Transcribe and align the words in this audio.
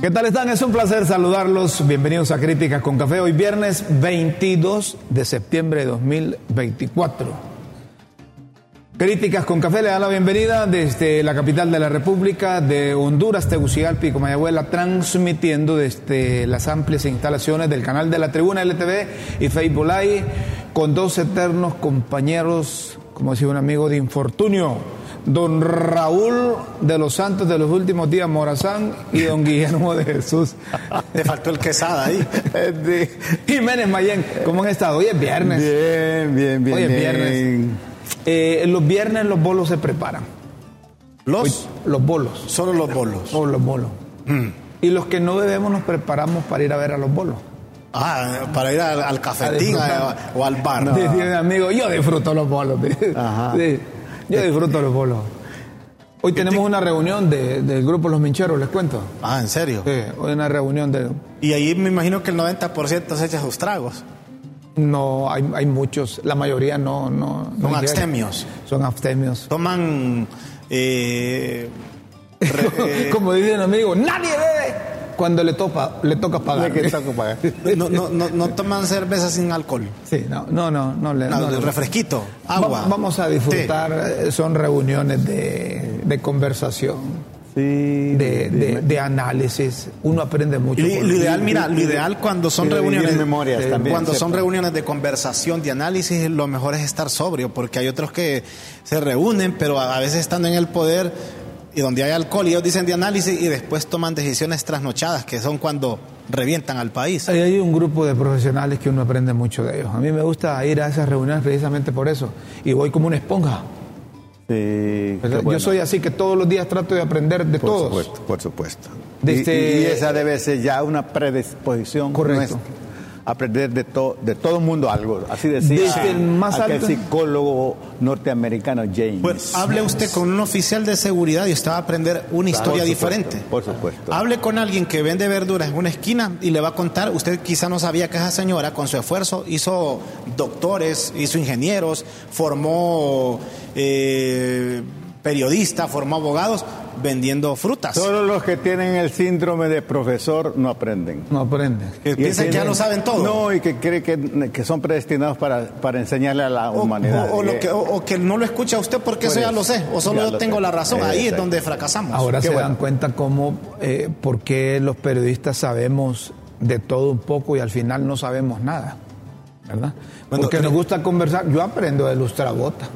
¿Qué 0.00 0.12
tal 0.12 0.26
están? 0.26 0.48
Es 0.48 0.62
un 0.62 0.70
placer 0.70 1.04
saludarlos. 1.06 1.84
Bienvenidos 1.84 2.30
a 2.30 2.38
Críticas 2.38 2.80
con 2.82 2.96
Café. 2.96 3.18
Hoy 3.18 3.32
viernes 3.32 3.84
22 4.00 4.96
de 5.10 5.24
septiembre 5.24 5.80
de 5.80 5.86
2024. 5.86 7.26
Críticas 8.96 9.44
con 9.44 9.60
Café 9.60 9.82
le 9.82 9.88
da 9.88 9.98
la 9.98 10.06
bienvenida 10.06 10.66
desde 10.66 11.24
la 11.24 11.34
capital 11.34 11.72
de 11.72 11.80
la 11.80 11.88
República 11.88 12.60
de 12.60 12.94
Honduras, 12.94 13.48
Tegucigalpa 13.48 14.06
y 14.06 14.12
Comayagüela, 14.12 14.70
transmitiendo 14.70 15.76
desde 15.76 16.46
las 16.46 16.68
amplias 16.68 17.04
instalaciones 17.04 17.68
del 17.68 17.82
canal 17.82 18.08
de 18.08 18.20
la 18.20 18.30
Tribuna 18.30 18.64
LTV 18.64 19.40
y 19.40 19.48
Facebook 19.48 19.86
Live 19.86 20.24
con 20.72 20.94
dos 20.94 21.18
eternos 21.18 21.74
compañeros, 21.74 23.00
como 23.14 23.32
decía 23.32 23.48
un 23.48 23.56
amigo, 23.56 23.88
de 23.88 23.96
infortunio 23.96 24.76
don 25.28 25.60
Raúl 25.60 26.54
de 26.80 26.98
los 26.98 27.14
Santos 27.14 27.48
de 27.48 27.58
los 27.58 27.70
últimos 27.70 28.08
días 28.10 28.28
Morazán 28.28 28.92
y 29.12 29.22
don 29.22 29.44
Guillermo 29.44 29.94
de 29.94 30.04
Jesús. 30.04 30.54
Te 31.12 31.24
faltó 31.24 31.50
el 31.50 31.58
quesada 31.58 32.06
ahí. 32.06 32.26
de 32.52 33.10
Jiménez 33.46 33.88
Mayén, 33.88 34.24
¿cómo 34.44 34.62
han 34.62 34.70
estado? 34.70 34.98
Hoy 34.98 35.06
es 35.06 35.18
viernes. 35.18 35.60
Bien, 35.60 36.34
bien, 36.34 36.64
bien. 36.64 36.76
Hoy 36.76 36.82
es 36.84 36.88
viernes. 36.88 37.64
Eh, 38.26 38.64
los 38.66 38.86
viernes 38.86 39.24
los 39.26 39.40
bolos 39.40 39.68
se 39.68 39.78
preparan. 39.78 40.22
¿Los? 41.24 41.42
Hoy- 41.42 41.52
los 41.90 42.04
bolos. 42.04 42.44
Solo 42.46 42.72
los 42.72 42.92
bolos. 42.92 43.34
O 43.34 43.44
los 43.46 43.62
bolos. 43.62 43.88
Y 44.80 44.90
los 44.90 45.06
que 45.06 45.20
no 45.20 45.36
bebemos 45.36 45.70
nos 45.72 45.82
preparamos 45.82 46.44
para 46.44 46.62
ir 46.64 46.72
a 46.72 46.76
ver 46.76 46.92
a 46.92 46.98
los 46.98 47.12
bolos. 47.12 47.34
Ah, 47.92 48.40
para 48.52 48.72
ir 48.72 48.80
al, 48.80 49.02
al 49.02 49.20
cafetín 49.20 49.74
A 49.76 50.10
a- 50.10 50.16
o 50.34 50.44
al 50.44 50.56
bar. 50.56 50.94
Dice 50.94 51.08
mi 51.08 51.32
amigo, 51.32 51.70
yo 51.70 51.88
disfruto 51.90 52.32
los 52.34 52.48
bolos. 52.48 52.78
Ajá. 53.16 53.54
Sí, 53.56 53.80
yo 54.28 54.42
disfruto 54.42 54.80
los 54.82 54.92
bolos. 54.92 55.18
Hoy 56.20 56.32
tenemos 56.32 56.64
una 56.66 56.80
reunión 56.80 57.30
de- 57.30 57.62
del 57.62 57.84
grupo 57.86 58.08
Los 58.08 58.20
Mincheros, 58.20 58.58
les 58.58 58.68
cuento. 58.68 59.00
Ah, 59.22 59.40
¿en 59.40 59.48
serio? 59.48 59.82
Sí, 59.86 59.92
hoy 60.18 60.32
una 60.32 60.48
reunión 60.48 60.90
de... 60.90 61.10
Y 61.40 61.52
ahí 61.52 61.74
me 61.76 61.90
imagino 61.90 62.22
que 62.24 62.32
el 62.32 62.36
90% 62.36 63.14
se 63.14 63.24
echa 63.24 63.40
sus 63.40 63.56
tragos. 63.56 64.02
No, 64.74 65.30
hay, 65.30 65.48
hay 65.54 65.66
muchos, 65.66 66.20
la 66.24 66.34
mayoría 66.34 66.76
no... 66.76 67.08
no 67.08 67.52
no 67.56 67.68
Son 67.68 67.76
abstemios. 67.76 68.46
Son 68.66 68.84
abstemios. 68.84 69.46
Toman... 69.48 70.26
eh, 70.70 71.68
re- 72.40 72.70
eh, 73.06 73.10
Como 73.12 73.32
dice 73.32 73.54
un 73.54 73.60
amigo, 73.62 73.94
nadie 73.94 74.30
bebe 74.30 74.74
cuando 75.18 75.44
le, 75.44 75.52
topa, 75.52 75.96
le 76.04 76.16
toca 76.16 76.38
pagar. 76.38 76.72
no, 77.76 77.90
no, 77.90 78.08
no, 78.08 78.30
no 78.30 78.48
toman 78.50 78.86
cerveza 78.86 79.28
sin 79.30 79.52
alcohol. 79.52 79.86
Sí, 80.08 80.24
no, 80.30 80.46
no, 80.48 80.70
no, 80.70 80.94
no 80.94 81.12
le... 81.12 81.28
No, 81.28 81.40
no 81.40 81.50
le- 81.50 81.60
refresquito, 81.60 82.24
Va- 82.48 82.54
agua. 82.56 82.86
Vamos 82.88 83.18
a 83.18 83.28
disfrutar, 83.28 83.92
eh, 83.92 84.32
son 84.32 84.54
reuniones 84.54 85.24
de, 85.26 86.00
de 86.04 86.18
conversación, 86.20 86.96
de, 87.54 88.48
de- 88.50 88.80
de 88.82 89.00
análisis. 89.00 89.88
Uno 90.04 90.22
aprende 90.22 90.58
mucho. 90.60 90.80
Lo 90.82 90.88
ideal, 90.88 91.42
mira, 91.42 91.66
lo 91.66 91.80
ideal 91.80 92.18
cuando 92.18 92.50
son 92.50 92.70
reuniones 92.70 93.16
memorias 93.16 93.64
eh, 93.64 93.68
también, 93.70 93.92
cuando 93.94 94.14
son 94.14 94.32
reuniones 94.32 94.72
de 94.72 94.84
conversación, 94.84 95.60
de 95.62 95.72
análisis, 95.72 96.30
lo 96.30 96.46
mejor 96.46 96.74
es 96.74 96.82
estar 96.82 97.10
sobrio, 97.10 97.52
porque 97.52 97.80
hay 97.80 97.88
otros 97.88 98.12
que 98.12 98.44
se 98.84 99.00
reúnen, 99.00 99.56
pero 99.58 99.80
a 99.80 99.96
a 99.96 100.00
veces 100.00 100.20
estando 100.20 100.46
en 100.46 100.54
el 100.54 100.68
poder 100.68 101.12
y 101.78 101.80
donde 101.80 102.02
hay 102.02 102.10
alcohol 102.10 102.44
y 102.46 102.50
ellos 102.50 102.64
dicen 102.64 102.86
de 102.86 102.92
análisis 102.92 103.40
y 103.40 103.46
después 103.46 103.86
toman 103.86 104.12
decisiones 104.12 104.64
trasnochadas, 104.64 105.24
que 105.24 105.38
son 105.40 105.58
cuando 105.58 106.00
revientan 106.28 106.76
al 106.76 106.90
país. 106.90 107.28
Ahí 107.28 107.40
hay 107.40 107.58
un 107.60 107.72
grupo 107.72 108.04
de 108.04 108.16
profesionales 108.16 108.80
que 108.80 108.88
uno 108.88 109.02
aprende 109.02 109.32
mucho 109.32 109.62
de 109.62 109.78
ellos. 109.78 109.94
A 109.94 109.98
mí 110.00 110.10
me 110.10 110.22
gusta 110.22 110.64
ir 110.66 110.82
a 110.82 110.88
esas 110.88 111.08
reuniones 111.08 111.44
precisamente 111.44 111.92
por 111.92 112.08
eso. 112.08 112.30
Y 112.64 112.72
voy 112.72 112.90
como 112.90 113.06
una 113.06 113.14
esponja. 113.16 113.62
Sí. 114.48 115.20
Yo 115.48 115.60
soy 115.60 115.78
así 115.78 116.00
que 116.00 116.10
todos 116.10 116.36
los 116.36 116.48
días 116.48 116.66
trato 116.66 116.96
de 116.96 117.00
aprender 117.02 117.46
de 117.46 117.60
Por 117.60 117.70
todos. 117.70 117.88
supuesto, 117.90 118.22
por 118.26 118.40
supuesto. 118.40 118.88
Y- 119.24 119.30
y, 119.48 119.84
esa 119.86 120.12
debe 120.12 120.36
ser 120.40 120.60
ya 120.60 120.82
una 120.82 121.06
predisposición 121.06 122.12
Correcto. 122.12 122.56
nuestra. 122.56 122.87
Aprender 123.30 123.70
de, 123.70 123.84
to- 123.84 124.16
de 124.22 124.34
todo 124.34 124.56
el 124.58 124.64
mundo 124.64 124.90
algo. 124.90 125.22
Así 125.28 125.48
decía 125.48 125.82
Desde 125.82 126.10
el 126.12 126.18
más 126.18 126.58
aquel 126.58 126.72
alto- 126.76 126.86
psicólogo 126.86 127.76
norteamericano 128.00 128.82
James. 128.84 129.20
Pues 129.20 129.54
hable 129.54 129.82
usted 129.82 130.10
con 130.10 130.30
un 130.32 130.40
oficial 130.40 130.86
de 130.86 130.96
seguridad 130.96 131.44
y 131.46 131.52
usted 131.52 131.70
va 131.70 131.76
a 131.76 131.80
aprender 131.80 132.24
una 132.32 132.48
historia 132.48 132.84
Por 132.84 132.88
supuesto, 132.88 133.06
diferente. 133.08 133.36
Por 133.50 133.64
supuesto. 133.64 134.12
Hable 134.14 134.38
con 134.40 134.56
alguien 134.56 134.86
que 134.86 135.02
vende 135.02 135.28
verduras 135.28 135.68
en 135.68 135.76
una 135.76 135.90
esquina 135.90 136.38
y 136.40 136.50
le 136.50 136.60
va 136.62 136.68
a 136.68 136.74
contar, 136.74 137.10
usted 137.10 137.40
quizá 137.40 137.68
no 137.68 137.78
sabía 137.78 138.08
que 138.08 138.16
esa 138.16 138.30
señora 138.30 138.72
con 138.72 138.88
su 138.88 138.96
esfuerzo 138.96 139.44
hizo 139.46 140.00
doctores, 140.36 141.12
hizo 141.14 141.36
ingenieros, 141.36 142.06
formó 142.30 143.40
eh, 143.74 144.82
periodistas, 145.28 145.90
formó 145.90 146.16
abogados 146.16 146.64
vendiendo 147.02 147.54
frutas. 147.54 147.94
Solo 147.94 148.22
los 148.22 148.42
que 148.42 148.56
tienen 148.56 148.96
el 148.96 149.10
síndrome 149.10 149.68
de 149.68 149.82
profesor 149.82 150.54
no 150.56 150.70
aprenden. 150.70 151.24
No 151.30 151.40
aprende. 151.40 151.84
Que 152.02 152.12
Y 152.12 152.14
piensan 152.14 152.46
que 152.46 152.52
ya 152.52 152.64
lo 152.64 152.74
saben 152.74 153.04
todo. 153.04 153.22
No, 153.22 153.52
y 153.52 153.60
que 153.60 153.76
creen 153.76 154.02
que, 154.02 154.50
que 154.50 154.64
son 154.64 154.80
predestinados 154.80 155.36
para, 155.36 155.66
para 155.68 156.00
enseñarle 156.00 156.44
a 156.44 156.48
la 156.48 156.70
O, 156.70 156.82
humanidad. 156.84 157.30
o- 157.30 157.36
o 157.36 157.42
lo 157.42 157.52
Eh, 157.52 157.58
que, 157.58 157.68
o- 157.68 157.78
o 157.96 158.04
que 158.06 158.18
no 158.18 158.38
lo 158.38 158.44
escucha 158.46 158.78
usted 158.78 158.98
porque 159.00 159.26
Por 159.26 159.36
eso 159.36 159.40
ya 159.46 159.52
lo 159.52 159.64
sé, 159.64 159.84
o 159.92 160.00
solo 160.00 160.30
yo 160.30 160.38
tengo 160.38 160.56
sé. 160.56 160.62
la 160.62 160.70
razón. 160.70 161.02
Ahí 161.02 161.26
es 161.26 161.36
donde 161.36 161.60
fracasamos. 161.60 162.14
Ahora 162.14 162.40
Qué 162.40 162.46
se 162.48 162.54
bueno. 162.54 162.68
dan 162.70 162.76
cuenta 162.78 163.10
cómo, 163.10 163.58
eh, 163.82 164.08
por 164.22 164.40
qué 164.40 164.80
los 164.80 164.96
periodistas 164.96 165.58
sabemos 165.58 166.32
de 166.58 166.78
todo 166.78 167.10
un 167.10 167.18
poco 167.18 167.54
y 167.54 167.60
al 167.60 167.70
final 167.70 168.06
no 168.06 168.16
sabemos 168.16 168.62
nada. 168.62 168.96
¿Verdad? 169.68 169.92
Bueno, 170.30 170.42
Porque 170.44 170.60
nos 170.60 170.72
gusta 170.72 171.02
conversar. 171.02 171.46
Yo 171.50 171.60
aprendo 171.62 172.06
de 172.06 172.16
Lustrabota. 172.16 172.86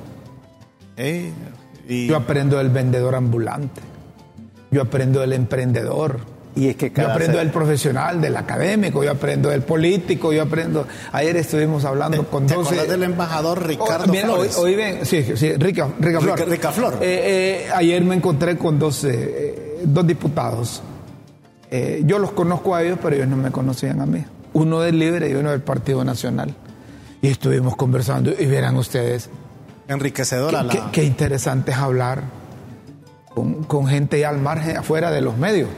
Eh, 0.96 1.30
Yo 2.08 2.16
aprendo 2.16 2.58
del 2.58 2.70
vendedor 2.70 3.14
ambulante. 3.14 3.80
Yo 4.70 4.82
aprendo 4.82 5.20
del 5.20 5.32
emprendedor. 5.32 6.20
Y 6.54 6.68
es 6.68 6.76
que 6.76 6.90
Yo 6.94 7.08
aprendo 7.10 7.38
ser- 7.38 7.44
del 7.46 7.50
profesional, 7.50 8.20
del 8.20 8.36
académico, 8.36 9.02
yo 9.02 9.10
aprendo 9.12 9.48
del 9.48 9.62
político, 9.62 10.34
yo 10.34 10.42
aprendo. 10.42 10.86
Ayer 11.12 11.34
estuvimos 11.38 11.84
hablando 11.86 12.26
con 12.26 12.46
¿Te 12.46 12.54
12. 12.54 12.68
acordás 12.74 12.88
del 12.90 13.02
embajador 13.04 13.66
Ricardo 13.66 14.04
Oh, 14.06 14.12
bien, 14.12 14.26
hoy, 14.28 14.34
Flores? 14.34 14.56
hoy 14.58 14.74
ven, 14.74 15.06
sí, 15.06 15.24
sí, 15.34 15.54
Rica, 15.54 15.88
Rica 15.98 16.20
Flor. 16.20 16.38
Rica- 16.38 16.50
Rica 16.50 16.72
Flor. 16.72 16.94
Eh, 17.00 17.64
eh, 17.66 17.70
ayer 17.74 18.04
me 18.04 18.14
encontré 18.16 18.58
con 18.58 18.78
dos, 18.78 19.02
eh, 19.04 19.78
dos 19.84 20.06
diputados. 20.06 20.82
Eh, 21.70 22.02
yo 22.04 22.18
los 22.18 22.32
conozco 22.32 22.74
a 22.74 22.82
ellos, 22.82 22.98
pero 23.02 23.16
ellos 23.16 23.28
no 23.28 23.36
me 23.38 23.50
conocían 23.50 24.02
a 24.02 24.06
mí. 24.06 24.22
Uno 24.52 24.80
del 24.80 24.98
Libre 24.98 25.30
y 25.30 25.34
uno 25.34 25.52
del 25.52 25.62
Partido 25.62 26.04
Nacional. 26.04 26.54
Y 27.22 27.28
estuvimos 27.28 27.76
conversando 27.76 28.30
y 28.38 28.44
verán 28.44 28.76
ustedes 28.76 29.30
Enriquecedora 29.92 30.66
qué, 30.68 30.78
la... 30.78 30.84
qué- 30.86 30.90
qué 30.92 31.04
interesante 31.04 31.70
es 31.72 31.76
hablar 31.76 32.24
con, 33.34 33.64
con 33.64 33.86
gente 33.86 34.24
al 34.26 34.38
margen, 34.38 34.76
afuera 34.76 35.10
de 35.10 35.20
los 35.20 35.36
medios. 35.36 35.68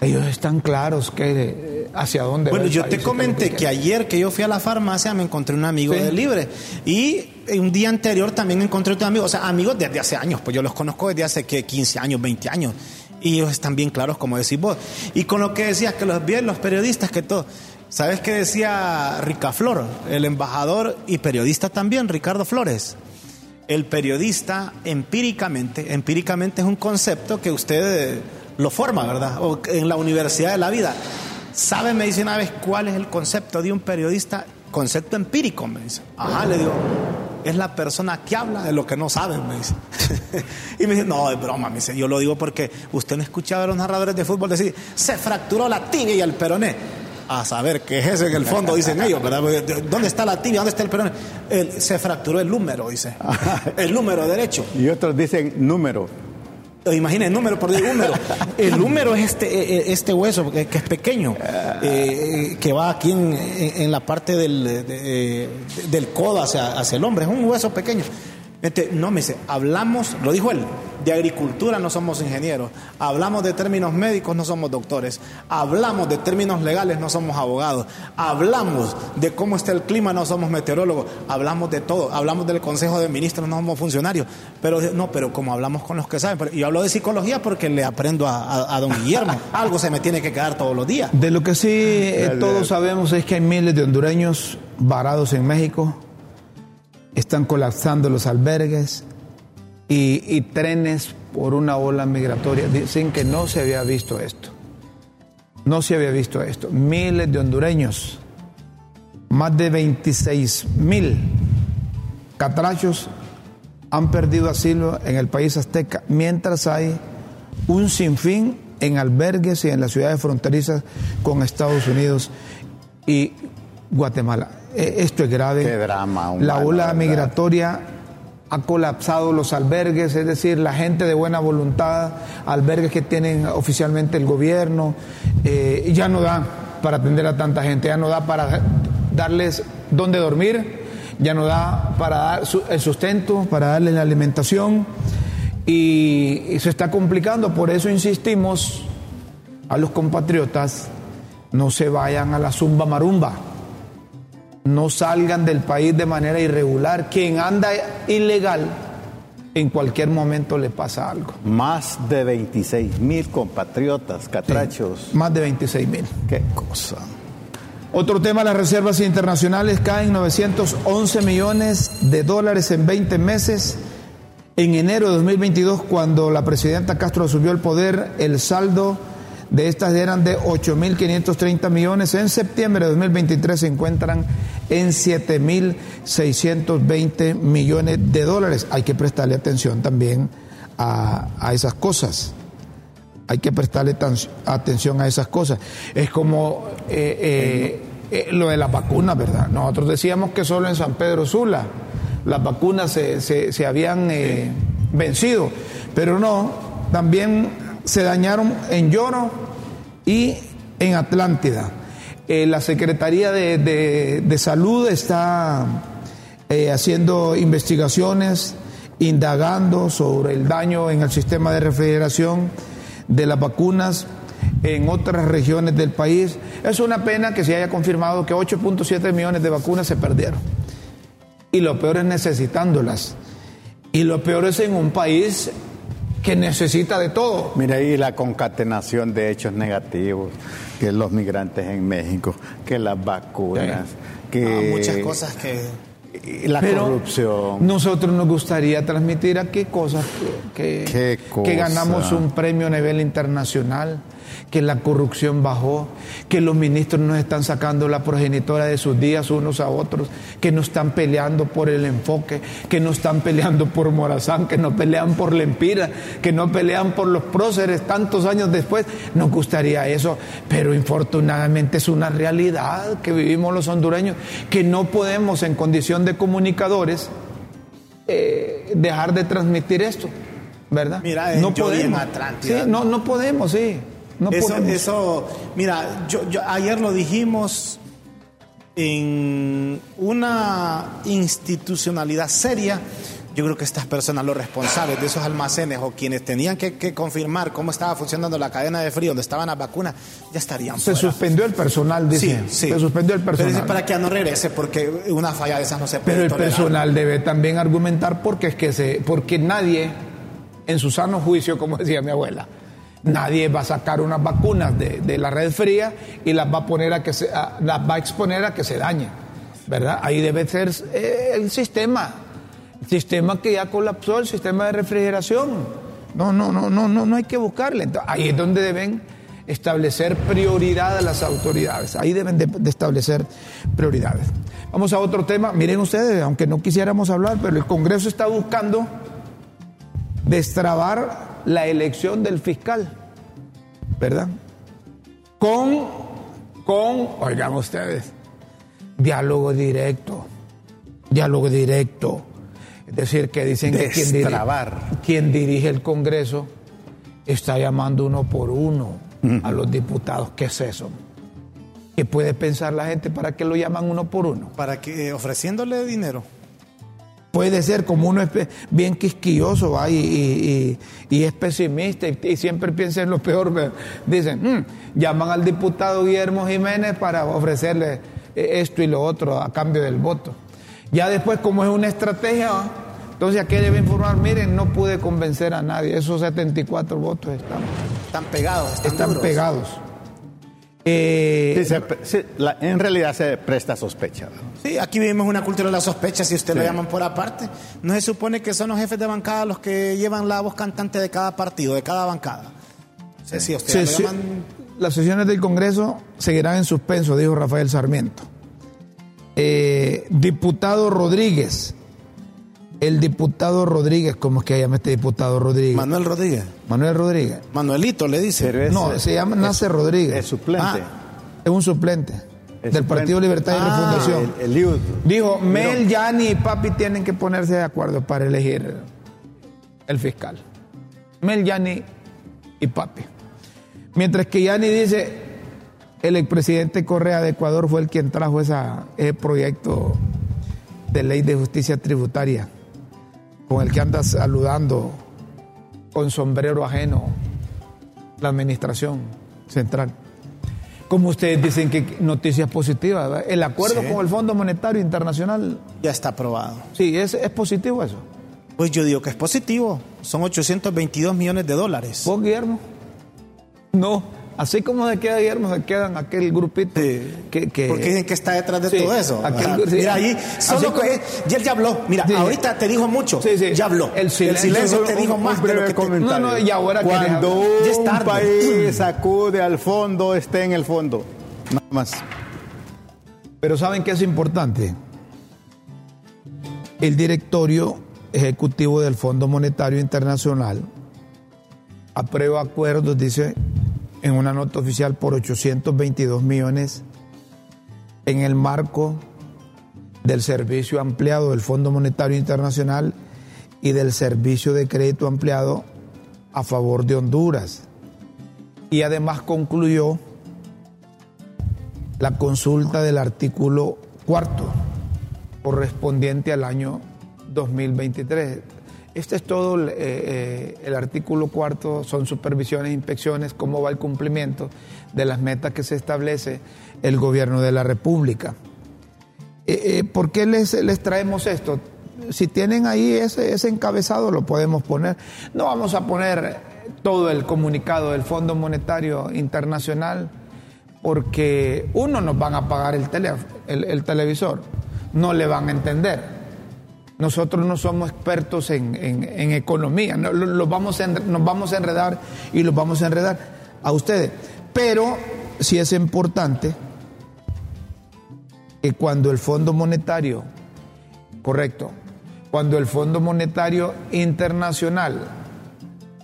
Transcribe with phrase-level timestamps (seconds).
[0.00, 2.50] Ellos están claros que eh, hacia dónde.
[2.50, 5.64] Bueno, yo te comenté que ayer que yo fui a la farmacia me encontré un
[5.64, 5.98] amigo Sí.
[6.00, 6.48] de Libre
[6.84, 7.28] y
[7.58, 10.62] un día anterior también encontré otro amigo, o sea, amigos desde hace años, pues yo
[10.62, 12.74] los conozco desde hace que 15 años, 20 años
[13.20, 14.76] y ellos están bien claros como decís vos.
[15.14, 17.44] Y con lo que decías que los bien los periodistas que todo
[17.88, 22.96] ¿Sabes qué decía Ricaflor, el embajador y periodista también, Ricardo Flores?
[23.68, 28.22] El periodista empíricamente, empíricamente es un concepto que usted eh,
[28.56, 29.38] lo forma, ¿verdad?
[29.68, 30.94] En la universidad de la vida.
[31.52, 34.46] ¿Sabe, me dice una vez, cuál es el concepto de un periodista?
[34.70, 36.02] Concepto empírico, me dice.
[36.16, 36.72] Ajá, le digo,
[37.44, 39.74] es la persona que habla de lo que no sabe, me dice.
[40.78, 43.64] y me dice, no, es broma, me dice, yo lo digo porque usted no escuchaba
[43.64, 46.74] a los narradores de fútbol decir, se fracturó la tibia y el peroné.
[47.28, 49.42] A saber qué es eso en el fondo, dicen ellos, ¿verdad?
[49.90, 50.60] ¿Dónde está la tibia?
[50.60, 51.12] ¿Dónde está el peroné?
[51.78, 53.14] se fracturó el número, dice.
[53.76, 54.64] el número derecho.
[54.78, 56.08] Y otros dicen número.
[56.90, 58.14] Imagina el número por el número.
[58.56, 61.36] El número es este, e, e, este hueso que, es pequeño,
[61.82, 64.86] eh, que va aquí en, la parte del,
[65.90, 67.24] del codo hacia, hacia el hombre.
[67.24, 68.04] Es un hueso pequeño.
[68.62, 70.60] Este, no me dice, hablamos, lo dijo él,
[71.04, 76.62] de agricultura no somos ingenieros, hablamos de términos médicos no somos doctores, hablamos de términos
[76.62, 77.86] legales no somos abogados,
[78.16, 83.00] hablamos de cómo está el clima no somos meteorólogos, hablamos de todo, hablamos del Consejo
[83.00, 84.26] de Ministros no somos funcionarios,
[84.60, 87.84] pero no, pero como hablamos con los que saben, y hablo de psicología porque le
[87.84, 91.10] aprendo a, don Guillermo, algo se me tiene que quedar todos los días.
[91.12, 95.46] De lo que sí eh, todos sabemos es que hay miles de hondureños varados en
[95.46, 95.96] México.
[97.14, 99.04] Están colapsando los albergues
[99.88, 102.68] y, trenes por una ola migratoria.
[102.68, 104.50] Dicen que no se había visto esto.
[105.64, 106.70] No se había visto esto.
[106.70, 108.18] Miles de hondureños,
[109.30, 111.18] más de 26 mil
[112.36, 113.08] catrachos
[113.90, 116.98] han perdido asilo en el país azteca, mientras hay
[117.66, 120.84] un sinfín en albergues y en las ciudades fronterizas
[121.22, 122.30] con Estados Unidos
[123.06, 123.32] y
[123.90, 124.50] Guatemala.
[124.74, 125.64] Eh, esto es grave.
[125.64, 126.34] Qué drama.
[126.38, 127.80] la ola migratoria
[128.50, 132.12] ha colapsado los albergues, es decir, la gente de buena voluntad,
[132.46, 134.94] albergues que tienen oficialmente el gobierno,
[135.44, 136.44] eh, ya no da
[136.82, 138.60] para atender a tanta gente, ya no da para
[139.14, 140.84] darles dónde dormir,
[141.18, 144.86] ya no da para dar el sustento, para darles la alimentación
[145.66, 148.84] y se está complicando, por eso insistimos
[149.68, 150.88] a los compatriotas,
[151.52, 153.47] no se vayan a la zumba marumba
[154.68, 157.08] no salgan del país de manera irregular.
[157.10, 157.70] Quien anda
[158.06, 158.66] ilegal,
[159.54, 161.32] en cualquier momento le pasa algo.
[161.44, 165.14] Más de 26 mil compatriotas, catrachos.
[165.14, 166.04] más de 26 mil.
[166.28, 166.96] Qué cosa.
[167.92, 173.78] Otro tema, las reservas internacionales caen 911 millones de dólares en 20 meses.
[174.56, 178.98] En enero de 2022, cuando la presidenta Castro asumió el poder, el saldo
[179.50, 182.12] de estas eran de 8.530 millones.
[182.14, 184.26] En septiembre de 2023 se encuentran
[184.68, 188.66] en 7.620 millones de dólares.
[188.70, 190.28] Hay que prestarle atención también
[190.76, 192.34] a, esas cosas.
[193.26, 193.96] Hay que prestarle
[194.44, 195.58] atención a esas cosas.
[195.94, 197.80] Es como eh,
[198.10, 199.48] eh, eh, lo de las vacunas, ¿verdad?
[199.48, 201.64] Nosotros decíamos que solo en San Pedro Sula
[202.24, 204.08] las vacunas se, se habían
[204.92, 205.50] vencido,
[205.94, 206.50] pero no,
[206.92, 209.30] también se dañaron en Lloro
[210.04, 210.34] y
[210.78, 211.70] en Atlántida.
[212.28, 215.64] Eh, la Secretaría de, Salud está
[216.50, 218.56] eh, haciendo investigaciones,
[218.98, 222.50] indagando sobre el daño en el sistema de refrigeración
[223.08, 224.06] de las vacunas
[224.62, 226.36] en otras regiones del país.
[226.62, 230.38] Es una pena que se haya confirmado que 8.7 millones de vacunas se perdieron.
[231.52, 233.14] Y lo peor es necesitándolas.
[233.92, 235.50] Y lo peor es en un país
[236.28, 237.52] que necesita de todo.
[237.56, 240.30] Mira ahí la concatenación de hechos negativos,
[240.78, 242.34] que los migrantes en México,
[242.66, 243.86] que las vacunas,
[244.30, 244.70] que...
[244.70, 245.88] muchas cosas que...
[246.46, 247.66] La corrupción.
[247.66, 250.04] Nosotros nos gustaría transmitir aquí cosas
[250.54, 254.00] que, que ganamos un premio a nivel internacional
[254.50, 255.88] que la corrupción bajó,
[256.28, 260.08] que los ministros nos están sacando la progenitora de sus días unos a otros,
[260.40, 264.74] que no están peleando por el enfoque, que no están peleando por Morazán, que no
[264.74, 265.90] pelean por Lempira,
[266.22, 268.86] que no pelean por los próceres tantos años después.
[269.14, 274.16] Nos gustaría eso, pero infortunadamente es una realidad que vivimos los hondureños,
[274.48, 277.10] que no podemos en condición de comunicadores
[278.06, 280.08] eh, dejar de transmitir esto.
[280.70, 281.00] ¿verdad?
[281.02, 282.00] Mira, no podemos.
[282.40, 283.80] Sí, no, no podemos, sí
[284.30, 287.78] eso, eso, mira, yo, ayer lo dijimos
[288.78, 292.80] en una institucionalidad seria.
[293.34, 297.52] Yo creo que estas personas, los responsables de esos almacenes o quienes tenían que, confirmar
[297.52, 299.94] cómo estaba funcionando la cadena de frío, donde estaban las vacunas,
[300.32, 300.80] ya estarían.
[300.80, 302.40] Se suspendió el personal, dice.
[302.48, 302.72] Sí, sí.
[302.72, 303.52] Se suspendió el personal.
[303.52, 306.22] Pero para que no regrese, porque una falla de esas no se puede.
[306.22, 309.90] Pero el personal debe también argumentar porque es que se, porque nadie,
[310.66, 312.48] en su sano juicio, como decía mi abuela,
[313.02, 315.92] Nadie va a sacar unas vacunas de, la red fría
[316.24, 318.76] y las va a poner a que se, las va a exponer a que se
[318.76, 319.08] dañen,
[319.66, 320.00] ¿verdad?
[320.02, 322.10] Ahí debe ser eh, el sistema,
[322.82, 325.88] el sistema que ya colapsó, el sistema de refrigeración.
[326.14, 327.88] No, no, no, no, no, no hay que buscarle.
[328.06, 329.00] ahí es donde deben
[329.46, 331.94] establecer prioridad a las autoridades.
[331.94, 333.24] Ahí deben de, de, establecer
[333.76, 334.26] prioridades.
[334.72, 335.52] Vamos a otro tema.
[335.52, 338.86] Miren ustedes, aunque no quisiéramos hablar, pero el Congreso está buscando
[340.26, 342.92] destrabar la elección del fiscal,
[343.98, 344.28] ¿verdad?
[345.38, 345.86] Con,
[346.64, 348.12] con, oigan ustedes,
[348.96, 350.26] diálogo directo,
[351.10, 352.22] diálogo directo.
[352.86, 354.38] Es decir, que dicen que quien dirige,
[355.04, 356.46] quien dirige el Congreso
[357.26, 358.96] está llamando uno por uno
[359.42, 360.30] a los diputados.
[360.34, 360.90] ¿Qué es eso?
[361.96, 364.50] ¿Qué puede pensar la gente para que lo llaman uno por uno?
[364.56, 366.22] Para que, eh, ofreciéndole dinero.
[367.30, 368.30] Puede ser como uno es
[368.70, 369.90] bien quisquilloso ¿va?
[369.90, 370.78] y, y-
[371.10, 373.72] y- y es pesimista y, siempre piensa en lo peor.
[374.06, 374.64] Dicen, "Mm,
[374.98, 378.00] llaman al diputado Guillermo Jiménez para ofrecerle
[378.34, 380.34] eh, esto y lo otro a cambio del voto.
[380.90, 382.70] Ya después, como es una estrategia, ¿va?
[383.12, 387.58] entonces aquí debe informar, miren, no pude convencer a nadie, esos 74 votos están,
[388.06, 389.68] Están pegados, están, pegados.
[390.90, 394.28] Eh, Sí, se pre- sí, la- en realidad se presta sospecha.
[394.62, 396.66] Sí, aquí vivimos una cultura de la sospecha, si usted lo Sí.
[396.66, 397.48] llaman por aparte.
[397.82, 400.98] No se supone que son los jefes de bancada los que llevan la voz cantante
[400.98, 402.52] de cada partido, de cada bancada.
[403.24, 404.02] Sí, sí, usted Sí, lo sí.
[404.02, 404.44] llaman...
[404.78, 408.22] Las sesiones del Congreso seguirán en suspenso, dijo Rafael Sarmiento.
[409.36, 411.74] Eh, diputado Rodríguez.
[412.80, 415.74] El diputado Rodríguez, ¿cómo es que llama este diputado Rodríguez?
[415.76, 416.44] Manuel Rodríguez.
[416.68, 417.40] Manuel Rodríguez.
[417.52, 418.70] Manuelito le dice.
[418.70, 420.16] No, se llama Nace Rodríguez.
[420.16, 420.64] Es suplente.
[420.64, 422.20] Ah, es un suplente Es
[422.72, 422.88] del suplente.
[422.94, 423.64] Partido Libertad y Ah,
[423.98, 424.34] Refundación.
[424.38, 424.76] El, el Liud.
[425.04, 428.76] Dijo, Mel, Yanni y Papi tienen que ponerse de acuerdo para elegir
[429.88, 430.38] el fiscal.
[431.20, 431.82] Mel, Yanni
[432.60, 433.02] y Papi.
[433.96, 435.08] Mientras que Yanni dice,
[436.02, 439.94] el expresidente Correa de Ecuador fue el quien trajo esa, ese proyecto
[440.92, 442.48] de ley de justicia tributaria,
[443.48, 444.90] con el que anda saludando
[445.92, 447.04] con sombrero ajeno
[448.20, 449.00] la administración
[449.48, 449.90] central.
[450.88, 453.24] Como ustedes dicen que noticias positivas, ¿verdad?
[453.28, 453.88] el acuerdo Sí.
[453.92, 456.54] con el Fondo Monetario Internacional, Ya está aprobado.
[456.72, 457.96] sí, es, es positivo eso.
[458.56, 459.80] Pues yo digo que es positivo.
[460.02, 462.02] Son 822 millones de dólares.
[462.06, 462.58] ¿Vos, Guillermo?
[463.72, 464.02] No,
[464.38, 467.02] así como se queda Guillermo, se quedan aquel grupito Sí.
[467.30, 469.20] que, que- Porque dicen que está detrás de Sí, todo eso.
[469.24, 469.76] aquel- sí.
[469.76, 471.80] Mira ahí, solo que ya él ya habló.
[471.88, 473.20] Mira, ahorita te dijo mucho.
[473.20, 473.52] Sí, sí.
[473.54, 473.90] Ya habló.
[473.94, 476.18] El silencio- te dijo un- más un de lo breve que te- comentario.
[476.26, 478.04] No, no, y ahora Cuando un tarde.
[478.06, 481.04] país sacude al fondo, esté en el fondo.
[481.50, 481.92] Nada más.
[483.40, 484.74] Pero ¿saben qué es importante?
[486.80, 487.76] El directorio
[488.12, 490.62] ejecutivo del Fondo Monetario Internacional
[491.94, 493.34] aprueba acuerdos, dice
[494.08, 496.82] en una nota oficial, por 822 millones
[498.06, 498.96] en el marco
[500.04, 502.94] del servicio ampliado del Fondo Monetario Internacional
[503.60, 505.64] y del servicio de crédito ampliado
[506.32, 507.64] a favor de Honduras.
[508.70, 509.98] Y además concluyó
[511.98, 514.44] la consulta del artículo cuarto
[515.42, 516.80] correspondiente al año
[517.32, 518.40] 2023.
[518.98, 523.78] Este es todo el, eh, eh, el artículo cuarto, son supervisiones, inspecciones, cómo va el
[523.78, 524.50] cumplimiento
[524.92, 526.40] de las metas que se establece
[526.82, 528.34] el gobierno de la República.
[529.46, 531.60] Eh, ¿Por qué les, les traemos esto?
[532.10, 534.96] Si tienen ahí ese, ese encabezado, lo podemos poner.
[535.32, 536.36] No vamos a poner
[536.82, 540.10] todo el comunicado del Fondo Monetario Internacional,
[540.82, 543.14] porque uno nos van a pagar el, tele-
[543.46, 544.42] el, el televisor,
[544.92, 546.17] no le van a entender.
[546.98, 548.74] Nosotros no somos expertos en,
[549.32, 552.00] economía, no, lo- vamos a nos vamos a enredar
[552.32, 553.18] y los vamos a enredar
[553.62, 554.10] a ustedes.
[554.52, 554.96] Pero
[555.38, 556.54] sí es importante
[558.60, 560.24] que cuando el Fondo Monetario,
[561.22, 561.70] correcto,
[562.32, 565.06] cuando el Fondo Monetario Internacional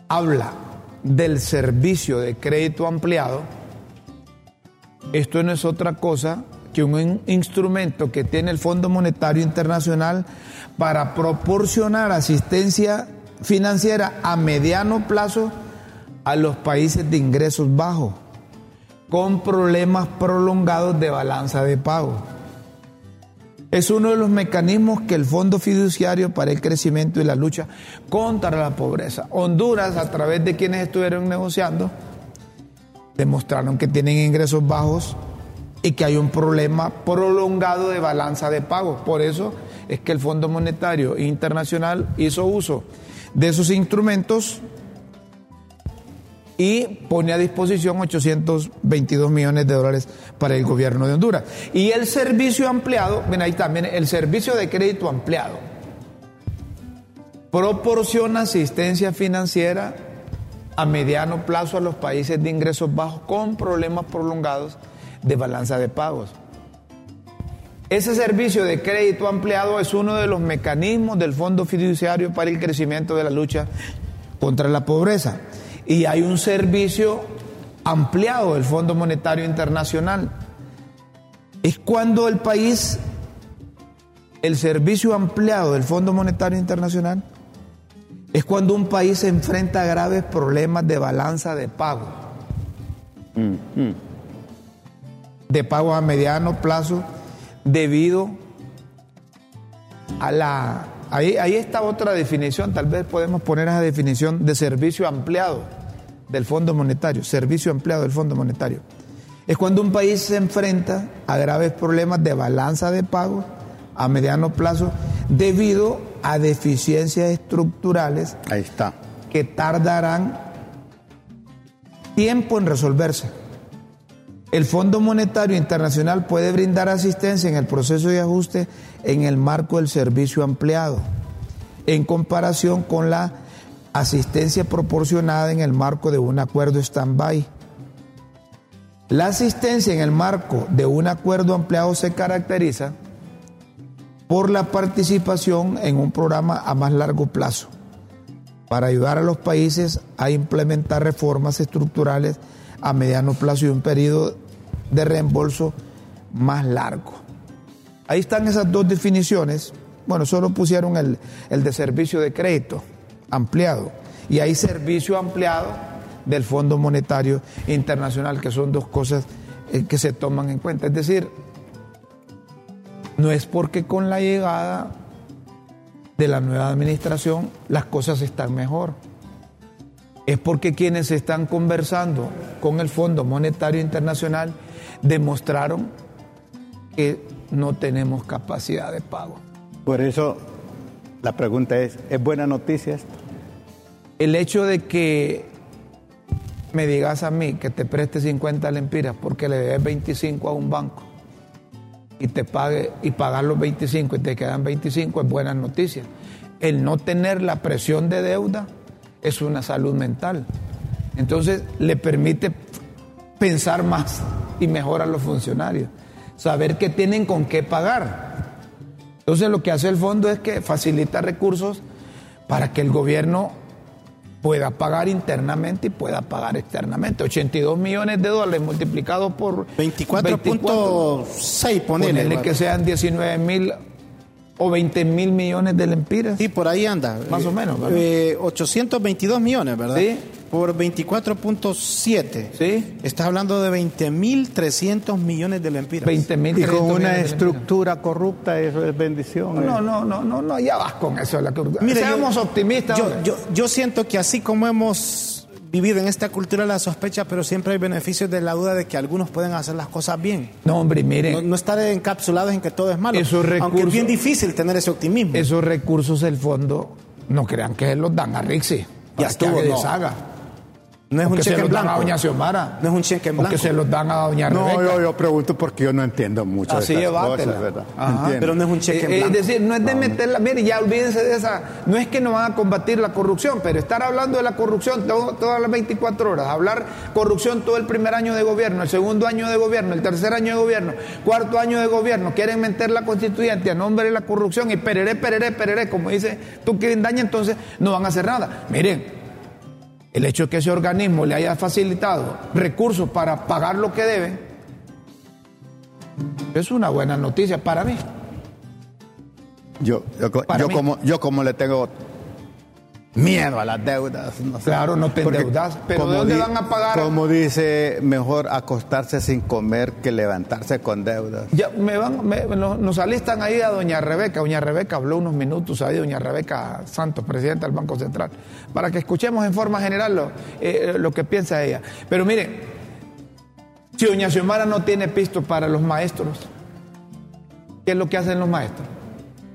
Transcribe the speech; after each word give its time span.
habla 0.08 0.52
del 1.02 1.40
servicio 1.40 2.18
de 2.20 2.36
crédito 2.36 2.86
ampliado, 2.86 3.42
esto 5.12 5.42
no 5.42 5.50
es 5.52 5.64
otra 5.64 5.94
cosa 5.94 6.44
que 6.74 6.84
un 6.84 7.00
in- 7.00 7.20
instrumento 7.26 8.12
que 8.12 8.24
tiene 8.24 8.50
el 8.50 8.58
Fondo 8.58 8.90
Monetario 8.90 9.42
Internacional 9.42 10.26
para 10.76 11.14
proporcionar 11.14 12.12
asistencia 12.12 13.08
financiera 13.40 14.20
a 14.22 14.36
mediano 14.36 15.08
plazo 15.08 15.50
a 16.24 16.36
los 16.36 16.56
países 16.56 17.10
de 17.10 17.16
ingresos 17.16 17.74
bajos 17.74 18.12
con 19.08 19.42
problemas 19.42 20.08
prolongados 20.18 21.00
de 21.00 21.08
balanza 21.08 21.62
de 21.64 21.78
pago. 21.78 22.16
Es 23.70 23.90
uno 23.90 24.10
de 24.10 24.16
los 24.16 24.30
mecanismos 24.30 25.00
que 25.02 25.14
el 25.14 25.24
Fondo 25.24 25.58
Fiduciario 25.58 26.32
para 26.32 26.52
el 26.52 26.60
Crecimiento 26.60 27.20
y 27.20 27.24
la 27.24 27.34
Lucha 27.34 27.66
contra 28.08 28.50
la 28.50 28.70
Pobreza. 28.76 29.26
Honduras, 29.30 29.96
a 29.96 30.10
través 30.10 30.44
de 30.44 30.54
quienes 30.56 30.82
estuvieron 30.84 31.28
negociando, 31.28 31.90
demostraron 33.16 33.76
que 33.76 33.88
tienen 33.88 34.16
ingresos 34.18 34.66
bajos 34.66 35.16
y 35.84 35.92
que 35.92 36.06
hay 36.06 36.16
un 36.16 36.30
problema 36.30 37.04
prolongado 37.04 37.90
de 37.90 38.00
balanza 38.00 38.48
de 38.48 38.62
pagos. 38.62 39.02
Por 39.02 39.20
eso 39.20 39.52
es 39.86 40.00
que 40.00 40.12
el 40.12 40.18
Fondo 40.18 40.48
Monetario 40.48 41.18
Internacional 41.18 42.08
hizo 42.16 42.46
uso 42.46 42.84
de 43.34 43.48
esos 43.48 43.68
instrumentos 43.68 44.62
y 46.56 46.84
pone 46.86 47.34
a 47.34 47.38
disposición 47.38 48.00
822 48.00 49.30
millones 49.30 49.66
de 49.66 49.74
dólares 49.74 50.08
para 50.38 50.56
el 50.56 50.64
gobierno 50.64 51.06
de 51.06 51.12
Honduras. 51.12 51.44
Y 51.74 51.90
el 51.90 52.06
servicio 52.06 52.66
ampliado, 52.66 53.22
ven 53.28 53.42
ahí 53.42 53.52
también, 53.52 53.84
el 53.84 54.06
servicio 54.06 54.56
de 54.56 54.70
crédito 54.70 55.06
ampliado 55.06 55.58
proporciona 57.50 58.40
asistencia 58.40 59.12
financiera 59.12 59.94
a 60.76 60.86
mediano 60.86 61.44
plazo 61.44 61.76
a 61.76 61.80
los 61.80 61.94
países 61.94 62.42
de 62.42 62.48
ingresos 62.48 62.94
bajos 62.94 63.20
con 63.26 63.56
problemas 63.56 64.06
prolongados 64.06 64.78
de 65.24 65.36
balanza 65.36 65.78
de 65.78 65.88
pagos. 65.88 66.30
Ese 67.90 68.14
servicio 68.14 68.64
de 68.64 68.82
crédito 68.82 69.28
ampliado 69.28 69.80
es 69.80 69.94
uno 69.94 70.14
de 70.14 70.26
los 70.26 70.40
mecanismos 70.40 71.18
del 71.18 71.32
Fondo 71.32 71.64
Fiduciario 71.64 72.32
para 72.32 72.50
el 72.50 72.58
Crecimiento 72.58 73.16
de 73.16 73.24
la 73.24 73.30
Lucha 73.30 73.66
contra 74.40 74.68
la 74.68 74.84
pobreza. 74.84 75.40
Y 75.86 76.04
hay 76.06 76.22
un 76.22 76.38
servicio 76.38 77.22
ampliado 77.84 78.54
del 78.54 78.64
Fondo 78.64 78.94
Monetario 78.94 79.44
Internacional. 79.44 80.30
Es 81.62 81.78
cuando 81.78 82.28
el 82.28 82.38
país, 82.38 82.98
el 84.42 84.56
servicio 84.56 85.14
ampliado 85.14 85.74
del 85.74 85.82
Fondo 85.82 86.12
Monetario 86.12 86.58
Internacional, 86.58 87.22
es 88.32 88.44
cuando 88.44 88.74
un 88.74 88.88
país 88.88 89.20
se 89.20 89.28
enfrenta 89.28 89.82
a 89.82 89.86
graves 89.86 90.24
problemas 90.24 90.86
de 90.86 90.98
balanza 90.98 91.54
de 91.54 91.68
pago. 91.68 92.08
De 95.48 95.64
pago 95.64 95.94
a 95.94 96.00
mediano 96.00 96.60
plazo 96.60 97.02
debido 97.64 98.30
a 100.20 100.32
la... 100.32 100.86
Ahí, 101.10 101.36
ahí 101.36 101.54
está 101.54 101.82
otra 101.82 102.12
definición, 102.12 102.72
tal 102.72 102.86
vez 102.86 103.04
podemos 103.04 103.42
poner 103.42 103.68
esa 103.68 103.80
definición 103.80 104.44
de 104.44 104.54
servicio 104.54 105.06
ampliado 105.06 105.62
del 106.28 106.44
Fondo 106.44 106.74
Monetario, 106.74 107.22
servicio 107.22 107.70
ampliado 107.70 108.02
del 108.02 108.10
Fondo 108.10 108.34
Monetario. 108.34 108.80
Es 109.46 109.56
cuando 109.56 109.82
un 109.82 109.92
país 109.92 110.22
se 110.22 110.36
enfrenta 110.36 111.08
a 111.26 111.36
graves 111.36 111.72
problemas 111.72 112.24
de 112.24 112.32
balanza 112.34 112.90
de 112.90 113.04
pago 113.04 113.44
a 113.94 114.08
mediano 114.08 114.52
plazo 114.52 114.90
debido 115.28 116.00
a 116.22 116.38
deficiencias 116.38 117.30
estructurales 117.30 118.36
Ahí 118.50 118.62
está. 118.62 118.94
que 119.30 119.44
tardarán 119.44 120.40
tiempo 122.16 122.58
en 122.58 122.66
resolverse. 122.66 123.28
El 124.54 124.64
Fondo 124.64 125.00
Monetario 125.00 125.56
Internacional 125.56 126.26
puede 126.26 126.52
brindar 126.52 126.88
asistencia 126.88 127.50
en 127.50 127.56
el 127.56 127.66
proceso 127.66 128.06
de 128.06 128.20
ajuste 128.20 128.68
en 129.02 129.24
el 129.24 129.36
marco 129.36 129.78
del 129.78 129.88
servicio 129.88 130.44
ampliado, 130.44 131.00
en 131.88 132.04
comparación 132.04 132.84
con 132.84 133.10
la 133.10 133.32
asistencia 133.92 134.62
proporcionada 134.62 135.50
en 135.50 135.58
el 135.58 135.72
marco 135.72 136.12
de 136.12 136.18
un 136.18 136.38
acuerdo 136.38 136.78
stand-by. 136.78 137.44
La 139.08 139.26
asistencia 139.26 139.92
en 139.92 139.98
el 139.98 140.12
marco 140.12 140.68
de 140.70 140.86
un 140.86 141.08
acuerdo 141.08 141.56
ampliado 141.56 141.92
se 141.96 142.14
caracteriza 142.14 142.92
por 144.28 144.50
la 144.50 144.70
participación 144.70 145.78
en 145.82 145.96
un 145.96 146.12
programa 146.12 146.62
a 146.64 146.76
más 146.76 146.92
largo 146.92 147.26
plazo 147.26 147.70
para 148.68 148.86
ayudar 148.86 149.18
a 149.18 149.22
los 149.24 149.36
países 149.36 149.98
a 150.16 150.30
implementar 150.30 151.02
reformas 151.02 151.58
estructurales 151.58 152.38
a 152.80 152.92
mediano 152.92 153.34
plazo 153.34 153.66
y 153.66 153.70
un 153.70 153.80
periodo 153.80 154.43
de 154.94 155.04
reembolso 155.04 155.72
más 156.32 156.64
largo. 156.64 157.14
Ahí 158.06 158.20
están 158.20 158.46
esas 158.46 158.70
dos 158.70 158.86
definiciones. 158.86 159.72
Bueno, 160.06 160.26
solo 160.26 160.50
pusieron 160.50 160.96
el, 160.96 161.18
el 161.50 161.64
de 161.64 161.72
servicio 161.72 162.20
de 162.20 162.32
crédito 162.32 162.82
ampliado 163.30 163.92
y 164.28 164.40
hay 164.40 164.54
servicio 164.54 165.18
ampliado 165.18 165.68
del 166.26 166.44
Fondo 166.44 166.78
Monetario 166.78 167.42
Internacional, 167.66 168.40
que 168.40 168.50
son 168.50 168.72
dos 168.72 168.88
cosas 168.88 169.24
eh, 169.72 169.84
que 169.86 169.98
se 169.98 170.12
toman 170.12 170.50
en 170.50 170.58
cuenta. 170.58 170.86
Es 170.86 170.94
decir, 170.94 171.28
no 173.16 173.30
es 173.30 173.46
porque 173.46 173.84
con 173.84 174.10
la 174.10 174.20
llegada 174.20 174.90
de 176.16 176.28
la 176.28 176.40
nueva 176.40 176.68
administración 176.68 177.50
las 177.68 177.84
cosas 177.86 178.22
están 178.22 178.54
mejor. 178.54 178.94
Es 180.26 180.38
porque 180.38 180.72
quienes 180.72 181.10
están 181.10 181.46
conversando 181.46 182.30
con 182.60 182.80
el 182.80 182.88
Fondo 182.88 183.24
Monetario 183.24 183.80
Internacional 183.80 184.52
demostraron 185.02 185.88
que 186.96 187.20
no 187.50 187.74
tenemos 187.74 188.24
capacidad 188.24 188.90
de 188.92 189.00
pago. 189.00 189.36
Por 189.84 190.00
eso 190.00 190.38
la 191.22 191.36
pregunta 191.36 191.78
es, 191.78 191.98
¿es 192.08 192.22
buena 192.22 192.46
noticia 192.46 192.94
esto? 192.94 193.14
El 194.18 194.34
hecho 194.34 194.64
de 194.64 194.80
que 194.80 195.44
me 196.72 196.86
digas 196.86 197.22
a 197.22 197.30
mí 197.30 197.54
que 197.54 197.70
te 197.70 197.84
preste 197.84 198.20
50 198.20 198.70
lempiras 198.70 199.14
porque 199.20 199.48
le 199.48 199.56
debes 199.56 199.82
25 199.82 200.48
a 200.48 200.52
un 200.52 200.70
banco 200.70 201.02
y 202.18 202.28
te 202.28 202.44
pague 202.44 202.90
y 203.02 203.10
pagar 203.10 203.44
los 203.44 203.58
25 203.58 204.16
y 204.16 204.18
te 204.20 204.36
quedan 204.36 204.64
25 204.64 205.20
es 205.20 205.28
buena 205.28 205.54
noticia. 205.54 206.02
El 206.60 206.82
no 206.82 206.96
tener 206.96 207.42
la 207.42 207.56
presión 207.56 208.08
de 208.08 208.22
deuda 208.22 208.66
es 209.24 209.42
una 209.42 209.62
salud 209.62 209.94
mental. 209.94 210.46
Entonces 211.16 211.64
le 211.80 211.96
permite 211.96 212.52
pensar 213.38 213.82
más 213.82 214.20
y 214.60 214.68
mejor 214.68 215.02
a 215.02 215.06
los 215.06 215.22
funcionarios, 215.22 215.88
saber 216.36 216.78
que 216.78 216.90
tienen 216.90 217.26
con 217.26 217.46
qué 217.46 217.64
pagar. 217.64 218.60
Entonces 219.18 219.48
lo 219.48 219.62
que 219.62 219.72
hace 219.72 219.88
el 219.88 219.96
fondo 219.96 220.30
es 220.30 220.38
que 220.38 220.60
facilita 220.60 221.20
recursos 221.20 221.82
para 222.46 222.72
que 222.72 222.82
el 222.82 222.90
gobierno 222.90 223.50
pueda 224.42 224.70
pagar 224.70 225.08
internamente 225.08 225.86
y 225.86 225.90
pueda 225.90 226.20
pagar 226.20 226.58
externamente. 226.58 227.24
82 227.24 227.78
millones 227.78 228.20
de 228.20 228.28
dólares 228.28 228.60
multiplicados 228.60 229.32
por 229.32 229.66
24.6, 229.78 231.80
ponele. 231.80 232.22
Ponele 232.22 232.42
que 232.42 232.54
sean 232.54 232.84
19 232.84 233.38
mil 233.38 233.72
o 234.58 234.70
20 234.70 235.04
mil 235.04 235.32
millones 235.32 235.76
de 235.76 235.86
lempiras. 235.86 236.38
Sí, 236.38 236.48
por 236.48 236.68
ahí 236.68 236.86
anda. 236.86 237.18
Más 237.30 237.44
o 237.44 237.52
menos, 237.52 237.80
¿verdad? 237.80 237.98
Eh, 237.98 238.36
822 238.40 239.40
millones, 239.40 239.76
¿verdad? 239.76 239.96
Sí. 239.96 240.18
Por 240.50 240.76
24.7. 240.76 242.50
Sí. 242.56 242.96
Estás 243.02 243.26
hablando 243.26 243.60
de 243.60 243.70
20.300 243.70 245.18
millones 245.18 245.62
de 245.62 245.70
lempiras. 245.70 246.06
20 246.06 246.36
mil. 246.36 246.58
Y 246.58 246.62
con 246.62 246.70
300 246.70 246.96
una 246.96 247.16
estructura 247.18 248.00
corrupta, 248.00 248.60
eso 248.60 248.84
es 248.84 248.96
bendición. 248.96 249.54
lempiras. 249.56 249.62
eh. 249.62 249.66
No, 249.66 249.80
no, 249.80 250.04
no, 250.04 250.22
no, 250.22 250.42
no, 250.42 250.58
ya 250.60 250.76
vas 250.76 250.92
con 250.94 251.18
eso. 251.18 251.40
La. 251.40 251.52
Mire, 251.80 252.00
Seamos 252.00 252.36
yo- 252.36 252.42
optimistas. 252.42 252.96
Yo, 252.98 253.10
yo, 253.24 253.36
yo 253.52 253.66
siento 253.68 254.06
que 254.06 254.18
así 254.18 254.40
como 254.40 254.66
hemos 254.68 255.33
vivido 255.74 255.98
en 255.98 256.06
esta 256.06 256.28
cultura 256.28 256.62
de 256.62 256.68
la 256.68 256.78
sospecha, 256.78 257.24
pero 257.24 257.42
siempre 257.42 257.72
hay 257.72 257.80
beneficios 257.80 258.30
de 258.30 258.40
la 258.40 258.52
duda 258.52 258.74
de 258.74 258.84
que 258.86 258.96
algunos 258.96 259.28
pueden 259.28 259.54
hacer 259.54 259.74
las 259.74 259.88
cosas 259.88 260.22
bien. 260.22 260.50
no, 260.64 260.78
hombre, 260.78 261.02
mire, 261.02 261.32
No, 261.32 261.42
no 261.42 261.56
estar 261.56 261.76
encapsulados 261.80 262.52
en 262.52 262.60
que 262.60 262.70
todo 262.70 262.92
es 262.92 262.98
malo. 262.98 263.18
Esos 263.18 263.44
Aunque 263.60 263.82
es 263.82 263.92
bien 263.92 264.06
difícil 264.06 264.54
tener 264.54 264.76
ese 264.76 264.90
optimismo. 264.92 265.34
esos 265.34 265.64
recursos 265.64 266.20
del 266.20 266.36
fondo, 266.36 266.96
no 267.28 267.44
crean 267.44 267.74
que 267.74 267.86
se 267.86 267.96
los 267.96 268.14
dan 268.14 268.36
a 268.36 268.42
Rixi. 268.42 268.86
Ya 269.18 269.26
estuvo, 269.26 269.56
que 269.60 269.68
no. 269.68 269.74
deshaga. 269.74 270.14
No 271.14 271.22
es 271.22 271.28
un 271.28 271.38
cheque 271.38 271.60
en 271.60 271.68
blanco. 271.68 271.92
doña 271.98 272.18
Xiomara. 272.18 272.78
No 272.82 272.88
es 272.90 272.94
un 272.94 273.02
cheque 273.02 273.28
en 273.30 273.44
que 273.46 273.58
se 273.58 273.72
los 273.72 273.88
dan 273.88 274.10
a 274.10 274.16
doña 274.26 274.50
No, 274.50 274.68
Rebeca. 274.68 274.94
yo, 274.94 275.00
yo 275.00 275.16
pregunto 275.16 275.56
porque 275.56 275.84
yo 275.84 275.92
no 275.92 276.02
entiendo 276.02 276.44
mucho 276.44 276.76
Así 276.76 276.94
de. 276.94 277.08
Pero 278.40 278.54
no 278.54 278.64
es 278.64 278.70
un 278.70 278.80
cheque 278.80 279.06
en 279.06 279.10
Eh, 279.12 279.14
eh, 279.16 279.18
blanco. 279.20 279.38
Es 279.38 279.46
decir, 279.46 279.60
no 279.60 279.74
es 279.74 279.84
de 279.84 279.94
meterla, 279.94 280.38
mire, 280.38 280.62
ya 280.64 280.78
olvídense 280.80 281.22
de 281.24 281.34
esa, 281.36 281.62
no 281.86 281.96
es 281.96 282.08
que 282.08 282.20
no 282.20 282.32
van 282.32 282.52
a 282.52 282.54
combatir 282.54 282.98
la 282.98 283.12
corrupción, 283.12 283.60
pero 283.62 283.78
estar 283.78 284.02
hablando 284.02 284.36
de 284.38 284.42
la 284.44 284.56
corrupción 284.56 285.06
todo- 285.06 285.32
todas 285.34 285.60
las 285.60 285.70
24 285.70 286.30
horas, 286.32 286.46
hablar 286.48 286.84
corrupción 287.14 287.62
todo 287.62 287.76
el 287.76 287.86
primer 287.86 288.14
año 288.14 288.34
de 288.34 288.42
gobierno, 288.42 288.82
el 288.82 288.88
segundo 288.88 289.26
año 289.26 289.48
de 289.48 289.56
gobierno, 289.56 289.94
el 289.94 290.02
tercer 290.02 290.32
año 290.32 290.54
de 290.56 290.60
gobierno, 290.62 290.92
cuarto 291.24 291.58
año 291.58 291.80
de 291.80 291.86
gobierno, 291.86 292.32
quieren 292.34 292.60
meter 292.60 292.90
la 292.90 293.02
constituyente 293.04 293.70
a 293.70 293.74
nombre 293.74 294.04
de 294.06 294.10
la 294.10 294.22
corrupción 294.22 294.70
y 294.70 294.76
pereré, 294.76 295.14
pereré, 295.14 295.52
pereré, 295.52 295.88
como 295.88 296.10
dice 296.10 296.38
tú 296.64 296.78
que 296.78 296.94
daña, 296.96 297.20
entonces 297.20 297.56
no 297.78 297.92
van 297.92 298.04
a 298.04 298.08
hacer 298.08 298.24
nada. 298.24 298.64
Miren, 298.70 299.23
el 300.14 300.24
hecho 300.24 300.44
de 300.44 300.48
que 300.48 300.56
ese 300.58 300.70
organismo 300.70 301.26
le 301.26 301.34
haya 301.34 301.56
facilitado 301.56 302.38
recursos 302.54 303.10
para 303.10 303.46
pagar 303.46 303.74
lo 303.74 303.92
que 303.92 304.02
deben, 304.04 304.40
es 306.54 306.70
una 306.70 306.88
buena 306.88 307.16
noticia 307.16 307.62
para 307.62 307.84
mí. 307.84 307.96
Yo, 309.80 310.04
yo, 310.20 310.30
yo 310.56 310.68
como, 310.70 311.02
yo 311.02 311.18
como 311.18 311.42
le 311.42 311.52
tengo 311.52 311.88
miedo 313.14 313.60
a 313.60 313.64
las 313.64 313.84
deudas. 313.84 314.40
no 314.40 314.58
sé. 314.58 314.64
Claro, 314.64 314.96
no 314.96 315.10
te 315.12 315.22
Porque 315.22 315.38
endeudas, 315.38 315.78
pero 315.86 316.00
como 316.00 316.12
¿de 316.12 316.18
dónde 316.18 316.36
van 316.38 316.56
a 316.56 316.68
pagar? 316.68 316.98
Como 316.98 317.28
dice, 317.28 317.98
mejor 318.02 318.48
acostarse 318.50 319.20
sin 319.20 319.40
comer 319.40 319.92
que 319.94 320.10
levantarse 320.12 320.80
con 320.80 321.04
deudas. 321.04 321.46
Ya 321.52 321.68
me 321.70 321.96
van, 321.96 322.26
me- 322.26 322.44
nos 322.46 322.98
alistan 322.98 323.42
ahí 323.42 323.60
a 323.60 323.70
doña 323.70 324.00
Rebeca. 324.00 324.40
Doña 324.40 324.60
Rebeca 324.60 324.96
habló 324.96 325.18
unos 325.18 325.32
minutos 325.34 325.80
ahí, 325.82 325.96
doña 325.98 326.18
Rebeca 326.18 326.82
Santos, 326.86 327.24
presidenta 327.24 327.66
del 327.66 327.74
Banco 327.76 327.96
Central, 327.98 328.30
para 328.72 328.90
que 328.90 328.98
escuchemos 328.98 329.44
en 329.46 329.54
forma 329.54 329.80
general 329.80 330.14
lo, 330.16 330.32
eh, 330.60 330.94
lo 330.98 331.12
que 331.12 331.24
piensa 331.24 331.62
ella. 331.62 331.80
Pero 332.08 332.24
miren, 332.24 332.60
si 333.96 334.06
doña 334.06 334.28
Xiomara 334.28 334.66
no 334.66 334.82
tiene 334.82 335.06
pisto 335.08 335.42
para 335.42 335.68
los 335.68 335.80
maestros, 335.80 336.48
¿qué 337.86 337.92
es 337.92 337.96
lo 337.96 338.08
que 338.08 338.16
hacen 338.16 338.40
los 338.40 338.48
maestros? 338.48 338.88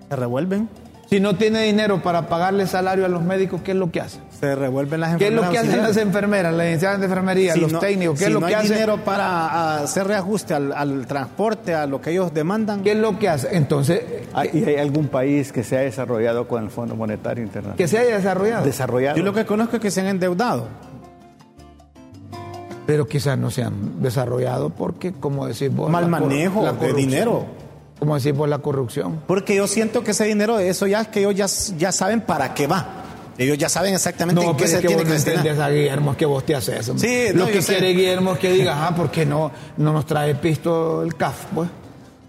Se 0.09 0.15
revuelven. 0.15 0.69
Si 1.09 1.19
no 1.19 1.35
tiene 1.35 1.63
dinero 1.63 2.03
para 2.03 2.27
pagarle 2.29 2.67
salario 2.67 3.03
a 3.03 3.07
los 3.07 3.23
médicos, 3.23 3.61
¿qué 3.63 3.71
es 3.71 3.77
lo 3.77 3.89
que 3.91 3.99
hace? 3.99 4.19
Se 4.39 4.53
revuelven 4.55 4.99
las 4.99 5.17
¿Qué 5.17 5.25
es 5.25 5.31
enfermeras 5.31 5.45
lo 5.47 5.51
que 5.51 5.57
hacen 5.67 5.81
las 5.81 5.97
enfermeras, 5.97 6.53
las 6.53 6.65
licenciadas 6.65 6.99
de 6.99 7.05
enfermería, 7.07 7.53
Si 7.55 7.59
los 7.61 7.71
no- 7.71 7.79
técnicos? 7.79 8.19
¿Qué 8.19 8.25
si 8.25 8.29
es 8.29 8.33
lo 8.33 8.39
no 8.41 8.45
que 8.47 8.53
hay 8.55 8.61
hacen? 8.61 8.73
dinero 8.73 8.97
para 9.03 9.77
hacer 9.81 10.05
reajuste 10.05 10.53
al, 10.53 10.71
al 10.71 11.07
transporte, 11.07 11.73
a 11.73 11.87
lo 11.87 11.99
que 11.99 12.11
ellos 12.11 12.31
demandan. 12.31 12.83
¿Qué 12.83 12.91
es 12.91 12.97
lo 12.97 13.17
que 13.17 13.27
hace? 13.27 13.57
Entonces, 13.57 14.01
Ah, 14.35 14.45
¿Y 14.45 14.63
hay 14.63 14.75
algún 14.75 15.07
país 15.07 15.51
que 15.51 15.63
se 15.63 15.75
ha 15.77 15.81
desarrollado 15.81 16.47
con 16.47 16.63
el 16.63 16.69
Fondo 16.69 16.95
Monetario 16.95 17.43
Internacional? 17.43 17.75
que 17.77 17.87
se 17.87 17.97
haya 17.97 18.15
desarrollado. 18.17 18.63
Desarrollado. 18.63 19.17
Yo 19.17 19.23
lo 19.23 19.33
que 19.33 19.45
conozco 19.45 19.77
es 19.77 19.81
que 19.81 19.89
se 19.89 20.01
han 20.01 20.07
endeudado. 20.07 20.67
pero 22.85 23.07
quizás 23.07 23.37
no 23.37 23.51
se 23.51 23.61
han 23.63 24.01
desarrollado 24.01 24.71
porque, 24.71 25.11
como 25.13 25.45
decís 25.47 25.73
vos, 25.73 25.89
Mal 25.91 26.03
la 26.05 26.07
manejo 26.09 26.63
de 26.63 26.69
corrupción. 26.69 26.95
dinero. 26.95 27.45
Como 27.99 28.15
decís 28.17 28.33
vos, 28.33 28.47
la 28.49 28.59
corrupción. 28.59 29.21
Porque 29.27 29.55
yo 29.55 29.67
siento 29.67 30.03
que 30.03 30.11
ese 30.11 30.23
dinero, 30.25 30.57
eso 30.59 30.87
ya 30.87 31.01
es 31.01 31.07
que 31.09 31.19
ellos 31.19 31.35
ya, 31.35 31.77
ya 31.77 31.91
saben 31.91 32.21
para 32.21 32.53
qué 32.53 32.65
va. 32.65 33.03
Ellos 33.37 33.57
ya 33.57 33.69
saben 33.69 33.93
exactamente 33.93 34.41
No, 34.43 34.51
en 34.51 34.57
qué 34.57 34.67
se 34.67 34.75
es 34.75 34.81
que 34.81 34.87
tiene 34.87 35.03
que 35.05 35.15
entendés 35.15 35.59
a 35.59 35.69
Guillermo, 35.69 36.11
es 36.11 36.17
que 36.17 36.25
vos 36.25 36.45
te 36.45 36.55
haces. 36.55 36.91
Sí, 36.97 37.27
Lo 37.33 37.45
no, 37.45 37.51
que 37.51 37.61
sé. 37.61 37.73
quiere 37.73 37.93
Guillermo 37.93 38.33
es 38.33 38.39
que 38.39 38.51
diga, 38.51 38.85
ah, 38.87 38.95
¿por 38.95 39.09
qué 39.11 39.25
no, 39.25 39.51
no 39.77 39.93
nos 39.93 40.05
trae 40.05 40.35
pisto 40.35 41.03
el 41.03 41.15
CAF? 41.15 41.45
Pues? 41.55 41.69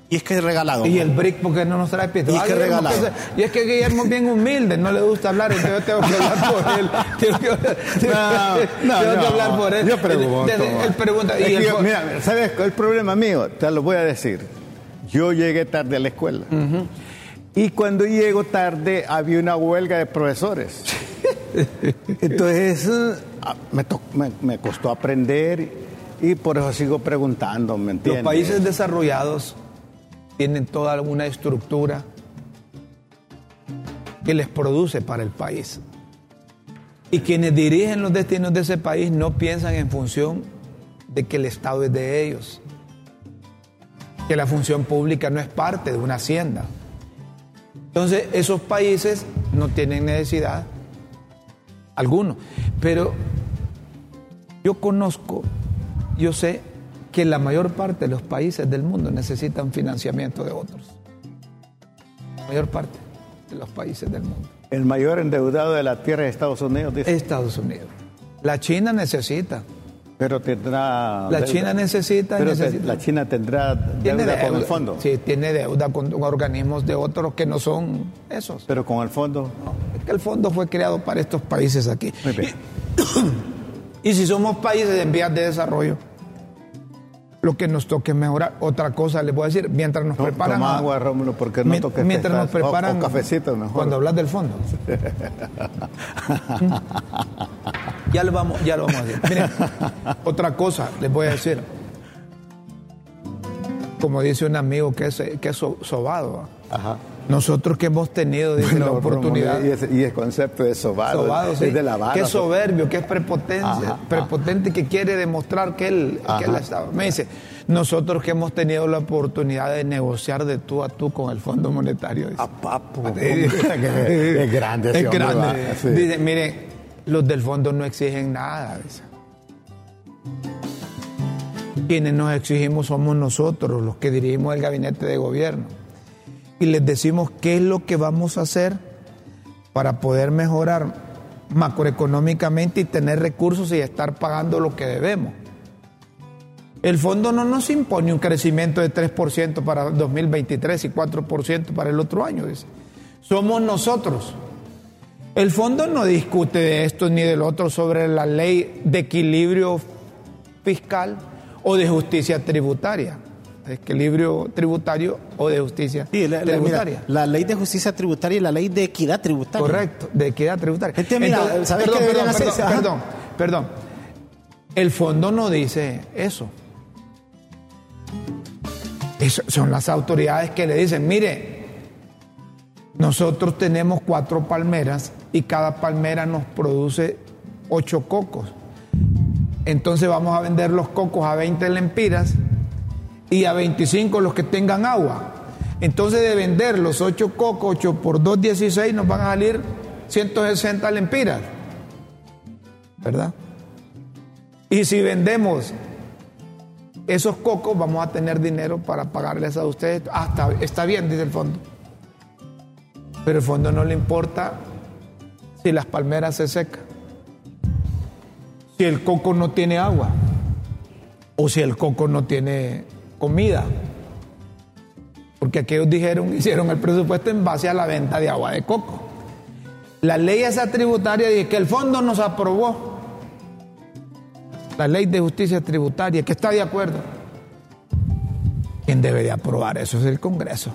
Y 0.08 0.16
es 0.16 0.22
que 0.24 0.34
es 0.34 0.42
regalado. 0.42 0.86
Y 0.86 0.98
el 0.98 1.10
BRIC, 1.10 1.36
¿por 1.40 1.54
qué 1.54 1.64
no 1.64 1.78
nos 1.78 1.90
trae 1.90 2.08
pisto? 2.08 2.32
Y 2.32 2.36
Ah, 2.36 2.42
qué 2.46 2.52
Guillermo, 2.54 2.76
regalado. 2.80 3.10
que 3.36 3.40
Y 3.40 3.44
es 3.44 3.50
que 3.52 3.60
Guillermo 3.64 4.02
es 4.04 4.08
bien 4.10 4.28
humilde, 4.28 4.76
no 4.76 4.90
le 4.92 5.00
gusta 5.00 5.28
hablar, 5.30 5.52
entonces 5.52 5.78
yo 5.78 5.84
tengo 5.84 6.00
que 6.00 6.14
hablar 6.14 6.52
por 6.52 6.78
él. 6.80 6.90
Tengo 7.20 7.38
que, 7.38 7.48
No, 8.08 8.56
no, 8.84 9.00
tengo 9.00 9.10
que 9.14 9.16
no. 9.20 9.26
hablar 9.28 9.56
por 9.56 9.74
él. 9.74 9.86
Yo 9.88 9.98
pregunto. 9.98 10.52
Él 10.52 10.92
pregunta. 10.94 11.38
Es 11.38 11.40
y 11.48 11.50
que 11.52 11.56
el 11.58 11.64
yo- 11.64 11.78
mira, 11.80 12.04
¿sabes 12.22 12.50
es 12.52 12.60
el 12.60 12.72
problema 12.72 13.14
mío? 13.16 13.48
Te 13.58 13.70
lo 13.70 13.82
voy 13.82 13.96
a 13.96 14.00
decir. 14.02 14.59
Yo 15.10 15.32
llegué 15.32 15.64
tarde 15.64 15.96
a 15.96 15.98
la 16.00 16.08
escuela. 16.08 16.44
Y 17.54 17.70
cuando 17.70 18.04
llego 18.06 18.44
tarde 18.44 19.04
había 19.08 19.38
una 19.40 19.56
huelga 19.56 19.98
de 19.98 20.06
profesores. 20.06 20.84
Entonces 22.20 22.88
ah, 23.42 23.56
me, 23.72 23.84
me- 24.14 24.32
me 24.40 24.58
costó 24.58 24.90
aprender 24.90 25.68
y 26.22 26.34
por 26.36 26.58
eso 26.58 26.72
sigo 26.72 26.98
preguntando, 27.00 27.76
¿me 27.78 27.94
Los 28.04 28.18
países 28.18 28.62
desarrollados 28.62 29.56
tienen 30.36 30.66
toda 30.66 31.00
una 31.00 31.26
estructura 31.26 32.04
que 34.24 34.34
les 34.34 34.48
produce 34.48 35.00
para 35.00 35.22
el 35.22 35.30
país. 35.30 35.80
Y 37.10 37.20
quienes 37.20 37.54
dirigen 37.54 38.02
los 38.02 38.12
destinos 38.12 38.52
de 38.52 38.60
ese 38.60 38.78
país 38.78 39.10
no 39.10 39.36
piensan 39.36 39.74
en 39.74 39.90
función 39.90 40.42
de 41.08 41.24
que 41.24 41.36
el 41.36 41.46
Estado 41.46 41.82
es 41.82 41.92
de 41.92 42.26
ellos, 42.28 42.60
que 44.30 44.36
la 44.36 44.46
función 44.46 44.84
pública 44.84 45.28
no 45.28 45.40
es 45.40 45.48
parte 45.48 45.90
de 45.90 45.98
una 45.98 46.14
hacienda. 46.14 46.64
Entonces, 47.74 48.28
esos 48.32 48.60
países 48.60 49.26
no 49.52 49.66
tienen 49.66 50.04
necesidad 50.04 50.66
alguno. 51.96 52.36
Pero 52.80 53.12
yo 54.62 54.74
conozco, 54.74 55.42
yo 56.16 56.32
sé 56.32 56.60
que 57.10 57.24
la 57.24 57.40
mayor 57.40 57.72
parte 57.72 58.04
de 58.04 58.08
los 58.12 58.22
países 58.22 58.70
del 58.70 58.84
mundo 58.84 59.10
necesitan 59.10 59.72
financiamiento 59.72 60.44
de 60.44 60.52
otros. 60.52 60.80
La 62.36 62.46
mayor 62.46 62.68
parte 62.68 63.00
de 63.50 63.56
los 63.56 63.68
países 63.70 64.12
del 64.12 64.22
mundo. 64.22 64.48
El 64.70 64.84
mayor 64.84 65.18
endeudado 65.18 65.72
de 65.72 65.82
la 65.82 66.04
tierra 66.04 66.28
es 66.28 66.30
Estados 66.30 66.62
Unidos, 66.62 66.94
dice. 66.94 67.12
Estados 67.16 67.58
Unidos. 67.58 67.88
La 68.44 68.60
China 68.60 68.92
necesita. 68.92 69.64
Pero 70.20 70.38
tendrá. 70.38 71.30
La 71.30 71.38
deuda. 71.38 71.44
China 71.46 71.72
necesita, 71.72 72.36
Pero 72.36 72.50
necesita. 72.50 72.86
la 72.86 72.98
China 72.98 73.24
tendrá 73.24 73.74
Tiene 74.02 74.26
deuda 74.26 74.46
con 74.46 74.56
el 74.56 74.64
fondo. 74.64 74.96
Sí, 75.00 75.16
tiene 75.16 75.54
deuda 75.54 75.88
con 75.88 76.12
organismos 76.22 76.84
de 76.84 76.94
otros 76.94 77.32
que 77.32 77.46
no 77.46 77.58
son 77.58 78.04
esos. 78.28 78.64
Pero 78.66 78.84
con 78.84 79.02
el 79.02 79.08
fondo. 79.08 79.50
No, 79.64 79.72
es 79.98 80.04
que 80.04 80.10
el 80.12 80.20
fondo 80.20 80.50
fue 80.50 80.68
creado 80.68 80.98
para 81.02 81.20
estos 81.20 81.40
países 81.40 81.88
aquí. 81.88 82.12
Muy 82.22 82.34
bien. 82.34 82.54
Y 84.02 84.14
si 84.14 84.26
somos 84.26 84.56
países 84.56 84.98
en 84.98 85.12
vías 85.12 85.34
de 85.34 85.42
desarrollo, 85.42 85.96
lo 87.42 87.56
que 87.56 87.68
nos 87.68 87.86
toque 87.86 88.14
mejorar. 88.14 88.54
Otra 88.60 88.90
cosa 88.92 89.22
les 89.22 89.34
voy 89.34 89.44
a 89.44 89.46
decir, 89.46 89.68
mientras 89.68 90.04
nos 90.06 90.16
preparan. 90.18 90.58
toma 90.58 90.78
agua, 90.78 90.98
Rómulo, 90.98 91.32
porque 91.34 91.64
no 91.64 91.78
toques 91.80 92.04
Mientras 92.04 92.32
nos. 92.34 92.48
O- 92.48 92.50
preparan. 92.50 92.96
o 92.96 93.00
cafecito 93.00 93.54
mejor. 93.56 93.74
Cuando 93.74 93.96
hablas 93.96 94.14
del 94.14 94.26
fondo. 94.26 94.54
ya 98.12 98.24
lo 98.24 98.32
vamos, 98.32 98.62
ya 98.64 98.76
lo 98.76 98.86
vamos 98.86 99.00
a 99.00 99.04
decir. 99.04 99.20
Miren, 99.28 99.50
otra 100.24 100.56
cosa 100.56 100.88
les 101.00 101.12
voy 101.12 101.26
a 101.26 101.30
decir. 101.30 101.58
Como 104.00 104.22
dice 104.22 104.46
un 104.46 104.56
amigo 104.56 104.92
que 104.92 105.06
es, 105.06 105.22
que 105.40 105.48
es 105.50 105.56
so- 105.56 105.76
sobado. 105.82 106.48
Ajá. 106.70 106.96
Nosotros 107.28 107.76
que 107.78 107.86
hemos 107.86 108.10
tenido 108.12 108.56
dice, 108.56 108.78
la 108.78 108.90
oportunidad. 108.90 109.62
Y, 109.62 109.68
ese, 109.70 109.88
y 109.92 110.02
el 110.02 110.12
concepto 110.12 110.64
de 110.64 110.74
sobado, 110.74 111.22
Sobado, 111.24 111.52
es 111.52 111.58
sí. 111.58 111.66
de 111.70 111.82
la 111.82 111.96
vara. 111.96 112.14
que 112.14 112.20
es 112.20 112.28
soberbio, 112.28 112.88
que 112.88 112.96
es 112.96 113.04
prepotencia, 113.04 113.70
Ajá, 113.70 113.98
prepotente 114.08 114.72
que 114.72 114.86
quiere 114.86 115.16
demostrar 115.16 115.76
que 115.76 115.88
él, 115.88 116.20
que 116.38 116.44
él 116.46 116.54
estaba. 116.56 116.86
Me 116.92 117.04
dice, 117.04 117.28
nosotros 117.68 118.22
que 118.22 118.32
hemos 118.32 118.52
tenido 118.52 118.88
la 118.88 118.98
oportunidad 118.98 119.72
de 119.72 119.84
negociar 119.84 120.44
de 120.44 120.58
tú 120.58 120.82
a 120.82 120.88
tú 120.88 121.12
con 121.12 121.30
el 121.30 121.38
Fondo 121.38 121.70
Monetario. 121.70 122.30
dice. 122.30 122.38
Ah, 122.42 122.48
papo, 122.48 123.06
es 123.16 124.52
grande 124.52 124.90
ese 124.90 125.00
Es 125.00 125.04
hombre, 125.06 125.18
grande. 125.18 125.46
va, 125.68 125.74
sí. 125.80 125.88
Dice, 125.90 126.18
miren, 126.18 126.69
los 127.10 127.26
del 127.26 127.42
fondo 127.42 127.72
no 127.72 127.84
exigen 127.84 128.32
nada. 128.32 128.78
dice. 128.82 129.02
Quienes 131.88 132.14
nos 132.14 132.32
exigimos 132.32 132.86
somos 132.86 133.16
nosotros, 133.16 133.82
los 133.82 133.96
que 133.96 134.10
dirigimos 134.10 134.54
el 134.54 134.62
gabinete 134.62 135.06
de 135.06 135.16
gobierno. 135.16 135.64
Y 136.60 136.66
les 136.66 136.84
decimos 136.84 137.30
qué 137.40 137.56
es 137.56 137.62
lo 137.62 137.84
que 137.84 137.96
vamos 137.96 138.38
a 138.38 138.42
hacer 138.42 138.78
para 139.72 140.00
poder 140.00 140.30
mejorar 140.30 140.94
macroeconómicamente 141.52 142.82
y 142.82 142.84
tener 142.84 143.18
recursos 143.18 143.72
y 143.72 143.80
estar 143.80 144.14
pagando 144.14 144.60
lo 144.60 144.76
que 144.76 144.86
debemos. 144.86 145.32
El 146.82 146.96
fondo 146.96 147.32
no 147.32 147.44
nos 147.44 147.68
impone 147.70 148.12
un 148.12 148.18
crecimiento 148.18 148.80
de 148.80 148.92
3% 148.92 149.62
para 149.64 149.90
2023 149.90 150.84
y 150.84 150.88
4% 150.90 151.66
para 151.74 151.90
el 151.90 151.98
otro 152.00 152.24
año. 152.24 152.44
Somos 153.20 153.60
nosotros. 153.60 154.34
El 155.34 155.50
fondo 155.50 155.86
no 155.86 156.04
discute 156.04 156.58
de 156.58 156.84
esto 156.84 157.08
ni 157.08 157.22
del 157.22 157.42
otro 157.42 157.70
sobre 157.70 158.08
la 158.08 158.26
ley 158.26 158.82
de 158.84 158.98
equilibrio 159.00 159.80
fiscal 160.64 161.16
o 161.62 161.76
de 161.76 161.88
justicia 161.88 162.44
tributaria. 162.44 163.16
De 163.66 163.74
equilibrio 163.74 164.50
tributario 164.52 165.18
o 165.36 165.48
de 165.48 165.60
justicia 165.60 166.08
Sí, 166.10 166.26
la, 166.26 166.40
mira, 166.40 166.52
tributaria. 166.56 167.04
la 167.06 167.26
ley 167.26 167.44
de 167.44 167.54
justicia 167.54 167.94
tributaria 167.94 168.38
y 168.38 168.40
la 168.40 168.50
ley 168.50 168.68
de 168.68 168.84
equidad 168.84 169.20
tributaria. 169.20 169.60
Correcto, 169.60 170.08
de 170.12 170.26
equidad 170.28 170.58
tributaria. 170.58 170.94
Gente, 170.96 171.20
mira, 171.20 171.64
¿sabes 171.64 171.88
perdón, 171.88 172.02
qué 172.36 172.64
perdón, 172.64 173.02
perdón. 173.38 173.66
El 174.74 174.90
fondo 174.90 175.30
no 175.30 175.48
dice 175.48 176.00
eso. 176.14 176.48
Eso 179.20 179.42
son 179.46 179.70
las 179.70 179.88
autoridades 179.88 180.50
que 180.50 180.66
le 180.66 180.74
dicen, 180.74 181.06
mire, 181.06 181.60
nosotros 182.94 183.58
tenemos 183.58 184.00
cuatro 184.00 184.48
palmeras 184.48 185.12
y 185.32 185.42
cada 185.42 185.76
palmera 185.76 186.26
nos 186.26 186.44
produce 186.44 187.18
ocho 187.68 188.08
cocos. 188.08 188.52
Entonces 189.64 190.08
vamos 190.08 190.36
a 190.36 190.40
vender 190.40 190.70
los 190.70 190.88
cocos 190.88 191.24
a 191.24 191.34
20 191.34 191.68
lempiras 191.68 192.34
y 193.30 193.44
a 193.44 193.52
25 193.52 194.20
los 194.20 194.34
que 194.34 194.42
tengan 194.42 194.84
agua. 194.84 195.34
Entonces 195.80 196.20
de 196.20 196.34
vender 196.34 196.78
los 196.78 197.00
8 197.00 197.34
cocos, 197.36 197.76
8 197.78 197.94
por 198.02 198.22
2, 198.22 198.40
16, 198.40 198.92
nos 198.92 199.06
van 199.06 199.20
a 199.22 199.24
salir 199.26 199.60
160 200.08 200.90
lempiras. 200.90 201.40
¿Verdad? 202.98 203.32
Y 204.68 204.84
si 204.84 205.00
vendemos 205.00 205.72
esos 207.06 207.36
cocos, 207.36 207.78
vamos 207.78 208.06
a 208.06 208.12
tener 208.12 208.40
dinero 208.40 208.78
para 208.78 209.10
pagarles 209.10 209.56
a 209.56 209.64
ustedes. 209.64 210.02
Hasta 210.12 210.52
está 210.60 210.84
bien, 210.84 211.08
dice 211.08 211.22
el 211.22 211.30
fondo. 211.30 211.58
Pero 213.24 213.38
el 213.38 213.44
fondo 213.44 213.72
no 213.72 213.84
le 213.84 213.94
importa 213.94 214.52
si 215.62 215.72
las 215.72 215.86
palmeras 215.86 216.36
se 216.36 216.48
secan, 216.48 216.80
si 218.78 218.84
el 218.84 219.04
coco 219.04 219.34
no 219.34 219.50
tiene 219.50 219.78
agua 219.78 220.10
o 221.36 221.48
si 221.48 221.60
el 221.60 221.76
coco 221.76 222.08
no 222.08 222.24
tiene 222.24 222.84
comida. 223.18 223.64
Porque 225.38 225.60
aquellos 225.60 225.88
dijeron, 225.88 226.34
hicieron 226.36 226.70
el 226.70 226.78
presupuesto 226.78 227.30
en 227.30 227.44
base 227.44 227.68
a 227.68 227.74
la 227.74 227.86
venta 227.86 228.20
de 228.20 228.28
agua 228.28 228.52
de 228.52 228.62
coco. 228.62 229.08
La 230.02 230.16
ley 230.16 230.42
esa 230.42 230.70
tributaria 230.70 231.28
dice 231.28 231.48
que 231.48 231.56
el 231.56 231.66
fondo 231.66 232.00
nos 232.00 232.18
aprobó 232.20 232.98
la 234.78 234.88
ley 234.88 235.04
de 235.04 235.20
justicia 235.20 235.60
tributaria, 235.60 236.22
que 236.22 236.32
está 236.32 236.50
de 236.50 236.62
acuerdo. 236.62 237.00
¿Quién 238.86 239.02
debe 239.02 239.22
de 239.22 239.30
aprobar 239.30 239.76
eso? 239.76 239.98
Es 239.98 240.06
el 240.06 240.18
Congreso 240.18 240.72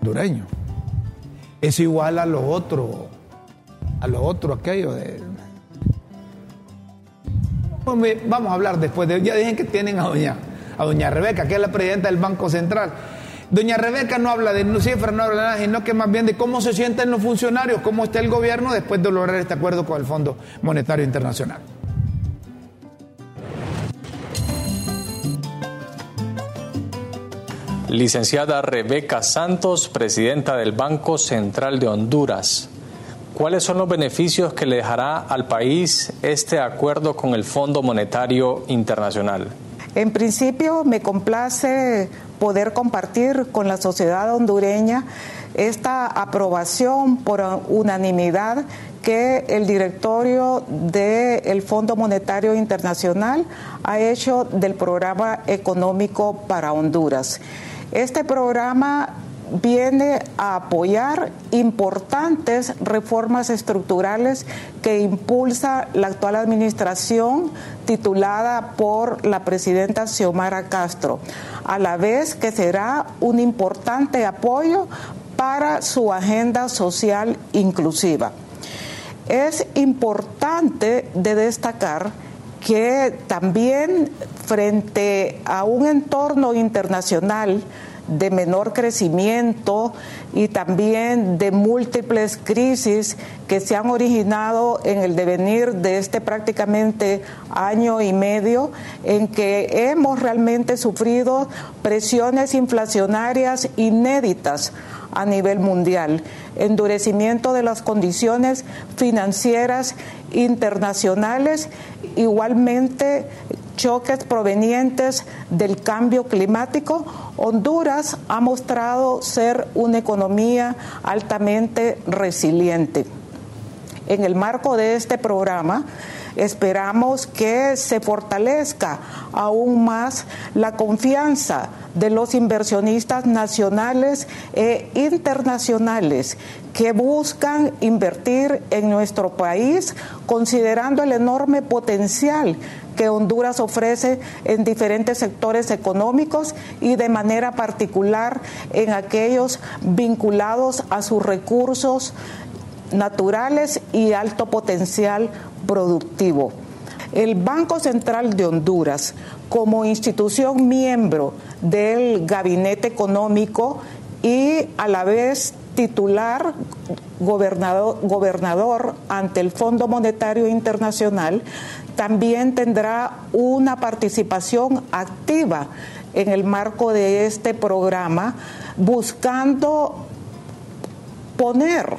hondureño. 0.00 0.46
Es 1.60 1.80
igual 1.80 2.18
a 2.18 2.26
lo 2.26 2.46
otro, 2.48 3.08
a 4.00 4.06
lo 4.06 4.22
otro 4.22 4.54
aquello 4.54 4.92
de... 4.92 5.20
Pues 7.84 8.28
vamos 8.28 8.50
a 8.50 8.54
hablar 8.54 8.78
después 8.78 9.08
de... 9.08 9.22
Ya 9.22 9.34
dicen 9.34 9.56
que 9.56 9.64
tienen 9.64 9.98
a 9.98 10.04
doña, 10.04 10.36
a 10.76 10.84
doña 10.84 11.10
Rebeca, 11.10 11.46
que 11.46 11.54
es 11.54 11.60
la 11.60 11.72
presidenta 11.72 12.08
del 12.08 12.18
Banco 12.18 12.50
Central. 12.50 12.92
Doña 13.50 13.78
Rebeca 13.78 14.18
no 14.18 14.28
habla 14.28 14.52
de 14.52 14.64
cifras, 14.80 15.14
no 15.14 15.22
habla 15.22 15.36
de 15.36 15.48
nada, 15.48 15.58
sino 15.58 15.84
que 15.84 15.94
más 15.94 16.10
bien 16.10 16.26
de 16.26 16.36
cómo 16.36 16.60
se 16.60 16.74
sienten 16.74 17.10
los 17.10 17.22
funcionarios, 17.22 17.80
cómo 17.80 18.04
está 18.04 18.20
el 18.20 18.28
gobierno 18.28 18.72
después 18.72 19.02
de 19.02 19.10
lograr 19.10 19.36
este 19.36 19.54
acuerdo 19.54 19.86
con 19.86 19.98
el 19.98 20.06
Fondo 20.06 20.36
Monetario 20.60 21.04
Internacional. 21.04 21.60
Licenciada 27.88 28.60
Rebeca 28.60 29.22
Santos, 29.22 29.88
presidenta 29.88 30.58
del 30.58 30.72
Banco 30.72 31.16
Central 31.16 31.78
de 31.78 31.88
Honduras. 31.88 32.68
¿Cuáles 33.38 33.62
son 33.62 33.78
los 33.78 33.88
beneficios 33.88 34.52
que 34.52 34.66
le 34.66 34.74
dejará 34.74 35.18
al 35.18 35.46
país 35.46 36.12
este 36.22 36.58
acuerdo 36.58 37.14
con 37.14 37.34
el 37.34 37.44
Fondo 37.44 37.84
Monetario 37.84 38.64
Internacional? 38.66 39.46
En 39.94 40.10
principio, 40.10 40.82
me 40.82 41.00
complace 41.00 42.10
poder 42.40 42.72
compartir 42.72 43.46
con 43.52 43.68
la 43.68 43.76
sociedad 43.76 44.34
hondureña 44.34 45.04
esta 45.54 46.08
aprobación 46.08 47.18
por 47.18 47.62
unanimidad 47.68 48.64
que 49.02 49.44
el 49.48 49.68
directorio 49.68 50.64
del 50.68 51.62
Fondo 51.62 51.94
Monetario 51.94 52.56
Internacional 52.56 53.44
ha 53.84 54.00
hecho 54.00 54.48
del 54.50 54.74
programa 54.74 55.44
económico 55.46 56.42
para 56.48 56.72
Honduras. 56.72 57.40
Este 57.92 58.24
programa 58.24 59.27
viene 59.50 60.22
a 60.36 60.56
apoyar 60.56 61.32
importantes 61.50 62.74
reformas 62.80 63.50
estructurales 63.50 64.46
que 64.82 65.00
impulsa 65.00 65.88
la 65.94 66.08
actual 66.08 66.36
administración 66.36 67.50
titulada 67.86 68.72
por 68.76 69.24
la 69.26 69.44
presidenta 69.44 70.06
Xiomara 70.06 70.68
Castro, 70.68 71.18
a 71.64 71.78
la 71.78 71.96
vez 71.96 72.34
que 72.34 72.52
será 72.52 73.06
un 73.20 73.38
importante 73.38 74.24
apoyo 74.26 74.88
para 75.36 75.82
su 75.82 76.12
agenda 76.12 76.68
social 76.68 77.36
inclusiva. 77.52 78.32
Es 79.28 79.66
importante 79.74 81.08
de 81.14 81.34
destacar 81.34 82.12
que 82.60 83.18
también 83.26 84.10
frente 84.46 85.40
a 85.44 85.64
un 85.64 85.86
entorno 85.86 86.54
internacional 86.54 87.62
de 88.08 88.30
menor 88.30 88.72
crecimiento 88.72 89.92
y 90.34 90.48
también 90.48 91.38
de 91.38 91.50
múltiples 91.50 92.38
crisis 92.42 93.16
que 93.46 93.60
se 93.60 93.76
han 93.76 93.90
originado 93.90 94.80
en 94.84 94.98
el 94.98 95.14
devenir 95.14 95.74
de 95.76 95.98
este 95.98 96.20
prácticamente 96.20 97.22
año 97.50 98.00
y 98.00 98.12
medio 98.12 98.72
en 99.04 99.28
que 99.28 99.90
hemos 99.90 100.20
realmente 100.20 100.76
sufrido 100.76 101.48
presiones 101.82 102.54
inflacionarias 102.54 103.68
inéditas 103.76 104.72
a 105.18 105.26
nivel 105.26 105.58
mundial, 105.58 106.22
endurecimiento 106.54 107.52
de 107.52 107.64
las 107.64 107.82
condiciones 107.82 108.64
financieras 108.96 109.96
internacionales, 110.30 111.70
igualmente 112.14 113.26
choques 113.74 114.22
provenientes 114.22 115.24
del 115.50 115.80
cambio 115.80 116.24
climático, 116.24 117.04
Honduras 117.36 118.16
ha 118.28 118.40
mostrado 118.40 119.20
ser 119.20 119.66
una 119.74 119.98
economía 119.98 120.76
altamente 121.02 121.98
resiliente. 122.06 123.04
En 124.06 124.22
el 124.22 124.36
marco 124.36 124.76
de 124.76 124.94
este 124.94 125.18
programa, 125.18 125.84
esperamos 126.38 127.26
que 127.26 127.76
se 127.76 128.00
fortalezca 128.00 128.98
aún 129.32 129.84
más 129.84 130.24
la 130.54 130.76
confianza 130.76 131.68
de 131.94 132.10
los 132.10 132.34
inversionistas 132.34 133.26
nacionales 133.26 134.28
e 134.54 134.90
internacionales 134.94 136.36
que 136.72 136.92
buscan 136.92 137.72
invertir 137.80 138.62
en 138.70 138.88
nuestro 138.88 139.30
país 139.30 139.96
considerando 140.26 141.02
el 141.02 141.12
enorme 141.12 141.62
potencial 141.62 142.56
que 142.98 143.08
Honduras 143.08 143.60
ofrece 143.60 144.20
en 144.44 144.64
diferentes 144.64 145.18
sectores 145.18 145.70
económicos 145.70 146.54
y 146.80 146.96
de 146.96 147.08
manera 147.08 147.52
particular 147.52 148.40
en 148.72 148.90
aquellos 148.90 149.60
vinculados 149.80 150.82
a 150.90 151.02
sus 151.02 151.22
recursos 151.22 152.12
naturales 152.92 153.80
y 153.92 154.12
alto 154.12 154.46
potencial 154.46 155.30
productivo. 155.66 156.52
El 157.12 157.36
Banco 157.36 157.80
Central 157.80 158.36
de 158.36 158.46
Honduras, 158.46 159.14
como 159.48 159.84
institución 159.84 160.68
miembro 160.68 161.32
del 161.62 162.26
Gabinete 162.26 162.88
Económico 162.88 163.78
y 164.22 164.68
a 164.76 164.88
la 164.88 165.04
vez 165.04 165.54
titular 165.74 166.54
gobernador, 167.20 167.98
gobernador 168.02 168.94
ante 169.08 169.40
el 169.40 169.50
Fondo 169.50 169.88
Monetario 169.88 170.48
Internacional, 170.48 171.42
también 171.96 172.54
tendrá 172.54 173.20
una 173.32 173.76
participación 173.76 174.84
activa 174.92 175.68
en 176.14 176.28
el 176.28 176.44
marco 176.44 176.92
de 176.92 177.26
este 177.26 177.54
programa, 177.54 178.34
buscando 178.76 180.06
poner 181.36 181.96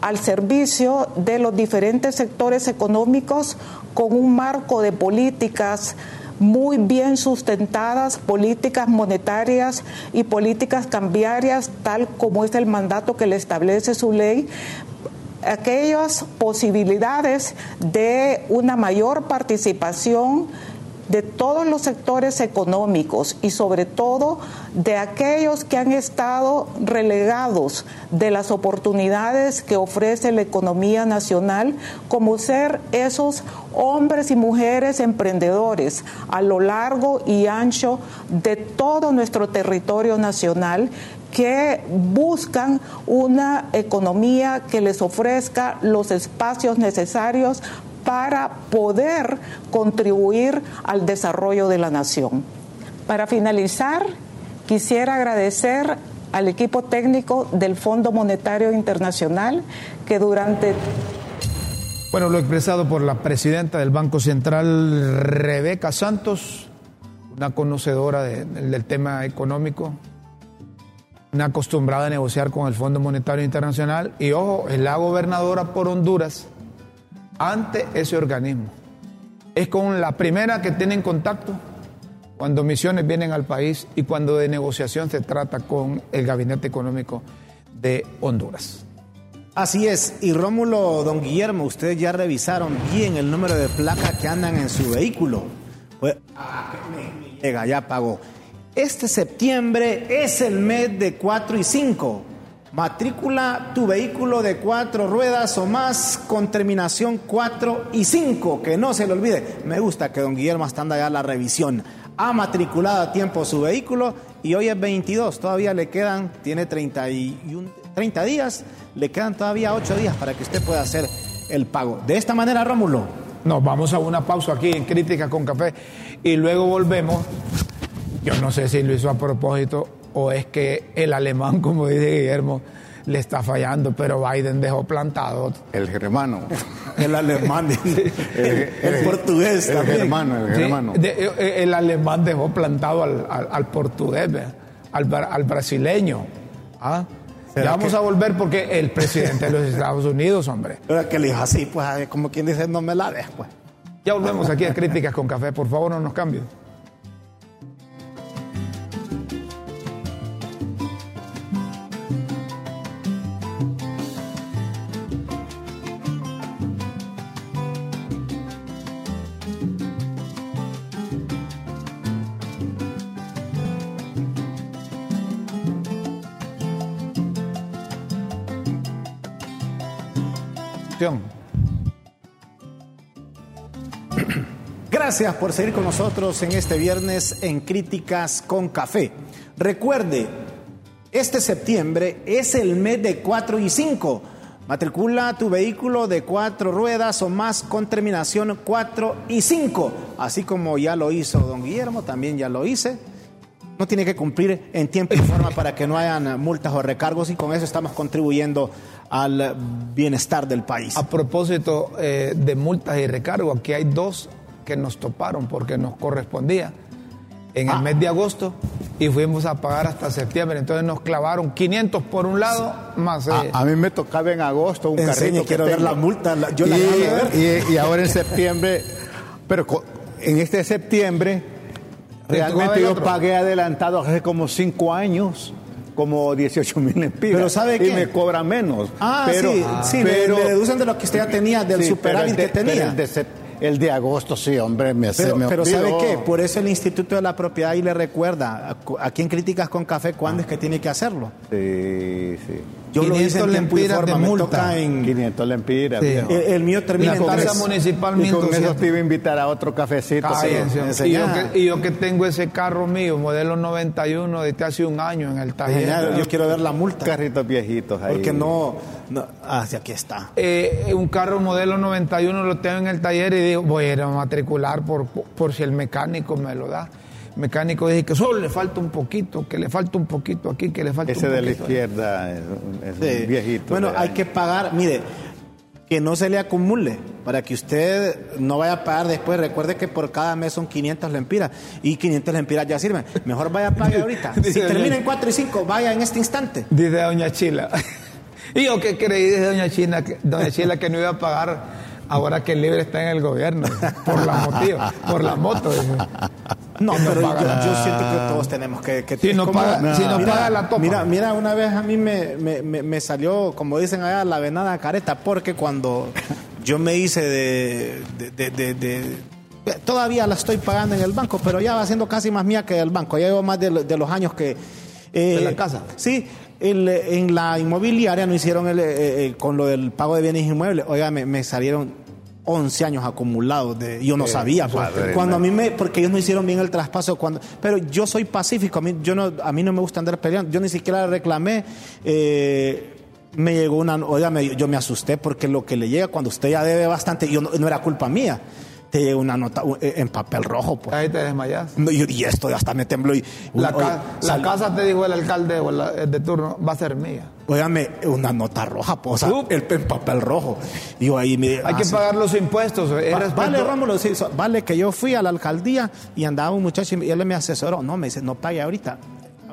al 0.00 0.18
servicio 0.18 1.08
de 1.16 1.38
los 1.38 1.54
diferentes 1.56 2.14
sectores 2.14 2.68
económicos 2.68 3.56
con 3.94 4.12
un 4.12 4.34
marco 4.34 4.82
de 4.82 4.92
políticas 4.92 5.96
muy 6.38 6.76
bien 6.76 7.16
sustentadas, 7.16 8.18
políticas 8.18 8.88
monetarias 8.88 9.84
y 10.12 10.24
políticas 10.24 10.86
cambiarias, 10.86 11.70
tal 11.82 12.08
como 12.08 12.44
es 12.44 12.54
el 12.54 12.66
mandato 12.66 13.16
que 13.16 13.26
le 13.26 13.36
establece 13.36 13.94
su 13.94 14.12
ley, 14.12 14.48
aquellas 15.42 16.24
posibilidades 16.38 17.54
de 17.80 18.44
una 18.48 18.76
mayor 18.76 19.24
participación 19.24 20.48
de 21.08 21.22
todos 21.22 21.66
los 21.66 21.82
sectores 21.82 22.40
económicos 22.40 23.36
y 23.42 23.50
sobre 23.50 23.84
todo 23.84 24.38
de 24.74 24.96
aquellos 24.96 25.64
que 25.64 25.76
han 25.76 25.92
estado 25.92 26.68
relegados 26.82 27.84
de 28.10 28.30
las 28.30 28.50
oportunidades 28.50 29.62
que 29.62 29.76
ofrece 29.76 30.32
la 30.32 30.42
economía 30.42 31.06
nacional, 31.06 31.76
como 32.08 32.38
ser 32.38 32.80
esos 32.92 33.42
hombres 33.74 34.30
y 34.30 34.36
mujeres 34.36 35.00
emprendedores 35.00 36.04
a 36.28 36.42
lo 36.42 36.60
largo 36.60 37.22
y 37.26 37.46
ancho 37.46 37.98
de 38.28 38.56
todo 38.56 39.12
nuestro 39.12 39.48
territorio 39.48 40.18
nacional 40.18 40.90
que 41.32 41.82
buscan 41.90 42.80
una 43.06 43.66
economía 43.72 44.62
que 44.70 44.80
les 44.80 45.02
ofrezca 45.02 45.78
los 45.82 46.10
espacios 46.10 46.78
necesarios 46.78 47.62
para 48.06 48.48
poder 48.70 49.38
contribuir 49.70 50.62
al 50.84 51.04
desarrollo 51.04 51.68
de 51.68 51.76
la 51.76 51.90
nación. 51.90 52.44
Para 53.06 53.26
finalizar, 53.26 54.06
quisiera 54.66 55.16
agradecer 55.16 55.98
al 56.32 56.48
equipo 56.48 56.84
técnico 56.84 57.48
del 57.52 57.76
Fondo 57.76 58.12
Monetario 58.12 58.72
Internacional 58.72 59.62
que 60.06 60.18
durante... 60.18 60.72
Bueno, 62.12 62.28
lo 62.28 62.38
expresado 62.38 62.88
por 62.88 63.02
la 63.02 63.16
presidenta 63.22 63.78
del 63.78 63.90
Banco 63.90 64.20
Central, 64.20 65.20
Rebeca 65.20 65.90
Santos, 65.92 66.68
una 67.36 67.50
conocedora 67.50 68.22
del 68.22 68.84
tema 68.84 69.24
económico, 69.24 69.92
una 71.32 71.46
acostumbrada 71.46 72.06
a 72.06 72.10
negociar 72.10 72.50
con 72.50 72.68
el 72.68 72.74
Fondo 72.74 73.00
Monetario 73.00 73.44
Internacional 73.44 74.14
y 74.20 74.30
ojo, 74.32 74.68
es 74.70 74.78
la 74.78 74.96
gobernadora 74.96 75.74
por 75.74 75.88
Honduras 75.88 76.46
ante 77.38 77.86
ese 77.94 78.16
organismo. 78.16 78.66
Es 79.54 79.68
con 79.68 80.00
la 80.00 80.12
primera 80.12 80.60
que 80.60 80.72
tienen 80.72 81.02
contacto 81.02 81.54
cuando 82.36 82.62
misiones 82.62 83.06
vienen 83.06 83.32
al 83.32 83.44
país 83.44 83.86
y 83.94 84.02
cuando 84.02 84.36
de 84.36 84.48
negociación 84.48 85.10
se 85.10 85.20
trata 85.20 85.60
con 85.60 86.02
el 86.12 86.26
Gabinete 86.26 86.68
Económico 86.68 87.22
de 87.80 88.04
Honduras. 88.20 88.84
Así 89.54 89.86
es, 89.86 90.16
y 90.20 90.34
Rómulo, 90.34 91.02
don 91.02 91.22
Guillermo, 91.22 91.64
ustedes 91.64 91.98
ya 91.98 92.12
revisaron 92.12 92.76
bien 92.92 93.16
el 93.16 93.30
número 93.30 93.54
de 93.54 93.68
placas 93.70 94.18
que 94.18 94.28
andan 94.28 94.56
en 94.56 94.68
su 94.68 94.90
vehículo. 94.90 95.44
Pues, 95.98 96.16
ah, 96.36 96.74
llega, 97.40 97.64
ya 97.64 97.88
pagó. 97.88 98.20
Este 98.74 99.08
septiembre 99.08 100.22
es 100.22 100.42
el 100.42 100.58
mes 100.58 100.98
de 100.98 101.14
4 101.14 101.56
y 101.56 101.64
5 101.64 102.22
Matrícula 102.76 103.70
tu 103.74 103.86
vehículo 103.86 104.42
de 104.42 104.58
cuatro 104.58 105.06
ruedas 105.06 105.56
o 105.56 105.64
más 105.64 106.20
con 106.26 106.50
terminación 106.50 107.18
4 107.26 107.84
y 107.94 108.04
5, 108.04 108.60
que 108.60 108.76
no 108.76 108.92
se 108.92 109.06
le 109.06 109.14
olvide. 109.14 109.60
Me 109.64 109.80
gusta 109.80 110.12
que 110.12 110.20
don 110.20 110.36
Guillermo 110.36 110.66
está 110.66 110.86
ya 110.86 111.08
la 111.08 111.22
revisión. 111.22 111.82
Ha 112.18 112.34
matriculado 112.34 113.00
a 113.00 113.12
tiempo 113.12 113.46
su 113.46 113.62
vehículo 113.62 114.14
y 114.42 114.54
hoy 114.56 114.68
es 114.68 114.78
22, 114.78 115.40
todavía 115.40 115.72
le 115.72 115.88
quedan, 115.88 116.30
tiene 116.42 116.66
31, 116.66 117.70
30 117.94 118.24
días, 118.24 118.64
le 118.94 119.10
quedan 119.10 119.34
todavía 119.34 119.72
8 119.72 119.96
días 119.96 120.14
para 120.16 120.34
que 120.34 120.42
usted 120.42 120.62
pueda 120.62 120.82
hacer 120.82 121.08
el 121.48 121.64
pago. 121.64 122.02
De 122.06 122.18
esta 122.18 122.34
manera, 122.34 122.62
Rómulo. 122.62 123.04
Nos 123.46 123.64
vamos 123.64 123.94
a 123.94 123.98
una 123.98 124.20
pausa 124.20 124.52
aquí 124.52 124.72
en 124.72 124.84
Crítica 124.84 125.30
con 125.30 125.46
Café 125.46 125.72
y 126.22 126.36
luego 126.36 126.66
volvemos. 126.66 127.24
Yo 128.22 128.34
no 128.42 128.52
sé 128.52 128.68
si 128.68 128.82
lo 128.82 128.92
hizo 128.92 129.08
a 129.08 129.14
propósito 129.14 129.88
o 130.18 130.32
es 130.32 130.46
que 130.46 130.90
el 130.94 131.12
alemán, 131.12 131.60
como 131.60 131.86
dice 131.86 132.10
Guillermo, 132.10 132.62
le 133.04 133.20
está 133.20 133.42
fallando, 133.42 133.92
pero 133.92 134.24
Biden 134.28 134.60
dejó 134.60 134.82
plantado. 134.84 135.52
El 135.72 135.88
germano. 135.88 136.40
el 136.98 137.14
alemán. 137.14 137.68
el, 138.34 139.04
portugués. 139.04 139.68
El 139.68 139.84
germano, 139.84 140.46
el 140.46 140.54
germano. 140.54 140.94
Eh, 140.96 141.30
eh, 141.38 141.54
el 141.58 141.72
alemán 141.72 142.24
dejó 142.24 142.48
plantado 142.48 143.04
al, 143.04 143.66
portugués, 143.66 144.28
al, 144.90 145.44
brasileño. 145.44 146.26
¿Ah? 146.80 147.04
Ya 147.54 147.70
vamos 147.70 147.94
a 147.94 148.00
volver 148.00 148.36
porque 148.36 148.78
el 148.78 148.90
presidente 148.90 149.46
de 149.46 149.52
los 149.52 149.62
Estados 149.72 150.04
Unidos, 150.04 150.48
hombre. 150.48 150.78
Pero 150.86 151.08
que 151.08 151.18
le 151.18 151.28
dijo 151.28 151.42
así, 151.42 151.66
pues, 151.66 152.08
como 152.08 152.30
quien 152.30 152.46
dice, 152.46 152.66
no 152.66 152.80
me 152.80 152.94
la 152.94 153.12
des, 153.12 153.26
pues. 153.36 153.48
Ya 154.04 154.14
volvemos 154.14 154.48
aquí 154.50 154.64
a 154.64 154.74
Críticas 154.74 155.12
con 155.12 155.28
Café. 155.28 155.52
Por 155.52 155.68
favor, 155.68 155.90
no 155.92 156.00
nos 156.00 156.12
cambien. 156.12 156.44
Gracias 184.98 185.34
por 185.34 185.52
seguir 185.52 185.74
con 185.74 185.84
nosotros 185.84 186.42
en 186.42 186.52
este 186.52 186.78
viernes 186.78 187.42
en 187.42 187.60
Críticas 187.60 188.40
con 188.40 188.70
Café. 188.70 189.12
Recuerde, 189.58 190.26
este 191.12 191.42
septiembre 191.42 192.22
es 192.24 192.54
el 192.54 192.76
mes 192.76 193.02
de 193.02 193.18
4 193.18 193.58
y 193.58 193.68
5. 193.68 194.22
Matricula 194.66 195.36
tu 195.36 195.50
vehículo 195.50 196.08
de 196.08 196.22
cuatro 196.22 196.72
ruedas 196.72 197.20
o 197.20 197.28
más 197.28 197.62
con 197.62 197.88
terminación 197.88 198.58
4 198.64 199.16
y 199.28 199.42
5. 199.42 199.92
Así 200.16 200.44
como 200.44 200.78
ya 200.78 200.96
lo 200.96 201.12
hizo 201.12 201.40
don 201.40 201.62
Guillermo, 201.62 202.00
también 202.00 202.38
ya 202.38 202.48
lo 202.48 202.64
hice. 202.64 202.98
No 203.78 203.86
tiene 203.86 204.06
que 204.06 204.16
cumplir 204.16 204.70
en 204.72 204.88
tiempo 204.88 205.12
y 205.12 205.18
forma 205.18 205.50
para 205.50 205.74
que 205.74 205.86
no 205.86 205.98
hayan 205.98 206.40
multas 206.40 206.72
o 206.72 206.80
recargos 206.80 207.28
y 207.28 207.36
con 207.36 207.52
eso 207.52 207.66
estamos 207.66 207.92
contribuyendo 207.92 208.70
al 209.10 209.54
bienestar 209.94 210.48
del 210.48 210.62
país. 210.62 210.96
A 210.96 211.06
propósito 211.06 211.92
eh, 211.98 212.32
de 212.34 212.56
multas 212.56 212.98
y 212.98 213.06
recargos, 213.06 213.58
aquí 213.58 213.74
hay 213.74 213.84
dos 213.84 214.30
que 214.66 214.76
nos 214.76 214.98
toparon 214.98 215.46
porque 215.46 215.78
nos 215.78 215.96
correspondía 215.96 216.72
en 217.54 217.68
el 217.70 217.74
Ah. 217.76 217.80
mes 217.80 217.98
de 217.98 218.06
agosto 218.08 218.52
y 218.98 219.08
fuimos 219.08 219.46
a 219.46 219.54
pagar 219.54 219.86
hasta 219.86 220.10
septiembre. 220.10 220.58
Entonces 220.58 220.84
nos 220.84 221.00
clavaron 221.00 221.52
500 221.52 222.02
por 222.02 222.26
un 222.26 222.38
lado, 222.38 222.74
más... 222.96 223.26
A, 223.28 223.46
eh, 223.46 223.50
a 223.54 223.64
mí 223.64 223.74
me 223.76 223.90
tocaba 223.90 224.30
en 224.32 224.42
agosto 224.42 224.90
un 224.90 224.96
carrito. 224.98 225.40
que 225.40 225.46
quiero 225.46 225.64
ver 225.64 225.80
la 225.80 225.94
multa, 225.94 226.36
la- 226.36 226.50
yo 226.54 226.66
la 226.66 226.76
y, 226.76 226.80
de 226.82 226.88
ver. 226.98 227.64
y- 227.70 227.72
y 227.72 227.76
ahora 227.78 228.02
en 228.02 228.10
septiembre, 228.10 228.82
pero 229.48 229.64
en 230.20 230.38
este 230.38 230.62
septiembre, 230.64 231.42
¿Te 232.26 232.34
tocaba 232.38 232.48
realmente 232.56 232.80
yo 232.82 232.90
otro? 232.92 233.04
pagué 233.04 233.36
adelantado 233.36 234.00
hace 234.00 234.20
como 234.20 234.48
cinco 234.48 234.92
años, 234.92 235.54
como 235.94 236.34
18 236.34 236.78
mil 236.80 237.02
empiras. 237.02 237.36
Pero 237.38 237.48
¿sabe 237.48 237.76
Y 237.76 237.78
qué? 237.78 237.94
me 237.94 238.08
cobran 238.10 238.46
menos. 238.46 238.90
Ah, 239.00 239.22
pero, 239.26 239.50
sí, 239.52 239.64
sí, 239.84 240.00
pero- 240.02 240.36
le, 240.36 240.44
deducen 240.44 240.76
de 240.76 240.84
lo 240.84 240.98
que 240.98 241.04
usted 241.06 241.20
ya 241.20 241.26
tenía, 241.28 241.64
del 241.64 241.82
sí, 241.82 241.88
superávit 241.88 242.34
pero 242.34 242.42
el 242.44 242.52
que 242.52 242.58
de- 242.58 242.64
tenía. 242.64 242.74
pero 242.74 242.90
el, 242.90 242.96
de, 242.96 243.04
sep- 243.06 243.26
el 243.60 243.78
de 243.78 243.90
agosto, 243.90 244.36
sí, 244.36 244.58
hombre, 244.58 244.94
me, 244.94 245.12
se 245.12 245.24
Pero, 245.24 245.36
me 245.36 245.48
pero 245.48 245.64
¿sabe 245.64 245.94
qué? 246.00 246.18
Por 246.18 246.40
eso 246.40 246.60
el 246.60 246.68
Instituto 246.68 247.14
de 247.14 247.22
la 247.22 247.34
Propiedad 247.36 247.72
ahí 247.72 247.82
le 247.82 247.94
recuerda 247.94 248.70
a, 248.70 249.06
a 249.06 249.10
quien 249.10 249.28
críticas 249.28 249.68
con 249.68 249.84
café 249.84 250.12
cuándo 250.12 250.42
es 250.42 250.46
que 250.46 250.56
tiene 250.56 250.80
que 250.80 250.88
hacerlo. 250.88 251.32
Sí, 251.50 252.36
sí. 252.46 252.60
Yo 252.92 253.02
lo 253.02 253.14
hice 253.16 253.40
500 253.40 253.44
en 253.44 253.50
tiempo 253.50 253.78
y 253.78 253.80
lempiras 253.82 254.06
de 254.06 254.14
multa. 254.14 254.78
en... 254.78 255.04
500 255.04 255.48
lempiras. 255.48 256.00
Sí. 256.02 256.08
El, 256.08 256.30
el 256.30 256.62
mío 256.62 256.84
termina 256.84 257.14
la 257.14 257.18
en 257.18 257.26
tasa 257.26 257.54
municipal 257.54 258.14
Y 258.14 258.30
con 258.30 258.40
eso 258.40 258.40
1200. 258.40 258.76
te 258.76 258.86
iba 258.86 258.96
a 258.96 259.00
invitar 259.00 259.38
a 259.38 259.48
otro 259.48 259.74
cafecito. 259.74 260.28
Pero- 260.40 261.06
y, 261.06 261.10
yo 261.12 261.26
que, 261.32 261.58
y 261.58 261.64
yo 261.66 261.82
que 261.82 261.90
tengo 261.90 262.26
ese 262.26 262.48
carro 262.48 262.86
mío, 262.86 263.18
modelo 263.18 263.56
91, 263.56 264.42
desde 264.42 264.64
hace 264.64 264.84
un 264.86 265.00
año 265.00 265.30
en 265.30 265.38
el 265.38 265.54
taller. 265.54 265.80
Genial, 265.80 266.16
yo 266.16 266.26
quiero 266.26 266.48
ver 266.48 266.60
la 266.60 266.72
multa. 266.72 267.04
Carritos 267.04 267.46
viejitos 267.46 268.00
ahí. 268.02 268.14
Porque 268.14 268.32
no... 268.32 268.76
no 269.10 269.26
ah, 269.44 269.64
sí, 269.68 269.76
aquí 269.76 269.92
está. 269.92 270.30
Eh, 270.36 270.92
un 270.94 271.08
carro 271.08 271.40
modelo 271.40 271.78
91 271.78 272.44
lo 272.44 272.58
tengo 272.58 272.78
en 272.78 272.86
el 272.86 273.00
taller 273.00 273.32
y 273.34 273.40
digo, 273.40 273.62
voy 273.62 273.86
a 273.86 273.92
ir 273.92 274.02
a 274.02 274.08
matricular 274.08 274.82
por, 274.84 275.06
por 275.06 275.52
si 275.52 275.62
el 275.62 275.72
mecánico 275.72 276.36
me 276.36 276.54
lo 276.54 276.68
da. 276.68 276.88
Mecánico 277.36 277.88
dice 277.88 278.04
que 278.04 278.14
solo 278.14 278.38
le 278.40 278.48
falta 278.48 278.80
un 278.80 278.90
poquito, 278.90 279.46
que 279.48 279.58
le 279.58 279.68
falta 279.68 279.98
un 279.98 280.06
poquito 280.06 280.50
aquí, 280.50 280.70
que 280.70 280.82
le 280.82 280.92
falta 280.92 281.12
Ese 281.12 281.26
un 281.26 281.32
de 281.34 281.42
la 281.42 281.46
poquito. 281.48 281.62
izquierda 281.64 282.30
es, 282.32 282.40
un- 282.40 282.80
es 282.88 282.94
Sí. 283.16 283.22
un 283.22 283.28
viejito. 283.28 283.64
Bueno, 283.68 283.92
hay 283.96 284.08
que 284.10 284.24
pagar, 284.24 284.72
mire, 284.72 285.00
que 285.88 286.00
no 286.00 286.16
se 286.16 286.28
le 286.30 286.38
acumule, 286.38 286.98
para 287.24 287.42
que 287.42 287.54
usted 287.54 288.38
no 288.40 288.58
vaya 288.58 288.72
a 288.72 288.84
pagar 288.84 289.06
después. 289.06 289.38
Recuerde 289.38 289.76
que 289.76 289.86
por 289.86 290.10
cada 290.10 290.34
mes 290.34 290.52
son 290.52 290.66
500 290.66 291.12
lempiras 291.12 291.50
y 291.82 291.96
500 291.96 292.34
lempiras 292.34 292.66
ya 292.66 292.78
sirven. 292.78 293.04
Mejor 293.24 293.52
vaya 293.52 293.68
a 293.68 293.74
pagar 293.74 294.00
ahorita. 294.00 294.34
Si 294.42 294.52
termina 294.54 294.96
en 294.96 295.04
4 295.04 295.28
y 295.28 295.32
5, 295.32 295.64
vaya 295.64 295.92
en 295.92 296.02
este 296.02 296.18
instante. 296.18 296.66
Dice 296.70 296.90
doña 297.02 297.30
Chila. 297.30 297.68
y 298.54 298.64
yo 298.64 298.80
que 298.80 298.96
creí, 298.96 299.24
dice 299.26 299.44
doña 299.44 299.68
Chila, 299.68 300.02
que, 300.02 300.18
doña 300.24 300.50
Chila 300.50 300.76
que 300.78 300.88
no 300.90 300.98
iba 300.98 301.10
a 301.10 301.18
pagar 301.18 301.86
ahora 302.08 302.42
que 302.42 302.52
el 302.52 302.62
libre 302.62 302.80
está 302.80 303.02
en 303.02 303.08
el 303.16 303.20
gobierno, 303.20 303.68
por 304.04 304.24
la 304.26 304.32
motivo, 304.34 304.78
por 305.08 305.22
la 305.24 305.36
moto. 305.36 305.70
dice. 305.70 305.86
No, 306.80 306.92
pero 306.94 307.20
yo, 307.20 307.82
siento 307.82 307.98
que 308.10 308.16
todos 308.28 308.48
tenemos 308.48 308.80
que... 308.82 309.04
que 309.04 309.16
Si 309.16 309.32
no 309.34 309.50
paga- 309.50 309.94
si 309.96 310.02
no 310.04 310.18
paga, 310.24 310.50
la 310.50 310.68
topa. 310.68 310.80
Mira, 310.82 311.04
mira, 311.04 311.32
una 311.32 311.54
vez 311.54 311.72
a 311.72 311.82
mí 311.82 311.96
me, 311.96 312.36
me- 312.36 312.62
me- 312.62 312.82
me 312.82 313.00
salió, 313.00 313.52
como 313.54 313.78
dicen 313.78 314.02
allá, 314.02 314.24
la 314.24 314.38
venada 314.38 314.76
careta, 314.78 315.16
porque 315.16 315.54
cuando 315.54 316.08
yo 316.64 316.78
me 316.78 316.96
hice 316.96 317.22
de... 317.22 318.02
de- 318.18 318.30
de- 318.30 318.50
de- 318.50 318.74
de- 318.74 319.16
todavía 319.84 320.26
la 320.26 320.34
estoy 320.34 320.58
pagando 320.58 320.94
en 320.94 321.00
el 321.02 321.12
banco, 321.12 321.40
pero 321.42 321.60
ya 321.60 321.74
va 321.74 321.86
siendo 321.86 322.08
casi 322.08 322.30
más 322.30 322.44
mía 322.44 322.64
que 322.64 322.78
el 322.78 322.90
banco. 322.90 323.18
Ya 323.18 323.26
llevo 323.28 323.42
más 323.42 323.58
de, 323.58 323.70
lo- 323.70 323.82
de 323.84 323.96
los 323.96 324.10
años 324.10 324.32
que... 324.34 324.56
eh, 325.12 325.36
¿De 325.36 325.40
la 325.40 325.56
casa? 325.56 325.82
Sí. 325.96 326.26
el, 326.60 326.88
en 326.88 327.34
la 327.34 327.58
inmobiliaria 327.58 328.26
no 328.26 328.34
hicieron 328.34 328.68
el, 328.68 328.78
eh, 328.80 329.26
eh, 329.26 329.34
con 329.38 329.56
lo 329.56 329.66
del 329.66 329.90
pago 329.92 330.14
de 330.16 330.22
bienes 330.22 330.42
inmuebles. 330.44 330.84
Oiga, 330.88 331.10
me, 331.10 331.26
me 331.26 331.42
salieron 331.44 331.92
11 332.46 332.84
años 332.84 333.04
acumulados 333.04 333.78
de 333.78 334.04
yo 334.04 334.16
no 334.16 334.26
sabía 334.26 334.68
pues. 334.68 334.88
padre, 334.90 335.12
cuando 335.12 335.36
a 335.36 335.38
mí 335.38 335.50
me 335.50 335.72
porque 335.72 336.00
ellos 336.00 336.12
no 336.12 336.18
hicieron 336.18 336.46
bien 336.46 336.58
el 336.60 336.70
traspaso 336.70 337.16
cuando 337.16 337.40
pero 337.60 337.76
yo 337.78 338.06
soy 338.06 338.24
pacífico 338.24 338.78
a 338.78 338.82
mí 338.82 338.96
yo 339.02 339.14
no 339.14 339.32
a 339.42 339.52
mí 339.52 339.62
no 339.62 339.72
me 339.72 339.80
gusta 339.80 340.00
andar 340.00 340.18
peleando. 340.20 340.50
Yo 340.52 340.60
ni 340.60 340.68
siquiera 340.68 341.06
reclamé 341.06 341.64
eh, 342.04 342.94
me 343.36 343.54
llegó 343.54 343.76
una 343.76 343.96
oiga 343.96 344.30
me- 344.30 344.54
yo 344.56 344.68
me 344.68 344.76
asusté 344.76 345.16
porque 345.18 345.48
lo 345.48 345.64
que 345.66 345.76
le 345.76 345.88
llega 345.88 346.08
cuando 346.08 346.28
usted 346.28 346.48
ya 346.50 346.62
debe 346.64 346.86
bastante 346.86 347.28
yo 347.28 347.40
no, 347.40 347.50
no 347.58 347.66
era 347.66 347.80
culpa 347.82 348.08
mía 348.08 348.40
te 348.90 349.02
llega 349.02 349.16
una 349.16 349.36
nota 349.36 349.64
uh, 349.64 349.76
en 349.80 350.08
papel 350.08 350.44
rojo 350.44 350.76
pues 350.76 350.94
Ahí 350.96 351.08
te 351.08 351.18
desmayas. 351.18 351.76
No, 351.76 351.90
y, 351.90 352.04
y 352.08 352.24
esto 352.24 352.48
hasta 352.48 352.72
me 352.74 352.86
tembló 352.86 353.14
y 353.14 353.24
La, 353.54 353.70
oye, 353.70 353.78
ca- 353.86 354.02
la 354.22 354.28
sal- 354.28 354.42
casa, 354.42 354.74
te 354.74 354.84
dijo 354.84 355.04
el 355.04 355.12
alcalde 355.12 355.58
o 355.60 355.70
la- 355.70 355.90
el 355.90 356.10
de 356.10 356.20
turno, 356.20 356.56
va 356.66 356.72
a 356.72 356.76
ser 356.76 356.94
mía. 356.96 357.30
Óigame, 357.48 357.88
una 358.06 358.32
nota 358.32 358.64
roja, 358.64 359.00
pues, 359.00 359.22
o 359.22 359.26
sea, 359.28 359.44
el, 359.56 359.64
en 359.70 359.86
papel 359.86 360.20
rojo. 360.20 360.58
Ahí 361.16 361.36
me. 361.38 361.60
Hay 361.64 361.74
que 361.74 361.84
sí. 361.84 361.92
pagar 361.94 362.16
los 362.16 362.34
impuestos. 362.34 362.90
es 363.00 363.14
Va- 363.14 363.28
Vale, 363.28 363.62
Rómulo, 363.62 363.98
sí, 363.98 364.10
vale 364.36 364.62
que 364.62 364.76
yo 364.76 364.90
fui 364.90 365.14
a 365.14 365.22
la 365.22 365.28
alcaldía 365.30 365.90
y 366.16 366.24
andaba 366.24 366.50
un 366.50 366.62
muchacho 366.62 366.96
y 366.96 367.10
él 367.10 367.24
me 367.24 367.34
asesoró. 367.36 367.82
No, 367.82 367.96
me 367.96 368.08
dice, 368.08 368.20
no 368.22 368.34
pague 368.34 368.60
ahorita. 368.62 368.98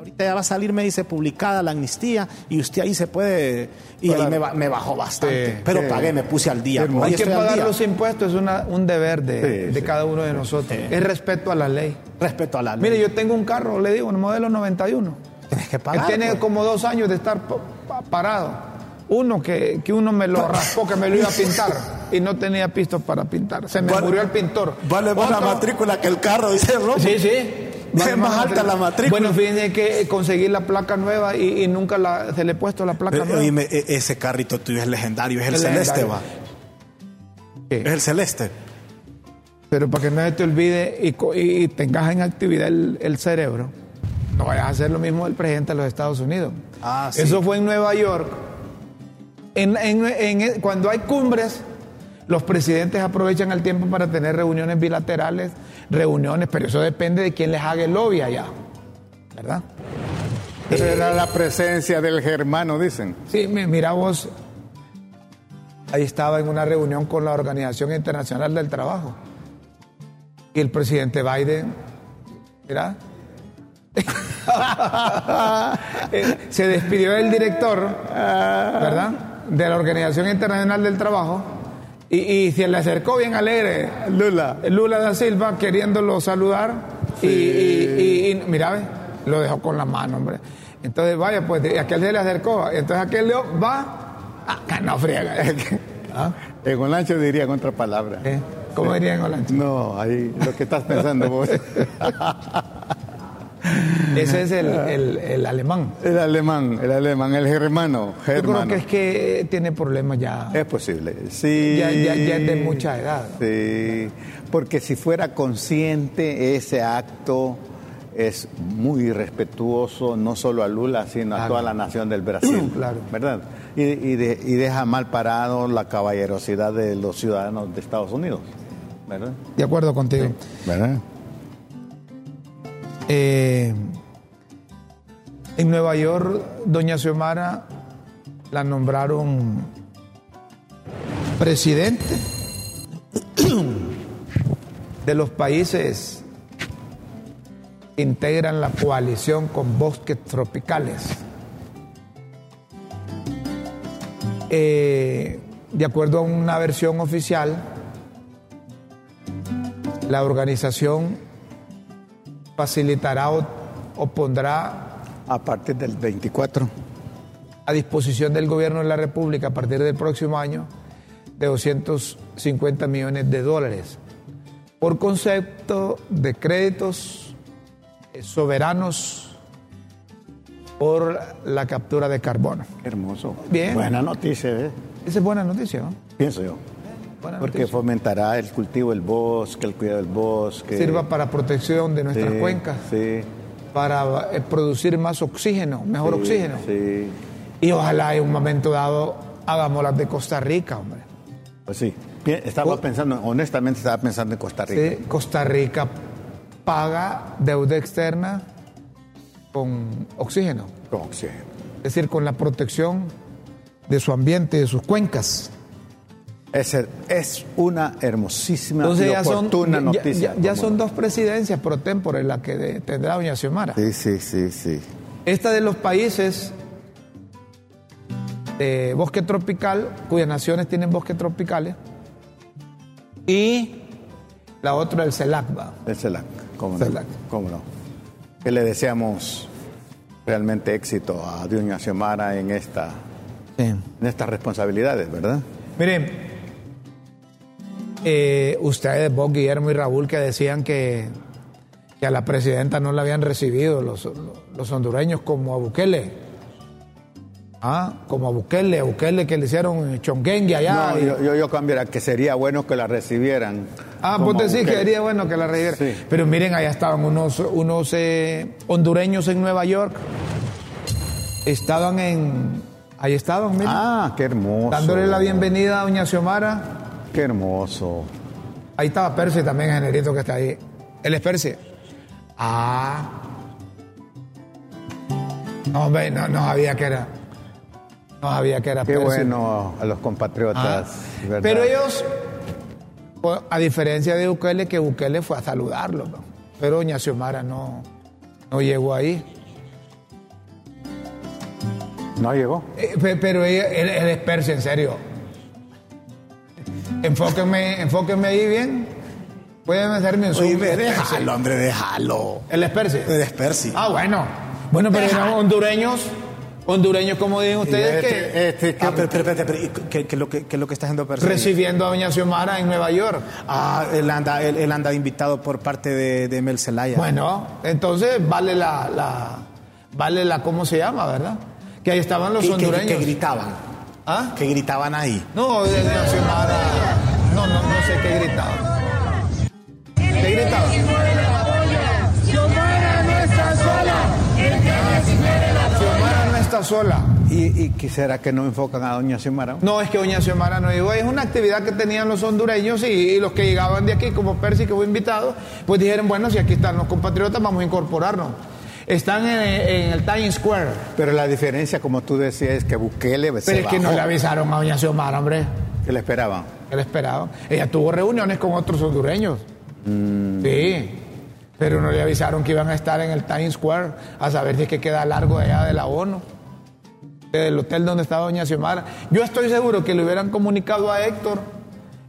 Ahorita 0.04 0.24
ya 0.24 0.34
va 0.34 0.40
a 0.40 0.44
salir, 0.44 0.72
me 0.74 0.82
dice, 0.84 1.02
publicada 1.04 1.62
la 1.62 1.70
amnistía 1.70 2.28
y 2.50 2.60
usted 2.60 2.82
ahí 2.82 2.94
se 2.94 3.06
puede. 3.06 3.70
Y 4.02 4.12
ahí 4.12 4.26
me, 4.28 4.38
ba- 4.38 4.52
me 4.52 4.68
bajó 4.68 4.94
bastante. 4.94 5.46
Sí, 5.56 5.62
pero 5.64 5.80
sí. 5.80 5.86
pagué, 5.88 6.12
me 6.12 6.22
puse 6.24 6.50
al 6.50 6.62
día. 6.62 6.86
Hay 7.02 7.14
que 7.14 7.24
pagar 7.26 7.56
los 7.58 7.80
impuestos, 7.80 8.32
es 8.32 8.38
una- 8.38 8.66
un 8.68 8.86
deber 8.86 9.22
de, 9.22 9.68
Sí, 9.68 9.72
de 9.72 9.82
cada 9.82 10.04
uno 10.04 10.22
de 10.22 10.34
nosotros. 10.34 10.78
Es 10.90 11.02
respeto 11.02 11.50
a 11.50 11.54
la 11.54 11.68
ley. 11.68 11.96
Respeto 12.20 12.58
a 12.58 12.62
la 12.62 12.76
ley. 12.76 12.82
Mire, 12.90 13.00
yo 13.00 13.12
tengo 13.12 13.32
un 13.32 13.46
carro, 13.46 13.80
le 13.80 13.94
digo, 13.94 14.08
un 14.08 14.20
modelo 14.20 14.50
91. 14.50 15.16
Tienes 15.48 15.68
que 15.68 15.78
pagar. 15.78 16.06
tiene 16.06 16.26
pues. 16.28 16.38
como 16.38 16.64
dos 16.64 16.84
años 16.84 17.08
de 17.08 17.14
estar 17.14 17.38
pa- 17.48 17.56
pa- 17.88 18.02
parado. 18.02 18.74
Uno 19.08 19.40
que, 19.42 19.80
que 19.84 19.92
uno 19.92 20.12
me 20.12 20.26
lo 20.28 20.46
raspó, 20.48 20.86
que 20.86 20.96
me 20.96 21.08
lo 21.08 21.16
iba 21.16 21.28
a 21.28 21.30
pintar 21.30 21.72
y 22.12 22.20
no 22.20 22.36
tenía 22.36 22.68
pistos 22.68 23.02
para 23.02 23.24
pintar. 23.24 23.68
Se 23.68 23.80
me 23.82 23.92
Vale- 23.92 24.06
murió 24.06 24.20
el 24.22 24.28
pintor. 24.30 24.74
Vale 24.88 25.14
más 25.14 25.30
la 25.30 25.40
matrícula 25.40 26.00
que 26.00 26.08
el 26.08 26.20
carro, 26.20 26.50
dice 26.52 26.72
Rómulo. 26.74 26.98
Sí, 26.98 27.18
sí. 27.18 27.63
Es 28.08 28.16
más 28.16 28.38
alta 28.46 28.62
la 28.62 28.76
matrícula. 28.76 29.10
Bueno, 29.10 29.32
fíjense 29.34 29.72
que 29.72 30.06
conseguí 30.08 30.48
la 30.48 30.60
placa 30.66 30.96
nueva 30.96 31.36
y, 31.36 31.62
y 31.64 31.68
nunca 31.68 31.96
la, 31.98 32.34
se 32.34 32.44
le 32.44 32.52
he 32.52 32.54
puesto 32.54 32.84
la 32.84 32.94
placa 32.94 33.12
Pero, 33.12 33.24
nueva. 33.26 33.40
oíme, 33.40 33.62
e- 33.70 33.84
ese 33.88 34.16
carrito 34.18 34.58
tuyo 34.60 34.80
es 34.80 34.86
legendario, 34.88 35.40
es 35.40 35.48
el 35.48 35.54
Es 35.54 35.60
celeste, 35.62 36.02
legendario. 36.02 36.08
va. 37.68 37.76
Es 37.76 37.86
el 37.92 38.00
celeste. 38.00 38.50
Pero 39.70 39.88
para 39.90 40.02
que 40.04 40.10
no 40.10 40.20
se 40.24 40.32
te 40.32 40.44
olvide 40.44 40.98
y, 41.34 41.68
tengas 41.68 42.12
en 42.12 42.22
actividad 42.22 42.68
el, 42.68 42.98
el 43.00 43.18
cerebro, 43.18 43.70
no 44.36 44.44
vayas 44.44 44.64
a 44.66 44.68
hacer 44.68 44.90
lo 44.90 44.98
mismo 44.98 45.24
del 45.24 45.34
presidente 45.34 45.72
de 45.72 45.76
los 45.78 45.86
Estados 45.86 46.20
Unidos. 46.20 46.52
Ah, 46.82 47.10
sí. 47.12 47.22
Eso 47.22 47.42
fue 47.42 47.56
en 47.56 47.64
Nueva 47.64 47.94
York. 47.94 48.28
En- 49.56 49.76
en- 49.76 50.06
en- 50.06 50.60
cuando 50.60 50.90
hay 50.90 50.98
cumbres, 51.00 51.60
los 52.26 52.42
presidentes 52.42 53.02
aprovechan 53.02 53.52
el 53.52 53.62
tiempo 53.62 53.86
para 53.86 54.06
tener 54.06 54.36
reuniones 54.36 54.78
bilaterales, 54.80 55.52
reuniones, 55.90 56.48
pero 56.50 56.66
eso 56.68 56.80
depende 56.80 57.22
de 57.22 57.34
quién 57.34 57.50
les 57.52 57.60
haga 57.62 57.84
el 57.84 57.92
lobby 57.94 58.20
allá. 58.22 58.44
¿Verdad? 59.36 59.62
Esa 60.70 60.86
era 60.88 61.12
la 61.12 61.26
presencia 61.26 62.00
del 62.00 62.22
germano, 62.22 62.78
dicen. 62.78 63.14
Sí, 63.28 63.46
mi- 63.48 63.66
mira 63.66 63.92
vos, 63.92 64.28
ahí 65.92 66.02
estaba 66.02 66.40
en 66.40 66.48
una 66.48 66.64
reunión 66.64 67.04
con 67.04 67.24
la 67.24 67.32
Organización 67.32 67.92
Internacional 67.92 68.54
del 68.54 68.68
Trabajo. 68.70 69.14
Y 70.54 70.60
el 70.60 70.70
presidente 70.70 71.22
Biden, 71.22 71.74
mira, 72.68 72.94
eh, 76.12 76.46
se 76.50 76.66
despidió 76.68 77.12
del 77.12 77.30
director, 77.30 77.80
¿verdad? 78.08 79.10
De 79.48 79.68
la 79.68 79.76
Organización 79.76 80.28
Internacional 80.28 80.82
del 80.82 80.96
Trabajo. 80.96 81.42
Y, 82.14 82.32
y 82.46 82.52
se 82.52 82.68
le 82.68 82.76
acercó 82.76 83.16
bien 83.16 83.34
alegre 83.34 83.88
Lula. 84.10 84.56
Lula 84.70 84.98
da 84.98 85.14
Silva 85.14 85.56
queriéndolo 85.58 86.20
saludar 86.20 86.72
y, 87.22 87.26
y- 87.26 87.94
y- 87.98 88.30
y 88.30 88.42
mira, 88.46 88.70
ve, 88.72 88.80
lo 89.26 89.40
dejó 89.40 89.58
con 89.60 89.76
la 89.76 89.84
mano, 89.84 90.18
hombre. 90.18 90.38
Entonces, 90.82 91.16
vaya, 91.16 91.46
pues 91.46 91.62
aquel 91.78 92.00
se 92.00 92.12
le 92.12 92.18
acercó. 92.18 92.68
Entonces 92.70 93.06
aquel 93.06 93.28
le 93.28 93.34
va, 93.34 94.44
ah, 94.46 94.80
no 94.82 94.98
friega. 94.98 95.34
¿Ah? 96.14 96.30
En 96.64 96.78
Olancho 96.78 97.18
diría 97.18 97.46
contra 97.46 97.72
palabra. 97.72 98.20
¿Eh? 98.24 98.38
¿Cómo 98.74 98.92
dirían 98.94 99.18
en 99.20 99.24
Olancho? 99.24 99.54
No, 99.54 100.00
ahí 100.00 100.34
lo 100.44 100.54
que 100.54 100.64
estás 100.64 100.82
pensando 100.84 101.28
vos. 101.30 101.48
Ese 104.16 104.42
es 104.42 104.52
el, 104.52 104.66
el- 104.66 105.18
el 105.18 105.46
alemán. 105.46 105.92
El 106.04 106.18
alemán, 106.18 106.78
el 106.82 106.92
alemán, 106.92 107.34
el 107.34 107.46
germano. 107.46 108.14
Yo 108.18 108.22
creo 108.24 108.36
germano. 108.42 108.68
que 108.68 108.74
es 108.76 108.86
que 108.86 109.46
tiene 109.50 109.72
problemas 109.72 110.18
ya. 110.18 110.50
Es 110.54 110.64
posible, 110.66 111.14
sí. 111.30 111.76
Ya- 111.78 111.90
ya- 111.90 112.14
ya 112.14 112.36
es 112.36 112.46
de 112.46 112.56
mucha 112.56 112.98
edad. 113.00 113.24
Sí, 113.40 114.10
porque 114.50 114.80
si 114.80 114.96
fuera 114.96 115.34
consciente 115.34 116.56
ese 116.56 116.82
acto 116.82 117.56
es 118.16 118.46
muy 118.76 119.10
respetuoso 119.12 120.16
no 120.16 120.36
solo 120.36 120.62
a 120.62 120.68
Lula, 120.68 121.06
sino 121.06 121.34
a 121.36 121.48
toda 121.48 121.62
la 121.62 121.74
nación 121.74 122.08
del 122.08 122.22
Brasil. 122.22 122.70
Claro. 122.74 122.98
¿Verdad? 123.10 123.40
Y, 123.76 123.82
y 123.82 124.16
de- 124.16 124.38
y 124.44 124.52
deja 124.54 124.84
mal 124.84 125.10
parado 125.10 125.66
la 125.68 125.88
caballerosidad 125.88 126.72
de 126.72 126.94
los 126.94 127.16
ciudadanos 127.18 127.74
de 127.74 127.80
Estados 127.80 128.12
Unidos. 128.12 128.40
¿Verdad? 129.08 129.32
De 129.56 129.64
acuerdo 129.64 129.92
contigo. 129.94 130.28
¿Verdad? 130.66 130.98
Eh, 133.08 133.74
en 135.56 135.70
Nueva 135.70 135.94
York, 135.94 136.42
doña 136.64 136.96
Xiomara 136.96 137.66
la 138.50 138.64
nombraron 138.64 139.64
presidente 141.38 142.04
de 145.06 145.14
los 145.14 145.30
países 145.30 146.24
que 147.96 148.02
integran 148.02 148.60
la 148.60 148.70
coalición 148.70 149.48
con 149.48 149.78
bosques 149.78 150.22
tropicales. 150.24 151.02
Eh, 154.50 155.40
de 155.72 155.84
acuerdo 155.84 156.18
a 156.18 156.20
una 156.22 156.58
versión 156.58 157.00
oficial, 157.00 157.56
la 160.08 160.22
organización 160.22 161.23
facilitará 162.56 163.30
o, 163.30 163.46
o 163.96 164.06
pondrá 164.06 164.84
A 165.26 165.38
partir 165.38 165.76
del 165.76 165.96
24. 165.96 166.68
a 167.66 167.72
disposición 167.72 168.34
del 168.34 168.46
gobierno 168.46 168.80
de 168.80 168.84
la 168.84 168.96
República 168.96 169.46
a 169.48 169.50
partir 169.50 169.82
del 169.82 169.94
próximo 169.94 170.38
año 170.38 170.66
de 171.38 171.46
250 171.46 172.86
millones 172.86 173.30
de 173.30 173.40
dólares 173.40 173.98
por 174.78 174.98
concepto 174.98 175.96
de 176.10 176.34
créditos 176.34 177.34
eh, 178.12 178.22
soberanos 178.22 179.34
por 180.78 181.18
la 181.46 181.66
captura 181.66 182.08
de 182.08 182.20
carbono. 182.20 182.66
Hermoso. 182.84 183.34
Bien. 183.50 183.72
Buena 183.72 184.02
noticia, 184.02 184.50
¿eh? 184.50 184.70
Esa 185.06 185.18
es 185.20 185.24
buena 185.24 185.42
noticia, 185.42 185.80
¿no? 185.80 185.94
pienso 186.18 186.42
yo. 186.42 186.58
Porque 187.40 187.66
fomentará 187.66 188.38
el 188.38 188.48
cultivo 188.50 188.90
del 188.90 189.00
bosque, 189.00 189.66
el 189.66 189.74
cuidado 189.74 189.98
del 189.98 190.06
bosque. 190.06 190.76
Sirva 190.78 191.08
para 191.08 191.30
protección 191.30 191.94
de 191.94 192.04
nuestras 192.04 192.32
Sí, 192.32 192.38
cuencas, 192.38 192.76
Sí. 192.90 193.20
para 193.72 194.28
eh, 194.32 194.40
producir 194.40 194.96
más 194.98 195.20
oxígeno, 195.22 195.82
mejor 195.86 196.14
sí, 196.14 196.20
oxígeno. 196.20 196.54
Sí. 196.66 197.08
Y 197.60 197.72
ojalá 197.72 198.14
en 198.14 198.22
un 198.24 198.32
momento 198.32 198.70
dado 198.70 199.16
hagamos 199.46 199.82
las 199.82 199.96
de 199.96 200.06
Costa 200.06 200.40
Rica, 200.40 200.78
hombre. 200.78 201.00
Pues 201.64 201.78
sí. 201.78 201.94
Estaba 202.26 202.74
Oh. 202.74 202.80
pensando, 202.80 203.20
honestamente 203.22 203.78
estaba 203.78 203.98
pensando 203.98 204.34
en 204.34 204.38
Costa 204.38 204.64
Rica. 204.64 204.96
Sí, 204.96 205.04
Costa 205.08 205.44
Rica 205.44 205.88
paga 206.64 207.36
deuda 207.38 207.76
externa 207.76 208.42
con 209.52 210.06
oxígeno, 210.16 210.64
Con 210.90 211.02
oxígeno. 211.02 211.40
es 211.78 211.82
decir, 211.84 212.08
con 212.08 212.24
la 212.24 212.32
protección 212.32 213.04
de 213.88 214.00
su 214.00 214.12
ambiente, 214.12 214.58
de 214.58 214.66
sus 214.66 214.82
cuencas. 214.82 215.50
Es, 216.54 216.72
es 217.08 217.44
una 217.56 217.96
hermosísima 218.00 218.84
Entonces 218.84 219.08
y 219.08 219.10
ya 219.10 219.20
oportuna 219.22 219.80
noticia. 219.80 220.34
ya- 220.40 220.54
son 220.56 220.76
dos 220.78 220.92
presidencias 220.92 221.58
pro 221.58 221.78
tempore 221.78 222.22
las 222.22 222.38
que 222.38 222.56
de- 222.56 222.80
tendrá 222.80 223.16
doña 223.16 223.34
Xiomara. 223.34 223.74
Sí, 223.74 223.92
sí, 223.92 224.18
sí, 224.20 224.50
sí. 224.52 224.80
Esta 225.26 225.50
de 225.50 225.60
los 225.60 225.74
países 225.74 226.52
de 228.58 228.94
bosque 228.94 229.22
tropical, 229.22 229.88
cuyas 230.08 230.28
naciones 230.28 230.68
tienen 230.68 230.90
bosques 230.90 231.16
tropicales, 231.18 231.74
y 233.26 233.80
la 234.62 234.74
otra 234.74 235.04
el 235.04 235.12
CELAC. 235.12 235.58
¿va? 235.58 235.74
El 235.86 235.96
CELAC, 235.96 236.24
cómo 236.56 236.78
no. 236.78 236.84
CELAC. 236.84 237.04
Cómo 237.30 237.48
no. 237.48 237.60
Que 238.44 238.50
le 238.52 238.62
deseamos 238.62 239.48
realmente 240.26 240.74
éxito 240.74 241.24
a 241.26 241.46
Doña 241.48 241.78
Xiomara 241.78 242.38
en, 242.38 242.50
esta, 242.50 242.90
Sí. 243.56 243.64
en 243.64 243.82
estas 244.06 244.28
responsabilidades, 244.28 245.10
¿verdad? 245.10 245.40
Miren, 245.78 246.33
eh, 248.04 248.56
ustedes, 248.60 249.14
vos, 249.14 249.32
Guillermo 249.32 249.70
y 249.70 249.74
Raúl, 249.74 250.06
que 250.06 250.18
decían 250.18 250.62
que, 250.64 251.08
que 252.00 252.06
a 252.06 252.10
la 252.10 252.24
presidenta 252.24 252.80
no 252.80 252.92
la 252.92 253.02
habían 253.02 253.22
recibido 253.22 253.80
los, 253.82 254.08
los 254.56 254.72
hondureños 254.72 255.20
como 255.22 255.54
a 255.54 255.58
Bukele. 255.58 256.24
Ah, 257.66 258.02
como 258.08 258.28
a 258.28 258.30
Bukele, 258.30 258.78
a 258.80 258.82
Bukele 258.82 259.26
que 259.26 259.38
le 259.38 259.46
hicieron 259.46 259.98
chonguengue 260.02 260.54
allá. 260.54 260.90
No, 260.92 260.98
y- 260.98 261.06
yo, 261.06 261.22
yo, 261.22 261.34
yo 261.34 261.48
cambiara 261.48 261.86
que 261.86 261.98
sería 261.98 262.34
bueno 262.34 262.66
que 262.66 262.76
la 262.76 262.86
recibieran. 262.86 263.66
Ah, 264.02 264.18
vos 264.18 264.36
decís 264.36 264.66
que 264.68 264.74
sería 264.76 265.00
bueno 265.00 265.26
que 265.26 265.34
la 265.36 265.46
recibieran. 265.46 265.78
Sí. 265.78 266.04
Pero 266.10 266.26
miren, 266.26 266.54
allá 266.54 266.68
estaban 266.68 267.02
unos, 267.06 267.38
unos 267.38 267.90
eh, 267.94 268.54
hondureños 268.66 269.28
en 269.28 269.40
Nueva 269.40 269.64
York. 269.64 269.94
Estaban 271.46 271.98
en. 271.98 272.62
Ahí 272.98 273.14
estaban, 273.14 273.52
miren. 273.52 273.68
Ah, 273.68 274.12
qué 274.14 274.24
hermoso. 274.24 274.68
dándole 274.70 275.06
la 275.06 275.18
bienvenida 275.18 275.80
a 275.80 275.84
Doña 275.84 276.04
Xiomara. 276.04 276.83
Qué 277.14 277.22
hermoso. 277.22 278.04
Ahí 278.76 278.88
estaba 278.88 279.14
Percy 279.14 279.42
también, 279.42 279.70
el 279.70 279.82
que 280.12 280.20
está 280.20 280.34
ahí. 280.34 280.58
Él 281.02 281.14
es 281.14 281.20
Percy. 281.20 281.52
Ah. 282.36 283.08
No, 285.72 285.86
hombre, 285.86 286.10
no, 286.10 286.26
no 286.28 286.40
sabía 286.40 286.74
que 286.74 286.84
era. 286.84 287.06
No 288.20 288.30
sabía 288.30 288.60
que 288.60 288.70
era 288.70 288.84
Qué 288.84 288.94
Percy. 288.94 289.04
bueno 289.04 289.74
a 289.80 289.84
los 289.84 289.98
Ah. 289.98 290.02
compatriotas. 290.02 290.96
¿verdad? 291.22 291.38
Pero 291.42 291.62
ellos, 291.62 292.04
pues, 293.22 293.40
a 293.48 293.58
diferencia 293.58 294.16
de 294.16 294.26
Bukele, 294.28 294.66
que 294.66 294.78
Bukele 294.80 295.22
fue 295.22 295.38
a 295.38 295.42
saludarlo, 295.42 296.06
¿no? 296.06 296.18
pero 296.60 296.76
Doña 296.76 296.98
Xiomara 296.98 297.42
no, 297.42 297.82
no 298.50 298.60
llegó 298.60 298.92
ahí. 298.94 299.22
No 302.20 302.32
llegó. 302.32 302.62
Eh, 302.76 302.94
pe- 303.00 303.16
Pero 303.16 303.44
ella- 303.44 303.68
él, 303.68 303.88
él 303.88 304.08
es 304.08 304.18
Percy, 304.18 304.52
en 304.52 304.62
serio. 304.62 304.96
Enfóquenme, 307.04 307.80
enfóquenme 307.82 308.28
ahí 308.28 308.46
bien. 308.48 308.88
Pueden 309.64 309.90
hacerme 309.90 310.28
un 310.28 310.34
zoom. 310.34 310.44
Oye, 310.46 310.52
Es 310.54 310.58
Percy. 310.76 310.82
déjalo, 311.00 311.34
hombre, 311.34 311.56
déjalo. 311.56 312.40
Él 312.50 312.62
es 312.62 312.70
Percy. 312.70 312.98
Eres 313.08 313.32
Percy. 313.32 313.72
Ah, 313.74 313.88
bueno. 313.88 314.24
Bueno, 314.70 314.90
pero 314.90 315.06
eran 315.06 315.28
hondureños, 315.34 316.00
hondureños, 316.66 317.16
como 317.18 317.40
dicen 317.40 317.58
ustedes, 317.58 318.04
este, 318.04 318.08
que 318.32 318.48
este, 318.48 318.76
¿qué- 318.76 318.86
Ah, 318.86 318.92
pero, 318.94 319.08
pero, 319.08 319.24
pero, 319.24 319.46
pero, 319.46 319.58
¿y 319.62 319.68
¿qué, 319.88 320.06
qué 320.06 320.16
lo 320.16 320.28
que, 320.28 320.46
qué 320.46 320.56
es 320.56 320.60
lo 320.60 320.66
que 320.66 320.74
está 320.74 320.86
haciendo 320.86 321.06
Percy? 321.06 321.26
recibiendo 321.26 321.86
a 321.86 321.88
Doña 321.90 322.10
Xiomara 322.10 322.58
en 322.58 322.66
Nueva 322.66 322.90
York. 322.90 323.20
Ah, 323.46 323.86
él 323.92 324.10
anda, 324.10 324.42
él, 324.42 324.56
él 324.56 324.72
anda 324.72 324.92
invitado 324.92 325.40
por 325.40 325.60
parte 325.60 325.90
de, 325.90 326.28
de 326.28 326.42
Mel 326.42 326.58
Zelaya. 326.58 326.96
Bueno, 326.96 327.46
entonces 327.62 328.26
vale 328.28 328.54
la, 328.54 328.90
la, 328.94 329.38
vale 329.96 330.24
la, 330.24 330.42
¿cómo 330.42 330.66
se 330.66 330.78
llama, 330.78 331.06
verdad? 331.06 331.38
Que 331.84 331.92
ahí 331.92 331.98
estaban 332.00 332.32
los 332.34 332.44
¿Y 332.44 332.48
que, 332.48 332.54
hondureños. 332.54 332.86
que 332.86 332.96
gritaban? 332.96 333.48
¿Ah? 334.06 334.32
Que 334.36 334.46
gritaban 334.46 334.94
ahí. 334.94 335.24
No, 335.34 335.62
de 335.64 335.82
Doña 335.82 336.06
Xiomara, 336.08 336.56
qué 338.04 338.18
gritaban. 338.18 338.58
¿Qué 339.96 340.30
gritaban? 340.30 340.70
Xiomara 345.78 346.26
no 346.30 346.36
está 346.36 346.62
sola. 346.62 347.00
¿Y, 347.30 347.64
y 347.64 347.70
quisiera 347.70 348.18
que 348.18 348.32
no 348.32 348.44
enfocan 348.44 348.82
a 348.84 348.92
Doña 348.92 349.18
Xiomara? 349.18 349.56
No, 349.60 349.80
es 349.80 349.90
que 349.90 349.98
Doña 349.98 350.20
Xiomara 350.20 350.60
no 350.60 350.70
llegó. 350.70 350.92
Es 350.92 351.04
una 351.04 351.22
actividad 351.22 351.62
que 351.62 351.72
tenían 351.72 352.08
los 352.08 352.22
hondureños 352.22 352.82
y, 352.82 352.86
y 352.86 353.20
los 353.20 353.32
que 353.32 353.46
llegaban 353.46 353.86
de 353.86 353.94
aquí, 353.94 354.10
como 354.12 354.36
Percy, 354.36 354.66
que 354.66 354.74
fue 354.74 354.84
invitado, 354.84 355.34
pues 355.66 355.80
dijeron, 355.80 356.06
bueno, 356.06 356.30
si 356.30 356.38
aquí 356.38 356.52
están 356.54 356.76
los 356.76 356.86
compatriotas, 356.86 357.42
vamos 357.42 357.62
a 357.62 357.64
incorporarnos. 357.64 358.28
Están 358.86 359.26
en, 359.26 359.40
en 359.40 359.92
el 359.92 360.04
Times 360.04 360.34
Square. 360.34 360.68
Pero 360.96 361.12
la 361.12 361.26
diferencia, 361.26 361.80
como 361.80 362.02
tú 362.02 362.18
decías, 362.18 362.50
es 362.52 362.64
que 362.64 362.76
Bukele 362.76 363.40
se 363.40 363.52
Pero 363.52 363.64
es 363.64 363.72
que 363.72 363.80
no 363.80 363.90
le 363.92 364.00
avisaron 364.00 364.52
a 364.52 364.56
Doña 364.56 364.76
Xiomara, 364.78 365.18
hombre. 365.18 365.44
¿Qué 365.84 365.92
le 365.92 366.00
esperaban? 366.00 366.44
Que 366.68 366.80
esperaban. 366.80 367.30
Ella 367.48 367.70
tuvo 367.70 367.92
reuniones 367.92 368.38
con 368.38 368.52
otros 368.52 368.80
hondureños. 368.82 369.38
Sí. 369.84 371.00
Pero 371.58 371.80
no 371.80 371.90
le 371.90 372.02
avisaron 372.02 372.42
que 372.42 372.52
iban 372.52 372.68
a 372.68 372.74
estar 372.74 373.00
en 373.00 373.10
el 373.10 373.24
Times 373.24 373.54
Square 373.54 373.92
a 374.18 374.30
saber 374.30 374.56
si 374.56 374.62
es 374.62 374.68
que 374.68 374.80
queda 374.80 375.04
largo 375.04 375.38
de 375.38 375.44
allá 375.44 375.64
de 375.64 375.72
la 375.72 375.86
ONU. 375.86 376.20
Del 377.30 377.58
hotel 377.58 377.84
donde 377.84 378.02
estaba 378.02 378.24
Doña 378.24 378.46
Xiomara. 378.46 378.84
Yo 379.10 379.22
estoy 379.22 379.48
seguro 379.48 379.84
que 379.84 379.94
le 379.94 380.04
hubieran 380.04 380.30
comunicado 380.30 380.90
a 380.90 381.04
Héctor, 381.04 381.40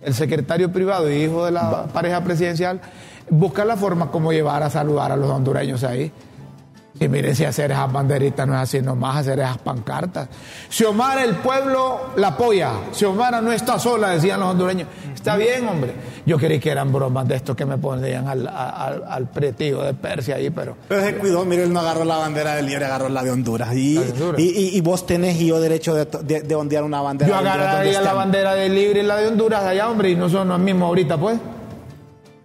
el 0.02 0.14
secretario 0.14 0.72
privado 0.72 1.12
y 1.12 1.16
hijo 1.16 1.46
de 1.46 1.52
la 1.52 1.86
pareja 1.86 2.24
presidencial, 2.24 2.80
buscar 3.30 3.66
la 3.66 3.76
forma 3.76 4.12
como 4.12 4.32
llevar 4.32 4.62
a 4.62 4.70
saludar 4.70 5.12
a 5.12 5.16
los 5.16 5.30
hondureños 5.30 5.84
ahí. 5.84 6.12
Y 6.98 7.10
mire, 7.10 7.36
si 7.36 7.44
hacer 7.44 7.72
esas 7.72 7.92
banderitas 7.92 8.48
no 8.48 8.54
es 8.56 8.62
así 8.62 8.82
nomás, 8.82 9.18
hacer 9.18 9.40
esas 9.40 9.58
pancartas. 9.58 10.30
Xiomara, 10.70 11.26
el 11.26 11.36
pueblo 11.36 12.12
la 12.16 12.30
apoya. 12.30 12.72
Xiomara 12.94 13.42
no 13.42 13.52
está 13.52 13.78
sola, 13.80 14.12
decían 14.12 14.40
los 14.40 14.50
hondureños. 14.52 14.88
Está 15.14 15.36
bien, 15.36 15.68
hombre. 15.68 15.94
Yo 16.26 16.38
creí 16.38 16.58
que 16.58 16.70
eran 16.70 16.94
bromas 16.94 17.28
de 17.28 17.36
estos 17.36 17.54
que 17.56 17.66
me 17.66 17.78
ponían 17.78 18.30
al, 18.30 18.48
al, 18.48 19.04
al 19.10 19.28
pretío 19.28 19.82
de 19.82 19.94
Persia 19.94 20.36
ahí, 20.36 20.50
pero. 20.52 20.78
Pero 20.88 21.02
se 21.04 21.16
cuidó, 21.18 21.44
mire, 21.44 21.64
él 21.64 21.74
no 21.74 21.82
agarró 21.82 22.06
la 22.06 22.16
bandera 22.16 22.56
de 22.56 22.62
Libre, 22.62 22.86
agarró 22.86 23.10
la 23.10 23.24
de 23.24 23.32
Honduras. 23.32 23.76
Y, 23.76 23.96
de 23.96 24.12
Honduras. 24.12 24.40
y, 24.40 24.44
y- 24.50 24.78
y 24.78 24.82
vos 24.82 25.06
tenés 25.06 25.36
y 25.42 25.48
yo 25.48 25.60
derecho 25.60 25.94
de, 25.96 26.06
de, 26.06 26.42
de 26.44 26.56
ondear 26.56 26.84
una 26.86 27.02
bandera 27.02 27.30
Yo 27.30 27.36
agarraría 27.38 28.00
la 28.00 28.14
bandera 28.14 28.54
de 28.56 28.70
Libre 28.70 29.02
y 29.02 29.04
la 29.04 29.18
de 29.18 29.28
Honduras 29.28 29.64
allá, 29.66 29.90
hombre, 29.90 30.12
y 30.12 30.16
no 30.16 30.30
son 30.30 30.48
los 30.48 30.60
mismos 30.60 30.88
ahorita, 30.88 31.18
pues. 31.18 31.38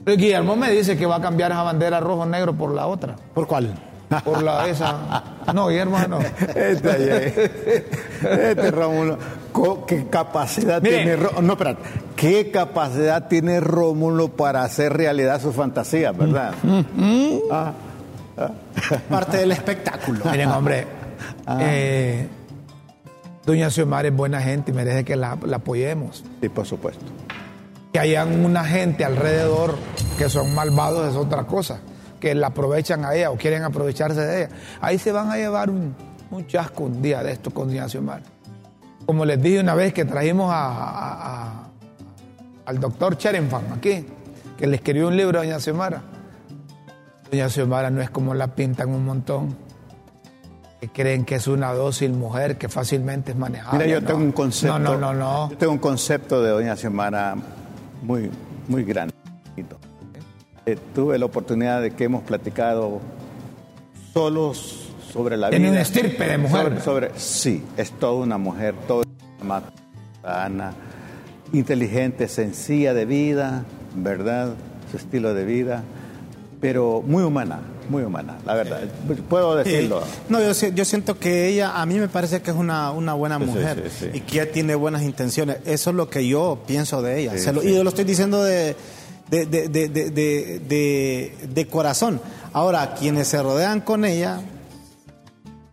Guillermo 0.05 0.57
me 0.57 0.73
dice 0.73 0.97
que 0.97 1.07
va 1.07 1.17
a 1.17 1.21
cambiar 1.21 1.53
esa 1.53 1.63
bandera 1.63 2.01
rojo-negro 2.01 2.53
por 2.55 2.75
la 2.75 2.89
otra. 2.89 3.15
¿Por 3.33 3.47
cuál? 3.47 3.73
Por 4.25 4.43
la 4.43 4.69
esa. 4.69 5.23
No, 5.55 5.69
Guillermo 5.69 5.99
no. 6.09 6.19
Este, 6.21 6.91
ayer, 6.91 7.51
este 8.23 8.71
Rómulo, 8.73 9.19
¿qué 9.87 10.07
capacidad 10.09 10.83
tiene 10.83 11.17
Ró- 11.17 11.41
No, 11.41 11.53
espérate. 11.53 11.83
¿Qué 12.17 12.51
capacidad 12.51 13.29
tiene 13.29 13.61
Rómulo 13.61 14.29
para 14.29 14.63
hacer 14.65 14.93
realidad 14.93 15.41
su 15.41 15.53
fantasía, 15.53 16.13
verdad? 16.13 16.55
Ah, 17.51 17.73
Parte 19.09 19.37
del 19.39 19.53
espectáculo. 19.53 20.25
Miren, 20.31 20.51
hombre, 20.51 20.87
Ah. 21.47 21.59
eh, 21.61 22.29
doña 23.45 23.71
Xiomara 23.71 24.09
es 24.09 24.15
buena 24.15 24.41
gente 24.41 24.71
y 24.71 24.75
merece 24.75 25.05
que 25.05 25.17
la, 25.17 25.37
la 25.45 25.59
apoyemos. 25.59 26.25
sí, 26.41 26.49
por 26.49 26.67
supuesto. 26.67 27.05
Que 27.93 27.99
hayan 27.99 28.45
una 28.45 28.65
gente 28.65 29.05
alrededor 29.05 29.77
que 30.17 30.29
son 30.29 30.55
malvados 30.55 31.09
es 31.11 31.17
otra 31.17 31.45
cosa, 31.45 31.81
que 32.21 32.35
la 32.35 32.49
aprovechan 32.49 33.05
a 33.05 33.15
ella 33.15 33.31
o 33.31 33.37
quieren 33.37 33.65
aprovecharse 33.65 34.21
de 34.21 34.43
ella. 34.45 34.51
Ahí 34.81 34.99
se 34.99 35.11
van 35.11 35.31
a 35.31 35.37
llevar 35.37 35.71
un, 35.71 35.95
un 36.31 36.47
chasco 36.47 36.85
un 36.85 37.01
día 37.03 37.23
de 37.23 37.33
esto 37.33 37.51
con 37.51 37.69
doña 37.69 37.89
Xiomara. 37.89 38.23
Como 39.07 39.25
les 39.25 39.43
dije 39.43 39.59
una 39.61 39.75
vez 39.75 39.93
que 39.95 40.05
trajimos 40.05 40.53
a- 40.53 40.69
a- 40.69 41.15
a- 41.49 41.69
al 42.67 42.79
doctor 42.79 43.17
Cherenfan 43.17 43.73
aquí, 43.77 44.07
que 44.57 44.67
le 44.67 44.77
escribió 44.77 45.09
un 45.09 45.17
libro 45.17 45.41
a 45.41 45.43
doña 45.43 45.59
Xiomara. 45.59 46.03
Doña 47.31 47.49
Xiomara 47.49 47.91
no 47.91 48.01
es 48.03 48.11
como 48.11 48.35
la 48.35 48.49
pintan 48.49 48.91
un 48.91 49.05
montón. 49.05 49.57
Que 50.81 50.89
creen 50.89 51.25
que 51.27 51.35
es 51.35 51.47
una 51.47 51.73
dócil 51.75 52.13
mujer 52.13 52.57
que 52.57 52.69
fácilmente 52.71 53.33
es 53.33 53.37
manejable. 53.37 53.85
Mira, 53.85 53.97
yo 53.99 54.01
No. 54.01 54.07
tengo 54.07 54.21
un 54.21 54.33
concepto. 54.33 54.79
No, 54.79 54.97
no, 54.97 55.13
no, 55.13 55.15
no. 55.15 55.51
Yo 55.51 55.59
tengo 55.59 55.73
un 55.73 55.79
concepto 55.79 56.43
de 56.43 56.51
doña 56.51 56.75
Xiomara 56.77 57.35
muy, 58.03 58.31
muy 58.67 58.85
grande. 58.85 59.13
Eh, 60.73 60.79
tuve 60.95 61.19
la 61.19 61.25
oportunidad 61.27 61.81
de 61.83 61.91
que 61.93 62.05
hemos 62.05 62.23
platicado 62.23 63.01
solos 64.13 64.77
sobre 65.13 65.37
la 65.37 65.51
Tiene 65.51 65.67
vida. 65.67 65.73
un 65.77 65.79
estirpe 65.83 66.25
de 66.25 66.39
mujer. 66.39 66.81
Sobre, 66.83 67.09
sobre- 67.11 67.11
sí, 67.19 67.63
es 67.77 67.91
toda 67.93 68.15
una 68.23 68.39
mujer, 68.39 68.75
toda 68.87 69.05
una 69.43 70.73
inteligente, 71.53 72.29
sencilla 72.29 72.95
de 72.95 73.05
vida, 73.07 73.65
¿verdad? 73.97 74.55
Su 74.91 74.97
estilo 74.99 75.35
de 75.35 75.45
vida, 75.45 75.83
pero 76.61 77.03
muy 77.05 77.25
humana, 77.25 77.61
muy 77.89 78.03
humana, 78.05 78.39
la 78.47 78.55
verdad. 78.55 78.81
Puedo 79.29 79.57
decirlo. 79.57 80.03
Sí. 80.03 80.11
No, 80.29 80.41
yo, 80.41 80.55
si- 80.55 80.73
yo 80.73 80.85
siento 80.85 81.19
que 81.19 81.49
ella, 81.49 81.81
a 81.81 81.87
mí 81.87 81.99
me 81.99 82.09
parece 82.09 82.41
que 82.43 82.51
es 82.53 82.57
una, 82.57 82.93
una 82.93 83.15
buena 83.15 83.39
mujer 83.41 83.91
sí, 83.91 84.07
sí. 84.13 84.19
y 84.19 84.21
que 84.21 84.41
ella 84.43 84.53
tiene 84.53 84.75
buenas 84.77 85.03
intenciones. 85.03 85.57
Eso 85.65 85.91
es 85.91 85.97
lo 85.97 86.09
que 86.09 86.27
yo 86.29 86.59
pienso 86.67 87.03
de 87.03 87.21
ella. 87.21 87.37
Se 87.39 87.53
lo-. 87.53 87.63
Y 87.65 87.75
yo 87.75 87.83
lo 87.83 87.89
estoy 87.91 88.05
diciendo 88.05 88.45
de, 88.45 88.77
de, 89.31 89.47
de, 89.47 89.69
de, 89.69 89.89
de, 89.89 90.11
de- 90.11 90.59
de- 90.69 91.35
de 91.49 91.67
corazón. 91.67 92.21
Ahora, 92.53 92.95
quienes 92.95 93.29
se 93.29 93.43
rodean 93.43 93.81
con 93.81 94.05
ella, 94.05 94.41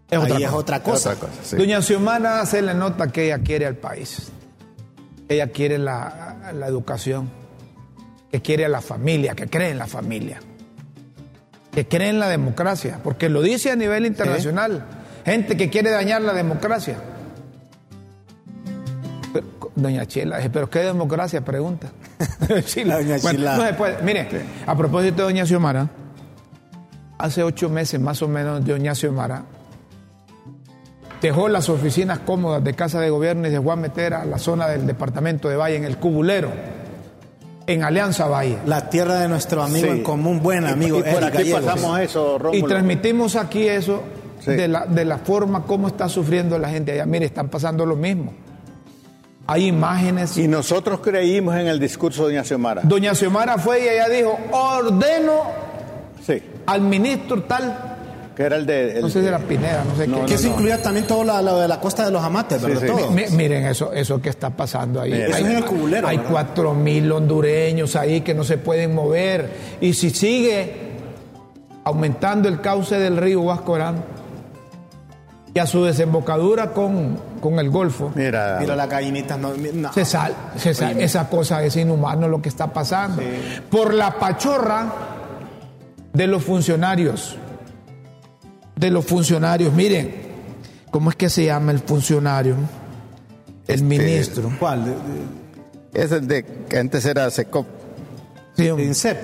Es 0.09 0.17
otra 0.19 0.35
ahí 0.37 0.43
es 0.43 0.49
cosa. 0.49 0.57
otra 0.59 0.83
cosa. 0.83 1.09
Otra 1.13 1.27
cosa, 1.29 1.41
sí. 1.43 1.55
Doña 1.57 1.81
Xiomara 1.81 2.45
se 2.45 2.61
le 2.61 2.73
nota 2.73 3.07
que 3.11 3.25
ella 3.25 3.39
quiere 3.39 3.65
al 3.65 3.75
país. 3.75 4.29
Ella 5.27 5.47
quiere 5.51 5.77
la, 5.77 6.51
la 6.53 6.67
educación, 6.67 7.29
que 8.31 8.41
quiere 8.41 8.65
a 8.65 8.69
la 8.69 8.81
familia, 8.81 9.35
que 9.35 9.47
cree 9.47 9.71
en 9.71 9.77
la 9.77 9.87
familia, 9.87 10.39
que 11.73 11.87
cree 11.87 12.09
en 12.09 12.19
la 12.19 12.29
democracia, 12.29 12.99
porque 13.03 13.27
lo 13.27 13.41
dice 13.41 13.71
a 13.71 13.75
nivel 13.75 14.05
internacional. 14.05 14.85
Gente 15.25 15.57
que 15.57 15.69
quiere 15.69 15.89
dañar 15.91 16.21
la 16.21 16.33
democracia. 16.33 16.97
Doña 19.77 20.05
Chela, 20.07 20.37
dije, 20.37 20.49
¿pero 20.49 20.69
qué 20.69 20.79
democracia? 20.79 21.41
Pregunta. 21.45 21.87
Sí, 22.65 22.83
La 22.83 22.95
doña 22.97 23.17
bueno, 23.21 23.39
Chela. 23.39 23.57
no 23.57 23.65
se 23.67 23.73
puede. 23.73 24.01
Mire, 24.01 24.27
a 24.65 24.75
propósito 24.75 25.17
de 25.17 25.23
Doña 25.23 25.45
Xiomara, 25.45 25.87
hace 27.19 27.43
ocho 27.43 27.69
meses 27.69 27.99
más 27.99 28.21
o 28.21 28.27
menos, 28.27 28.65
Doña 28.65 28.95
Xiomara 28.95 29.43
dejó 31.21 31.47
las 31.49 31.67
oficinas 31.69 32.19
cómodas 32.19 32.63
de 32.63 32.73
Casa 32.73 32.99
de 32.99 33.09
Gobierno 33.09 33.47
y 33.47 33.51
se 33.51 33.61
fue 33.61 33.73
a 33.73 33.75
meter 33.75 34.13
a 34.13 34.25
la 34.25 34.37
zona 34.37 34.67
del 34.67 34.85
departamento 34.85 35.49
de 35.49 35.55
Valle, 35.55 35.75
en 35.77 35.83
el 35.83 35.97
Cubulero, 35.97 36.51
en 37.65 37.83
Alianza 37.83 38.27
Valle. 38.27 38.59
La 38.65 38.89
tierra 38.89 39.15
de 39.19 39.27
nuestro 39.27 39.63
amigo 39.63 39.87
Sí. 39.87 39.97
en 39.97 40.03
común, 40.03 40.41
buen 40.41 40.65
amigo. 40.65 40.99
Y 40.99 41.03
por 41.03 41.23
aquí 41.23 41.51
pasamos 41.51 41.99
eso, 41.99 42.39
Y 42.53 42.61
transmitimos 42.63 43.35
aquí 43.35 43.67
eso 43.67 44.03
Sí. 44.39 44.51
de, 44.51 44.67
la, 44.67 44.85
de 44.85 45.03
la 45.05 45.17
forma 45.17 45.63
como 45.63 45.87
está 45.87 46.07
sufriendo 46.07 46.57
la 46.59 46.69
gente 46.69 46.91
allá. 46.91 47.05
Mire, 47.07 47.25
están 47.25 47.49
pasando 47.49 47.85
lo 47.85 47.95
mismo. 47.95 48.33
Hay 49.47 49.67
imágenes. 49.67 50.37
Y 50.37 50.47
nosotros 50.47 50.99
creímos 50.99 51.55
en 51.55 51.67
el 51.67 51.79
discurso 51.79 52.27
de 52.27 52.33
doña 52.33 52.43
Xiomara. 52.43 52.81
Doña 52.83 53.15
Xiomara 53.15 53.57
fue 53.57 53.81
y 53.85 53.87
ella 53.87 54.09
dijo, 54.09 54.37
ordeno 54.51 55.41
Sí, 56.25 56.41
al 56.65 56.81
ministro 56.81 57.43
tal, 57.43 57.95
que 58.35 58.43
era 58.43 58.57
el 58.57 58.65
de... 58.65 58.97
el 58.97 59.01
no 59.03 59.09
sé 59.09 59.21
la 59.21 59.39
Pineda, 59.39 59.85
no 59.87 59.95
sé 59.95 60.05
No, 60.07 60.19
qué. 60.21 60.25
Que 60.25 60.33
eso 60.33 60.47
incluía 60.49 60.81
también 60.81 61.07
todo 61.07 61.23
la- 61.23 61.41
lo 61.41 61.59
de 61.59 61.67
la 61.69 61.79
costa 61.79 62.03
de 62.05 62.11
los 62.11 62.21
amates, 62.21 62.61
¿verdad? 62.61 62.81
sí. 62.81 62.87
Todo. 62.87 63.11
Mi- 63.11 63.27
Miren 63.31 63.65
eso, 63.65 63.93
eso 63.93 64.21
que 64.21 64.27
está 64.27 64.49
pasando 64.49 64.99
ahí. 64.99 65.13
Eso 65.13 65.35
hay, 65.37 65.43
es 65.43 65.49
en 65.49 65.55
el 65.57 65.63
Cubulero, 65.65 66.05
hay 66.07 66.17
cuatro 66.17 66.73
mil 66.73 67.09
hondureños 67.09 67.95
ahí 67.95 68.19
que 68.21 68.33
no 68.33 68.43
se 68.43 68.57
pueden 68.57 68.93
mover. 68.93 69.49
Y 69.79 69.93
si 69.93 70.09
sigue 70.09 70.87
aumentando 71.85 72.49
el 72.49 72.59
cauce 72.59 72.99
del 72.99 73.15
río 73.15 73.39
Huascorán 73.41 74.03
y 75.57 75.59
a 75.59 75.65
su 75.65 75.83
desembocadura 75.83 76.71
con, 76.71 77.17
con 77.41 77.57
el 77.57 77.71
Golfo, 77.71 78.11
Mira, 78.13 78.57
Mira 78.59 78.75
las 78.75 78.87
gallinitas. 78.87 79.39
No, 79.39 79.53
no. 79.73 79.91
se 79.91 80.05
sal, 80.05 80.31
se 80.55 80.75
sal- 80.75 81.01
esa 81.01 81.27
cosa 81.27 81.63
es 81.63 81.75
inhumano 81.77 82.27
lo 82.27 82.39
que 82.43 82.47
está 82.49 82.71
pasando. 82.71 83.23
Por 83.71 83.91
la 83.95 84.19
pachorra 84.19 84.85
de 86.13 86.27
los 86.27 86.43
funcionarios. 86.43 87.37
De 88.75 88.91
los 88.91 89.03
funcionarios. 89.03 89.73
Miren, 89.73 90.13
¿cómo 90.91 91.09
es 91.09 91.15
que 91.15 91.27
se 91.27 91.45
llama 91.45 91.71
el 91.71 91.79
funcionario? 91.79 92.55
El 93.67 93.81
ministro. 93.81 94.51
¿Cuál? 94.59 94.85
De- 94.85 94.91
de- 94.91 96.03
es 96.05 96.11
el 96.11 96.27
de 96.27 96.45
que 96.69 96.77
antes 96.77 97.03
era 97.03 97.31
SECOP. 97.31 97.65
Sí, 98.55 98.69
hombre. 98.69 98.85
INSEP. 98.85 99.17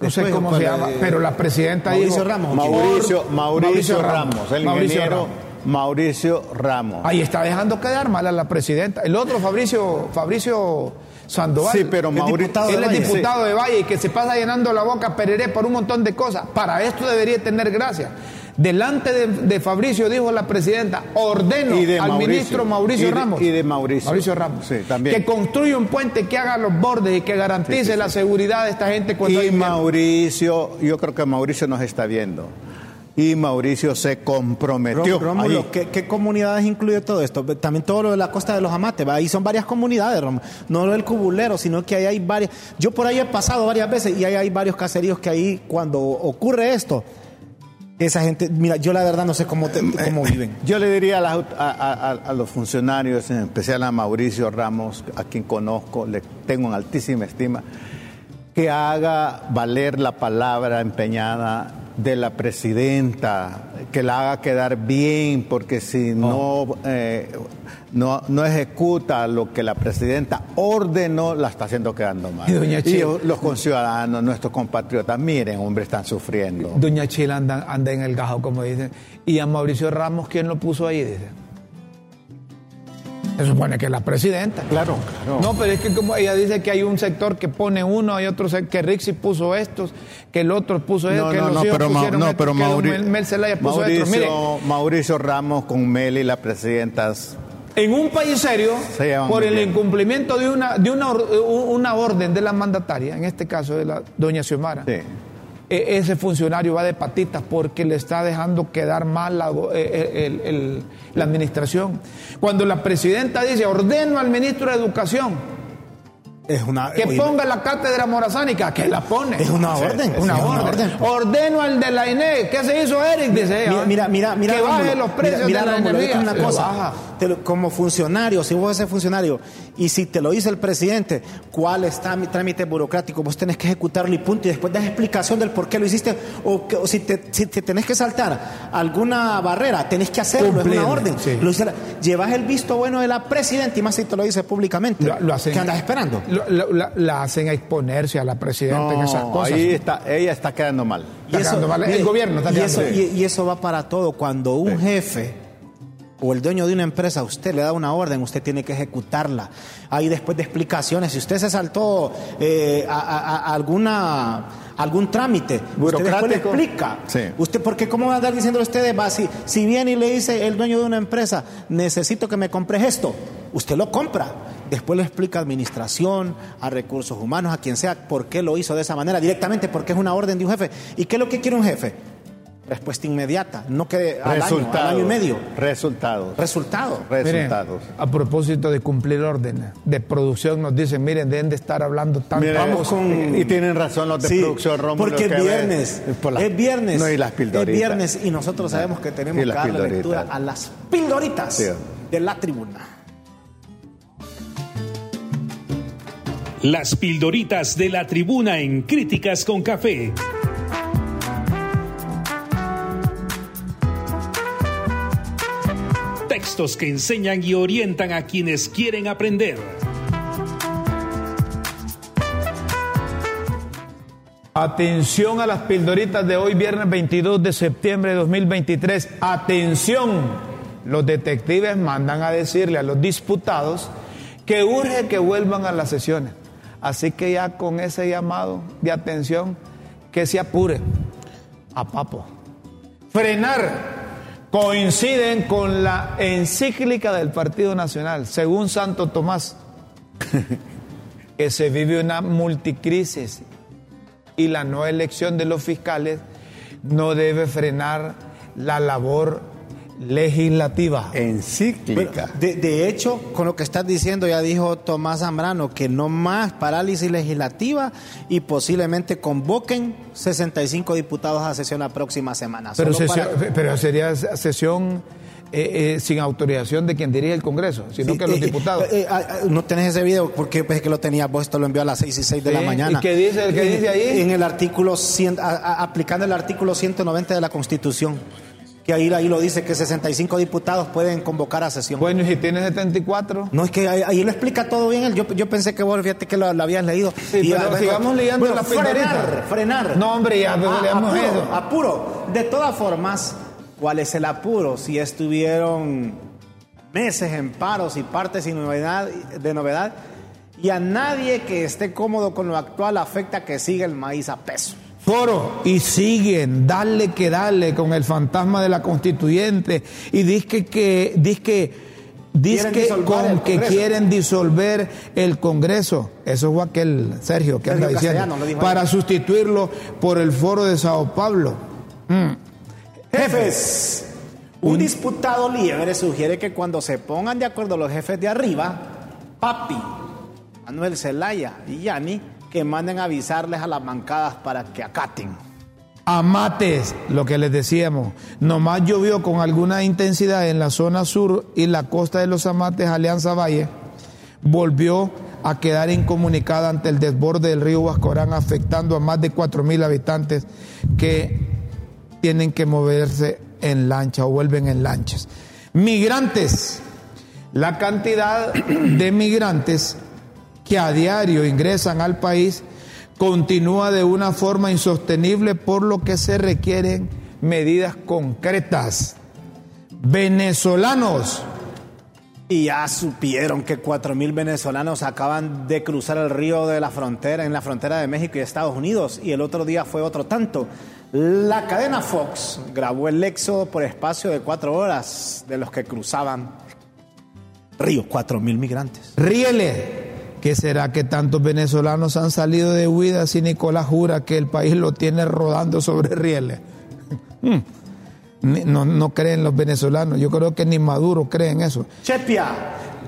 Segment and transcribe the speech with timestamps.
[0.00, 2.28] No sé cómo se la llama, de- pero la presidenta Mauricio dijo...
[2.28, 2.54] Ramos.
[2.54, 5.28] Mauricio, Mauricio, Ramos, el Mauricio ingeniero Ramos.
[5.64, 7.00] Mauricio Ramos.
[7.04, 9.02] Ahí está dejando quedar mal a la presidenta.
[9.02, 10.92] El otro, Fabricio, Fabricio
[11.26, 11.76] Sandoval.
[11.76, 12.38] Sí, pero Mauricio...
[12.38, 15.14] diputado de Él es Valle, diputado de Valle y que se pasa llenando la boca
[15.16, 16.44] pereré por un montón de cosas.
[16.54, 18.08] Para esto debería tener gracia.
[18.56, 22.28] Delante de, de Fabricio dijo la presidenta, ordeno al Mauricio.
[22.28, 23.40] ministro Mauricio Y de- Ramos.
[23.42, 24.06] y de Mauricio.
[24.10, 24.66] Mauricio Ramos.
[24.66, 25.16] Sí, también.
[25.16, 28.64] Que construya un puente que haga los bordes y que garantice Sí, sí, la seguridad
[28.64, 29.76] de esta gente cuando hay Y invierno.
[29.76, 32.48] Mauricio, yo creo que Mauricio nos está viendo.
[33.16, 35.18] Y Mauricio se comprometió.
[35.18, 35.70] Rómulo.
[35.70, 37.44] ¿qué, qué comunidades incluye todo esto?
[37.44, 39.14] También todo lo de la costa de los amates, ¿va?
[39.16, 40.42] ahí son varias comunidades, Rómulo.
[40.68, 42.50] no lo del cubulero, sino que ahí hay varias.
[42.78, 46.00] Yo por ahí he pasado varias veces y ahí hay varios caseríos que ahí cuando
[46.00, 47.04] ocurre esto,
[48.06, 50.56] esa gente, mira, yo la verdad no sé cómo, te- cómo viven.
[50.64, 53.92] Yo le diría a, las aut- a- a- a- a los funcionarios, en especial a
[53.92, 57.62] Mauricio Ramos, a quien conozco, le tengo en altísima estima,
[58.54, 65.80] que haga valer la palabra empeñada de la presidenta, que la haga quedar bien, porque
[65.80, 67.28] si no, eh,
[67.92, 72.48] no, no ejecuta lo que la presidenta ordenó, la está haciendo quedando mal.
[72.48, 76.72] Y doña Chila- Y los conciudadanos, nuestros compatriotas, miren, hombre, están sufriendo.
[76.76, 78.90] Doña Chila anda, anda en el gajo, como dicen.
[79.26, 81.04] Y a Mauricio Ramos, ¿quién lo puso ahí?
[81.04, 81.28] Dice.
[83.38, 84.62] Se supone que es la presidenta.
[84.68, 85.40] Claro, claro.
[85.40, 88.26] No, pero es que como ella dice que hay un sector que pone uno, hay
[88.26, 89.92] otro sector que Rixi puso estos,
[90.30, 92.52] que el otro puso estos, No, que no, los no, pero, pusieron no, estos, pero
[92.52, 94.10] que Mauri- Mel, Mel Zelaya puso estos.
[94.10, 97.12] Mire, Mauricio, Mauricio Ramos con Meli, la presidenta,
[97.76, 99.70] en un país serio, Se por el bien.
[99.70, 104.02] incumplimiento de una, de una, una orden de la mandataria, en este caso de la
[104.18, 104.98] doña Xiomara, sí.
[105.70, 110.82] E- ese funcionario va de patitas porque le está dejando quedar mal la, el- el-
[111.14, 112.00] la administración.
[112.40, 115.34] Cuando la presidenta dice, ordeno al ministro de Educación
[116.48, 116.92] Es una.
[116.92, 119.40] que oye, ponga la cátedra morazánica, que la pone.
[119.40, 120.66] Es una orden, Una es orden.
[120.66, 120.90] orden.
[121.00, 122.48] Ordeno al de la INE.
[122.50, 123.30] ¿Qué se hizo Eric?
[123.30, 123.84] Dice ella.
[123.86, 126.18] Mira, mira, mira, mira, Que baje los precios mira, de la Rómulo, energía.
[126.18, 126.92] déjame una cosa.
[127.20, 127.26] Baja.
[127.26, 129.38] Te lo- como funcionario, si vos sos funcionario
[129.76, 133.66] y si te lo dice el presidente, cuál está mi trámite burocrático, vos tenés que
[133.66, 134.48] ejecutarlo y punto.
[134.48, 136.16] Y después das explicación del por qué lo hiciste.
[136.44, 140.52] O, que- o si, te, si te tenés que saltar alguna barrera, tenés que hacerlo,
[140.52, 141.16] Cumplir, es una orden.
[141.18, 141.38] sí.
[141.40, 141.50] Lo
[142.00, 145.04] llevas el visto bueno de la presidenta y más si te lo dice públicamente.
[145.04, 146.22] Lo- lo hacen- ¿Qué andas esperando?
[146.28, 149.52] Lo- lo- la, la hacen a exponerse a la presidenta en esas cosas.
[149.52, 151.04] ahí está, ella está quedando mal.
[151.26, 151.84] Está quedando mal.
[151.84, 152.94] El gobierno está y quedando eso, mal.
[152.94, 154.12] y, y eso va para todo.
[154.12, 155.34] Cuando un jefe
[156.20, 159.50] o el dueño de una empresa, usted le da una orden, usted tiene que ejecutarla.
[159.88, 164.44] Ahí después de explicaciones, si usted se saltó eh, a, a- a alguna
[164.76, 166.98] algún trámite, usted después le explica.
[167.06, 167.20] Sí.
[167.36, 170.46] Usted, porque cómo va a andar diciendo ustedes, va, si, si viene y le dice
[170.46, 173.14] el dueño de una empresa, necesito que me compres esto,
[173.52, 174.32] usted lo compra.
[174.70, 178.74] Después le explica a administración, a recursos humanos, a quien sea, por qué lo hizo
[178.74, 180.70] de esa manera, directamente porque es una orden de un jefe.
[180.96, 181.94] ¿Y qué es lo que quiere un jefe?
[182.70, 184.90] Respuesta inmediata, no que al año, al Resultados.
[184.92, 185.36] año y medio.
[185.56, 186.36] Resultados.
[186.38, 187.00] Resultado.
[187.10, 187.82] Miren, Resultados.
[187.98, 192.46] a propósito de cumplir órdenes de producción, nos dicen, miren, deben de estar hablando tanto.
[192.46, 196.02] Mire, vamos con- Y tienen razón los de Sí, producción, Rómulo, porque es viernes.
[196.06, 197.00] ven por las- es viernes.
[197.00, 197.76] No, y las es pildoritas.
[197.76, 199.96] viernes y nosotros sabemos que tenemos que darle pildoritas.
[199.96, 201.64] lectura a las pildoritas Sí.
[202.12, 202.86] de la tribuna.
[206.62, 210.12] Las pildoritas de la tribuna en Críticas con Café.
[216.60, 219.56] Que enseñan y orientan a quienes quieren aprender.
[224.52, 229.08] Atención a las pildoritas de hoy, viernes 22 de septiembre de 2023.
[229.22, 230.20] Atención.
[230.84, 233.88] Los detectives mandan a decirle a los disputados
[234.44, 236.34] que urge que vuelvan a las sesiones.
[236.82, 239.56] Así que ya con ese llamado de atención,
[240.12, 240.78] que se apure
[241.74, 242.26] a papo.
[243.08, 243.99] Frenar.
[244.50, 249.56] Coinciden con la encíclica del Partido Nacional, según Santo Tomás,
[251.38, 253.42] que se vive una multicrisis
[254.36, 256.18] y la no elección de los fiscales
[256.82, 258.14] no debe frenar
[258.56, 259.40] la labor
[260.00, 261.10] legislativa.
[261.12, 262.22] Encíclica.
[262.26, 266.08] Bueno, de, de hecho, con lo que estás diciendo, ya dijo Tomás Zambrano que no
[266.08, 267.92] más parálisis legislativa
[268.28, 272.72] y posiblemente convoquen 65 diputados a sesión la próxima semana.
[272.76, 275.02] Pero, Solo sesión- para- pero sería sesión
[275.52, 278.84] eh, eh, sin autorización de quien dirige el Congreso, sino Sí, que los eh, diputados.
[278.84, 281.66] eh, eh, ah, ah, no tenés ese video porque pensé que lo tenía puesto, lo
[281.66, 282.98] envió a las 6 y 6 de Sí, la mañana.
[282.98, 283.40] ¿y qué dice
[283.88, 284.20] ahí?
[284.20, 288.16] En el artículo 100, a- a- aplicando el artículo 190 de la Constitución,
[288.90, 292.00] que ahí, ahí lo dice que 65 diputados pueden convocar a sesión.
[292.00, 293.50] Bueno, y si tiene 74.
[293.52, 295.14] No, es que ahí, ahí lo explica todo bien.
[295.14, 297.12] Yo, yo pensé que vos, fíjate que lo, lo habías leído.
[297.30, 299.96] Sí, ah, pero sigamos leyendo bueno, la frenar, frenar.
[299.96, 301.54] No, hombre, ya, pues, leamos apuro, eso.
[301.54, 302.26] apuro.
[302.32, 303.36] De todas formas,
[303.78, 304.76] ¿cuál es el apuro?
[304.76, 306.14] Si estuvieron
[306.92, 309.92] meses en paros y partes sin novedad, de novedad,
[310.60, 314.36] y a nadie que esté cómodo con lo actual afecta que siga el maíz a
[314.36, 314.74] peso.
[315.10, 319.82] Foro, y siguen, dale que dale con el fantasma de la constituyente,
[320.12, 321.74] y dice que, dice que,
[322.32, 326.10] dice con que quieren disolver el Congreso.
[326.24, 329.68] Eso fue aquel Sergio que Sergio anda diciendo, para sustituirlo
[330.00, 331.54] por el foro de Sao Paulo.
[332.06, 332.30] Mm.
[333.12, 334.04] Jefes,
[334.60, 338.80] un disputado libre sugiere que cuando se pongan de acuerdo los jefes de arriba,
[339.40, 339.76] Papi,
[340.66, 342.20] Manuel Zelaya y Yani,
[342.50, 345.36] que manden avisarles a las bancadas para que acaten.
[346.04, 351.66] Amates, lo que les decíamos, nomás llovió con alguna intensidad en la zona sur y
[351.66, 353.68] la costa de los Amates, Alianza Valle,
[354.42, 355.10] volvió
[355.42, 359.82] a quedar incomunicada ante el desborde del río Huascorán, afectando a más de 4 mil
[359.82, 360.46] habitantes
[360.98, 361.38] que
[362.20, 365.28] tienen que moverse en lancha o vuelven en lanchas.
[365.72, 366.82] Migrantes.
[367.52, 369.96] La cantidad de migrantes
[370.70, 372.62] que a diario ingresan al país
[373.18, 377.10] continúa de una forma insostenible por lo que se requieren
[377.40, 379.16] medidas concretas.
[379.90, 381.42] Venezolanos.
[382.48, 387.52] Y ya supieron que 4.000 venezolanos acaban de cruzar el río de la frontera, en
[387.52, 390.68] la frontera de México y Estados Unidos, y el otro día fue otro tanto.
[391.12, 396.50] La cadena Fox grabó el éxodo por espacio de cuatro horas de los que cruzaban
[397.76, 399.14] río, 4.000 migrantes.
[399.16, 400.09] Ríele.
[400.40, 404.74] ¿Qué será que tantos venezolanos han salido de huida si Nicolás jura que el país
[404.74, 406.60] lo tiene rodando sobre rieles?
[408.42, 410.18] No, no creen los venezolanos.
[410.18, 411.84] Yo creo que ni Maduro cree en eso.
[412.02, 412.46] Chepia,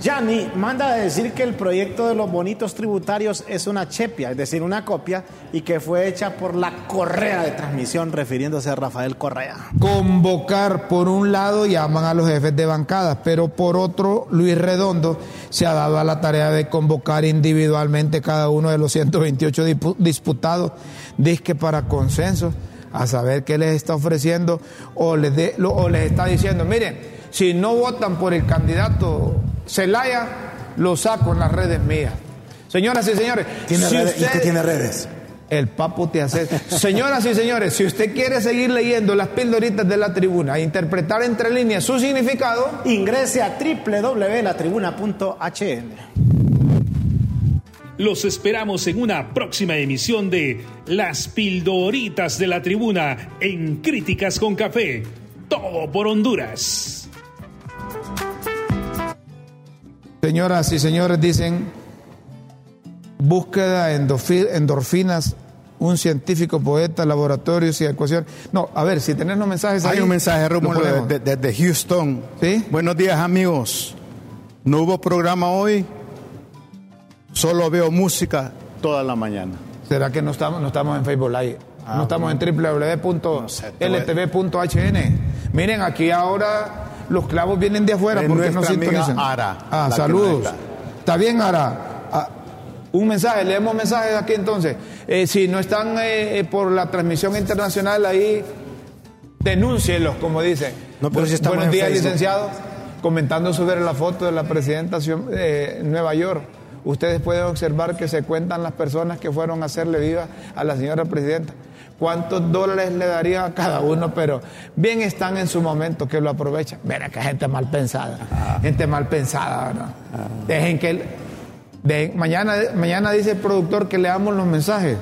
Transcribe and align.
Yanni 0.02 0.50
manda 0.56 0.88
a 0.88 0.96
decir 0.96 1.32
que 1.32 1.44
el 1.44 1.54
proyecto 1.54 2.08
de 2.08 2.16
los 2.16 2.30
bonitos 2.30 2.74
tributarios 2.74 3.44
es 3.46 3.68
una 3.68 3.88
chepia, 3.88 4.32
es 4.32 4.36
decir, 4.36 4.62
una 4.62 4.84
copia, 4.84 5.24
y 5.52 5.60
que 5.60 5.78
fue 5.78 6.08
hecha 6.08 6.36
por 6.36 6.56
la 6.56 6.88
Correa 6.88 7.44
de 7.44 7.52
Transmisión, 7.52 8.10
refiriéndose 8.10 8.68
a 8.68 8.74
Rafael 8.74 9.16
Correa. 9.16 9.56
Convocar, 9.78 10.88
por 10.88 11.08
un 11.08 11.30
lado, 11.30 11.66
llaman 11.66 12.04
a 12.04 12.14
los 12.14 12.28
jefes 12.28 12.56
de 12.56 12.66
bancadas, 12.66 13.18
pero 13.22 13.48
por 13.48 13.76
otro, 13.76 14.26
Luis 14.30 14.58
Redondo 14.58 15.20
se 15.50 15.66
ha 15.66 15.72
dado 15.72 15.98
a 15.98 16.04
la 16.04 16.20
tarea 16.20 16.50
de 16.50 16.68
convocar 16.68 17.24
individualmente 17.24 18.20
cada 18.20 18.48
uno 18.48 18.70
de 18.70 18.78
los 18.78 18.92
128 18.92 19.64
disputados, 19.98 20.72
disque 21.16 21.54
para 21.54 21.82
consenso 21.82 22.52
a 22.92 23.06
saber 23.06 23.44
qué 23.44 23.58
les 23.58 23.74
está 23.74 23.94
ofreciendo 23.94 24.60
o 24.94 25.16
les, 25.16 25.32
o 25.58 25.88
les 25.88 26.10
está 26.10 26.26
diciendo, 26.26 26.64
miren, 26.64 26.98
si 27.30 27.54
no 27.54 27.74
votan 27.74 28.18
por 28.18 28.34
el 28.34 28.44
candidato 28.46 29.36
Zelaya, 29.66 30.26
lo 30.76 30.96
saco 30.96 31.32
en 31.32 31.40
las 31.40 31.50
redes 31.52 31.80
mías. 31.80 32.12
Señoras 32.68 33.06
y 33.08 33.14
señores, 33.14 33.46
¿Tiene 33.66 33.88
redes? 33.88 34.14
¿y 34.18 34.24
usted 34.24 34.42
tiene 34.42 34.62
redes? 34.62 35.08
El 35.50 35.68
papo 35.68 36.08
te 36.08 36.22
hace. 36.22 36.46
Señoras 36.68 37.26
y 37.26 37.34
señores, 37.34 37.74
si 37.74 37.84
usted 37.84 38.14
quiere 38.14 38.40
seguir 38.40 38.70
leyendo 38.70 39.14
las 39.14 39.28
pildoritas 39.28 39.86
de 39.86 39.98
la 39.98 40.14
tribuna 40.14 40.56
e 40.56 40.62
interpretar 40.62 41.22
entre 41.22 41.50
líneas 41.50 41.84
su 41.84 41.98
significado, 41.98 42.80
ingrese 42.86 43.42
a 43.42 43.58
www.latribuna.hn. 43.58 46.51
Los 47.98 48.24
esperamos 48.24 48.86
en 48.86 49.00
una 49.00 49.34
próxima 49.34 49.76
emisión 49.76 50.30
de 50.30 50.64
Las 50.86 51.28
Pildoritas 51.28 52.38
de 52.38 52.46
la 52.46 52.62
Tribuna 52.62 53.36
en 53.38 53.76
Críticas 53.82 54.38
con 54.38 54.54
Café. 54.54 55.02
Todo 55.48 55.92
por 55.92 56.06
Honduras. 56.06 57.08
Señoras 60.22 60.72
y 60.72 60.78
señores, 60.78 61.20
dicen 61.20 61.66
búsqueda 63.18 63.88
de 63.88 63.96
endorfinas, 64.54 65.36
un 65.78 65.98
científico, 65.98 66.60
poeta, 66.60 67.04
laboratorios 67.04 67.78
y 67.82 67.84
ecuaciones. 67.84 68.30
No, 68.52 68.70
a 68.74 68.84
ver, 68.84 69.00
si 69.00 69.14
tenés 69.14 69.36
los 69.36 69.46
mensajes 69.46 69.84
Hay 69.84 70.00
un 70.00 70.08
mensaje, 70.08 70.48
Rómulo, 70.48 71.06
desde, 71.06 71.54
Houston. 71.54 72.22
¿Sí? 72.40 72.64
Buenos 72.70 72.96
días, 72.96 73.18
amigos. 73.18 73.94
No 74.64 74.80
hubo 74.82 75.00
programa 75.00 75.50
hoy 75.50 75.84
Solo 77.32 77.70
veo 77.70 77.90
música 77.90 78.52
toda 78.80 79.02
la 79.02 79.16
mañana. 79.16 79.54
¿Será 79.88 80.10
que 80.10 80.22
no 80.22 80.30
estamos, 80.30 80.60
no 80.60 80.68
estamos 80.68 80.98
en 80.98 81.04
Facebook 81.04 81.30
Live? 81.30 81.58
no 81.86 81.92
ah, 81.92 82.02
estamos 82.02 82.30
en 82.30 82.38
www.ltv.hn. 82.38 83.42
Miren, 85.52 85.82
aquí 85.82 86.10
ahora 86.10 86.88
los 87.08 87.26
clavos 87.26 87.58
vienen 87.58 87.84
de 87.84 87.94
afuera 87.94 88.22
porque 88.26 88.50
no 88.50 88.62
sintonizan. 88.62 89.18
Ara, 89.18 89.58
ah, 89.70 89.90
saludos. 89.94 90.52
Está 90.98 91.16
bien, 91.16 91.40
Ara. 91.40 92.08
Ah, 92.12 92.28
un 92.92 93.08
mensaje, 93.08 93.44
leemos 93.44 93.74
mensajes 93.74 94.14
aquí 94.14 94.34
entonces. 94.34 94.76
Eh, 95.08 95.26
si 95.26 95.48
no 95.48 95.58
están 95.58 95.98
eh, 95.98 96.38
eh, 96.38 96.44
por 96.44 96.70
la 96.70 96.90
transmisión 96.90 97.36
internacional 97.36 98.06
ahí, 98.06 98.44
denúncielos, 99.40 100.16
como 100.16 100.42
dicen. 100.42 100.72
No, 101.00 101.10
pero 101.10 101.26
si 101.26 101.36
Buenos 101.38 101.70
días, 101.70 101.90
licenciado. 101.90 102.50
Comentando 103.00 103.52
sobre 103.52 103.80
la 103.80 103.94
foto 103.94 104.26
de 104.26 104.32
la 104.32 104.44
presidenta 104.44 105.00
de 105.00 105.80
Nueva 105.82 106.14
York 106.14 106.42
ustedes 106.84 107.20
pueden 107.20 107.44
observar 107.44 107.96
que 107.96 108.08
se 108.08 108.22
cuentan 108.22 108.62
las 108.62 108.72
personas 108.72 109.18
que 109.18 109.30
fueron 109.30 109.62
a 109.62 109.66
hacerle 109.66 110.00
vida 110.00 110.28
a 110.54 110.64
la 110.64 110.76
señora 110.76 111.04
presidenta. 111.04 111.52
¿Cuántos 111.98 112.50
dólares 112.50 112.92
le 112.92 113.06
daría 113.06 113.44
a 113.44 113.54
cada 113.54 113.80
uno? 113.80 114.12
Pero 114.12 114.40
bien 114.74 115.02
están 115.02 115.36
en 115.36 115.46
su 115.46 115.62
momento 115.62 116.08
que 116.08 116.20
lo 116.20 116.30
aprovechan. 116.30 116.80
Mira 116.82 117.08
que 117.10 117.20
gente 117.20 117.46
mal 117.46 117.70
pensada. 117.70 118.18
Ah. 118.32 118.58
Gente 118.60 118.88
mal 118.88 119.08
pensada. 119.08 119.94
Ah. 120.12 120.26
Dejen 120.48 120.80
que. 120.80 122.12
mañana, 122.16 122.54
mañana 122.74 123.12
dice 123.12 123.32
el 123.32 123.36
productor 123.36 123.88
que 123.88 123.98
leamos 123.98 124.34
los 124.34 124.46
mensajes. 124.46 124.96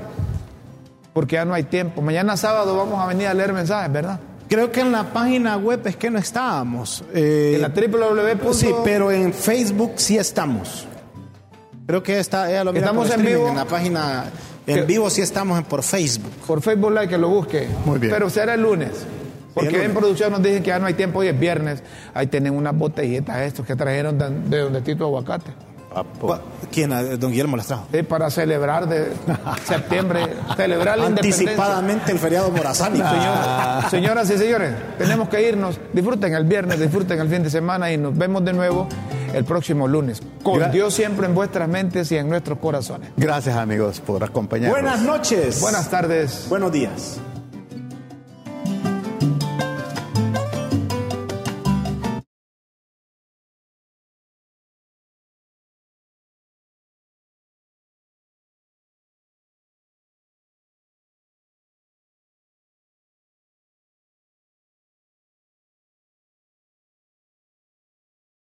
Porque 1.15 1.37
ya 1.37 1.47
no 1.47 1.55
hay 1.55 1.63
tiempo. 1.63 2.03
Mañana 2.03 2.37
sábado 2.37 2.77
vamos 2.77 3.01
a 3.01 3.07
venir 3.07 3.29
a 3.29 3.35
leer 3.35 3.55
mensajes, 3.55 3.91
¿verdad? 3.91 4.21
Creo 4.51 4.71
que 4.71 4.81
en 4.81 4.93
la 4.93 5.05
página 5.05 5.57
web 5.57 5.81
es 5.87 5.97
que 5.97 6.11
no 6.11 6.19
estábamos. 6.19 7.05
Eh, 7.15 7.53
en 7.55 7.63
la 7.63 7.69
www. 7.69 8.53
Sí, 8.53 8.75
pero 8.85 9.11
en 9.11 9.33
Facebook 9.33 9.93
sí 9.97 10.19
estamos. 10.19 10.87
Creo 11.91 12.05
que 12.05 12.21
está, 12.21 12.49
ella 12.49 12.63
lo 12.63 12.73
Estamos 12.73 13.11
en 13.11 13.25
vivo. 13.25 13.49
En 13.49 13.57
la 13.57 13.65
página, 13.65 14.27
en 14.65 14.87
vivo 14.87 15.11
sí 15.11 15.23
estamos 15.23 15.61
por 15.65 15.83
Facebook. 15.83 16.31
Por 16.47 16.63
Facebook 16.63 16.93
Live, 16.93 17.09
que 17.09 17.19
lo 17.19 17.29
busque. 17.29 17.69
Muy 17.85 17.99
bien. 17.99 18.13
Pero 18.13 18.31
será 18.31 18.55
el 18.55 18.63
lunes. 18.63 18.93
Porque 19.53 19.83
en 19.83 19.93
producción 19.93 20.31
nos 20.31 20.41
dicen 20.41 20.63
que 20.63 20.69
ya 20.69 20.79
no 20.79 20.87
hay 20.87 20.95
tiempo, 20.95 21.19
hoy 21.19 21.27
es 21.27 21.37
viernes. 21.37 21.83
Ahí 22.15 22.29
tienen 22.29 22.55
unas 22.55 22.79
botellitas 22.79 23.39
estos 23.41 23.67
que 23.67 23.75
trajeron 23.75 24.17
de, 24.17 24.59
donde 24.59 24.83
Tito 24.83 25.05
Aguacate. 25.07 25.51
¿Quién? 26.71 26.91
Don 27.19 27.33
Guillermo 27.33 27.57
las 27.57 27.67
trajo. 27.67 27.89
Sí, 27.93 28.05
para 28.05 28.31
celebrar 28.31 28.89
de 28.89 29.09
septiembre, 29.65 30.29
celebrar 30.57 31.01
Anticipadamente 31.01 32.13
el 32.13 32.21
feriado 32.21 32.53
morazánico. 32.53 33.09
señoras 33.91 34.31
y 34.31 34.39
señores, 34.39 34.75
tenemos 34.97 35.29
que 35.29 35.43
irnos. 35.49 35.81
Disfruten 35.93 36.33
el 36.35 36.45
viernes, 36.45 36.79
disfruten 36.79 37.19
el 37.19 37.29
fin 37.29 37.43
de 37.43 37.51
semana 37.51 37.91
y 37.91 37.99
nos 37.99 38.17
vemos 38.17 38.45
de 38.45 38.53
nuevo 38.53 38.87
el 39.35 39.45
próximo 39.45 39.89
lunes. 39.89 40.23
Con 40.43 40.71
Dios 40.71 40.95
siempre 40.95 41.27
en 41.27 41.35
vuestras 41.35 41.69
mentes 41.69 42.11
y 42.13 42.17
en 42.17 42.29
nuestros 42.29 42.59
corazones. 42.59 43.11
Gracias 43.17 43.57
amigos 43.57 44.01
por 44.01 44.23
acompañarnos. 44.25 44.81
Buenas 44.81 45.03
noches. 45.03 45.61
Buenas 45.61 45.91
tardes. 45.91 46.47
Buenos 46.49 46.73
días. 46.73 47.21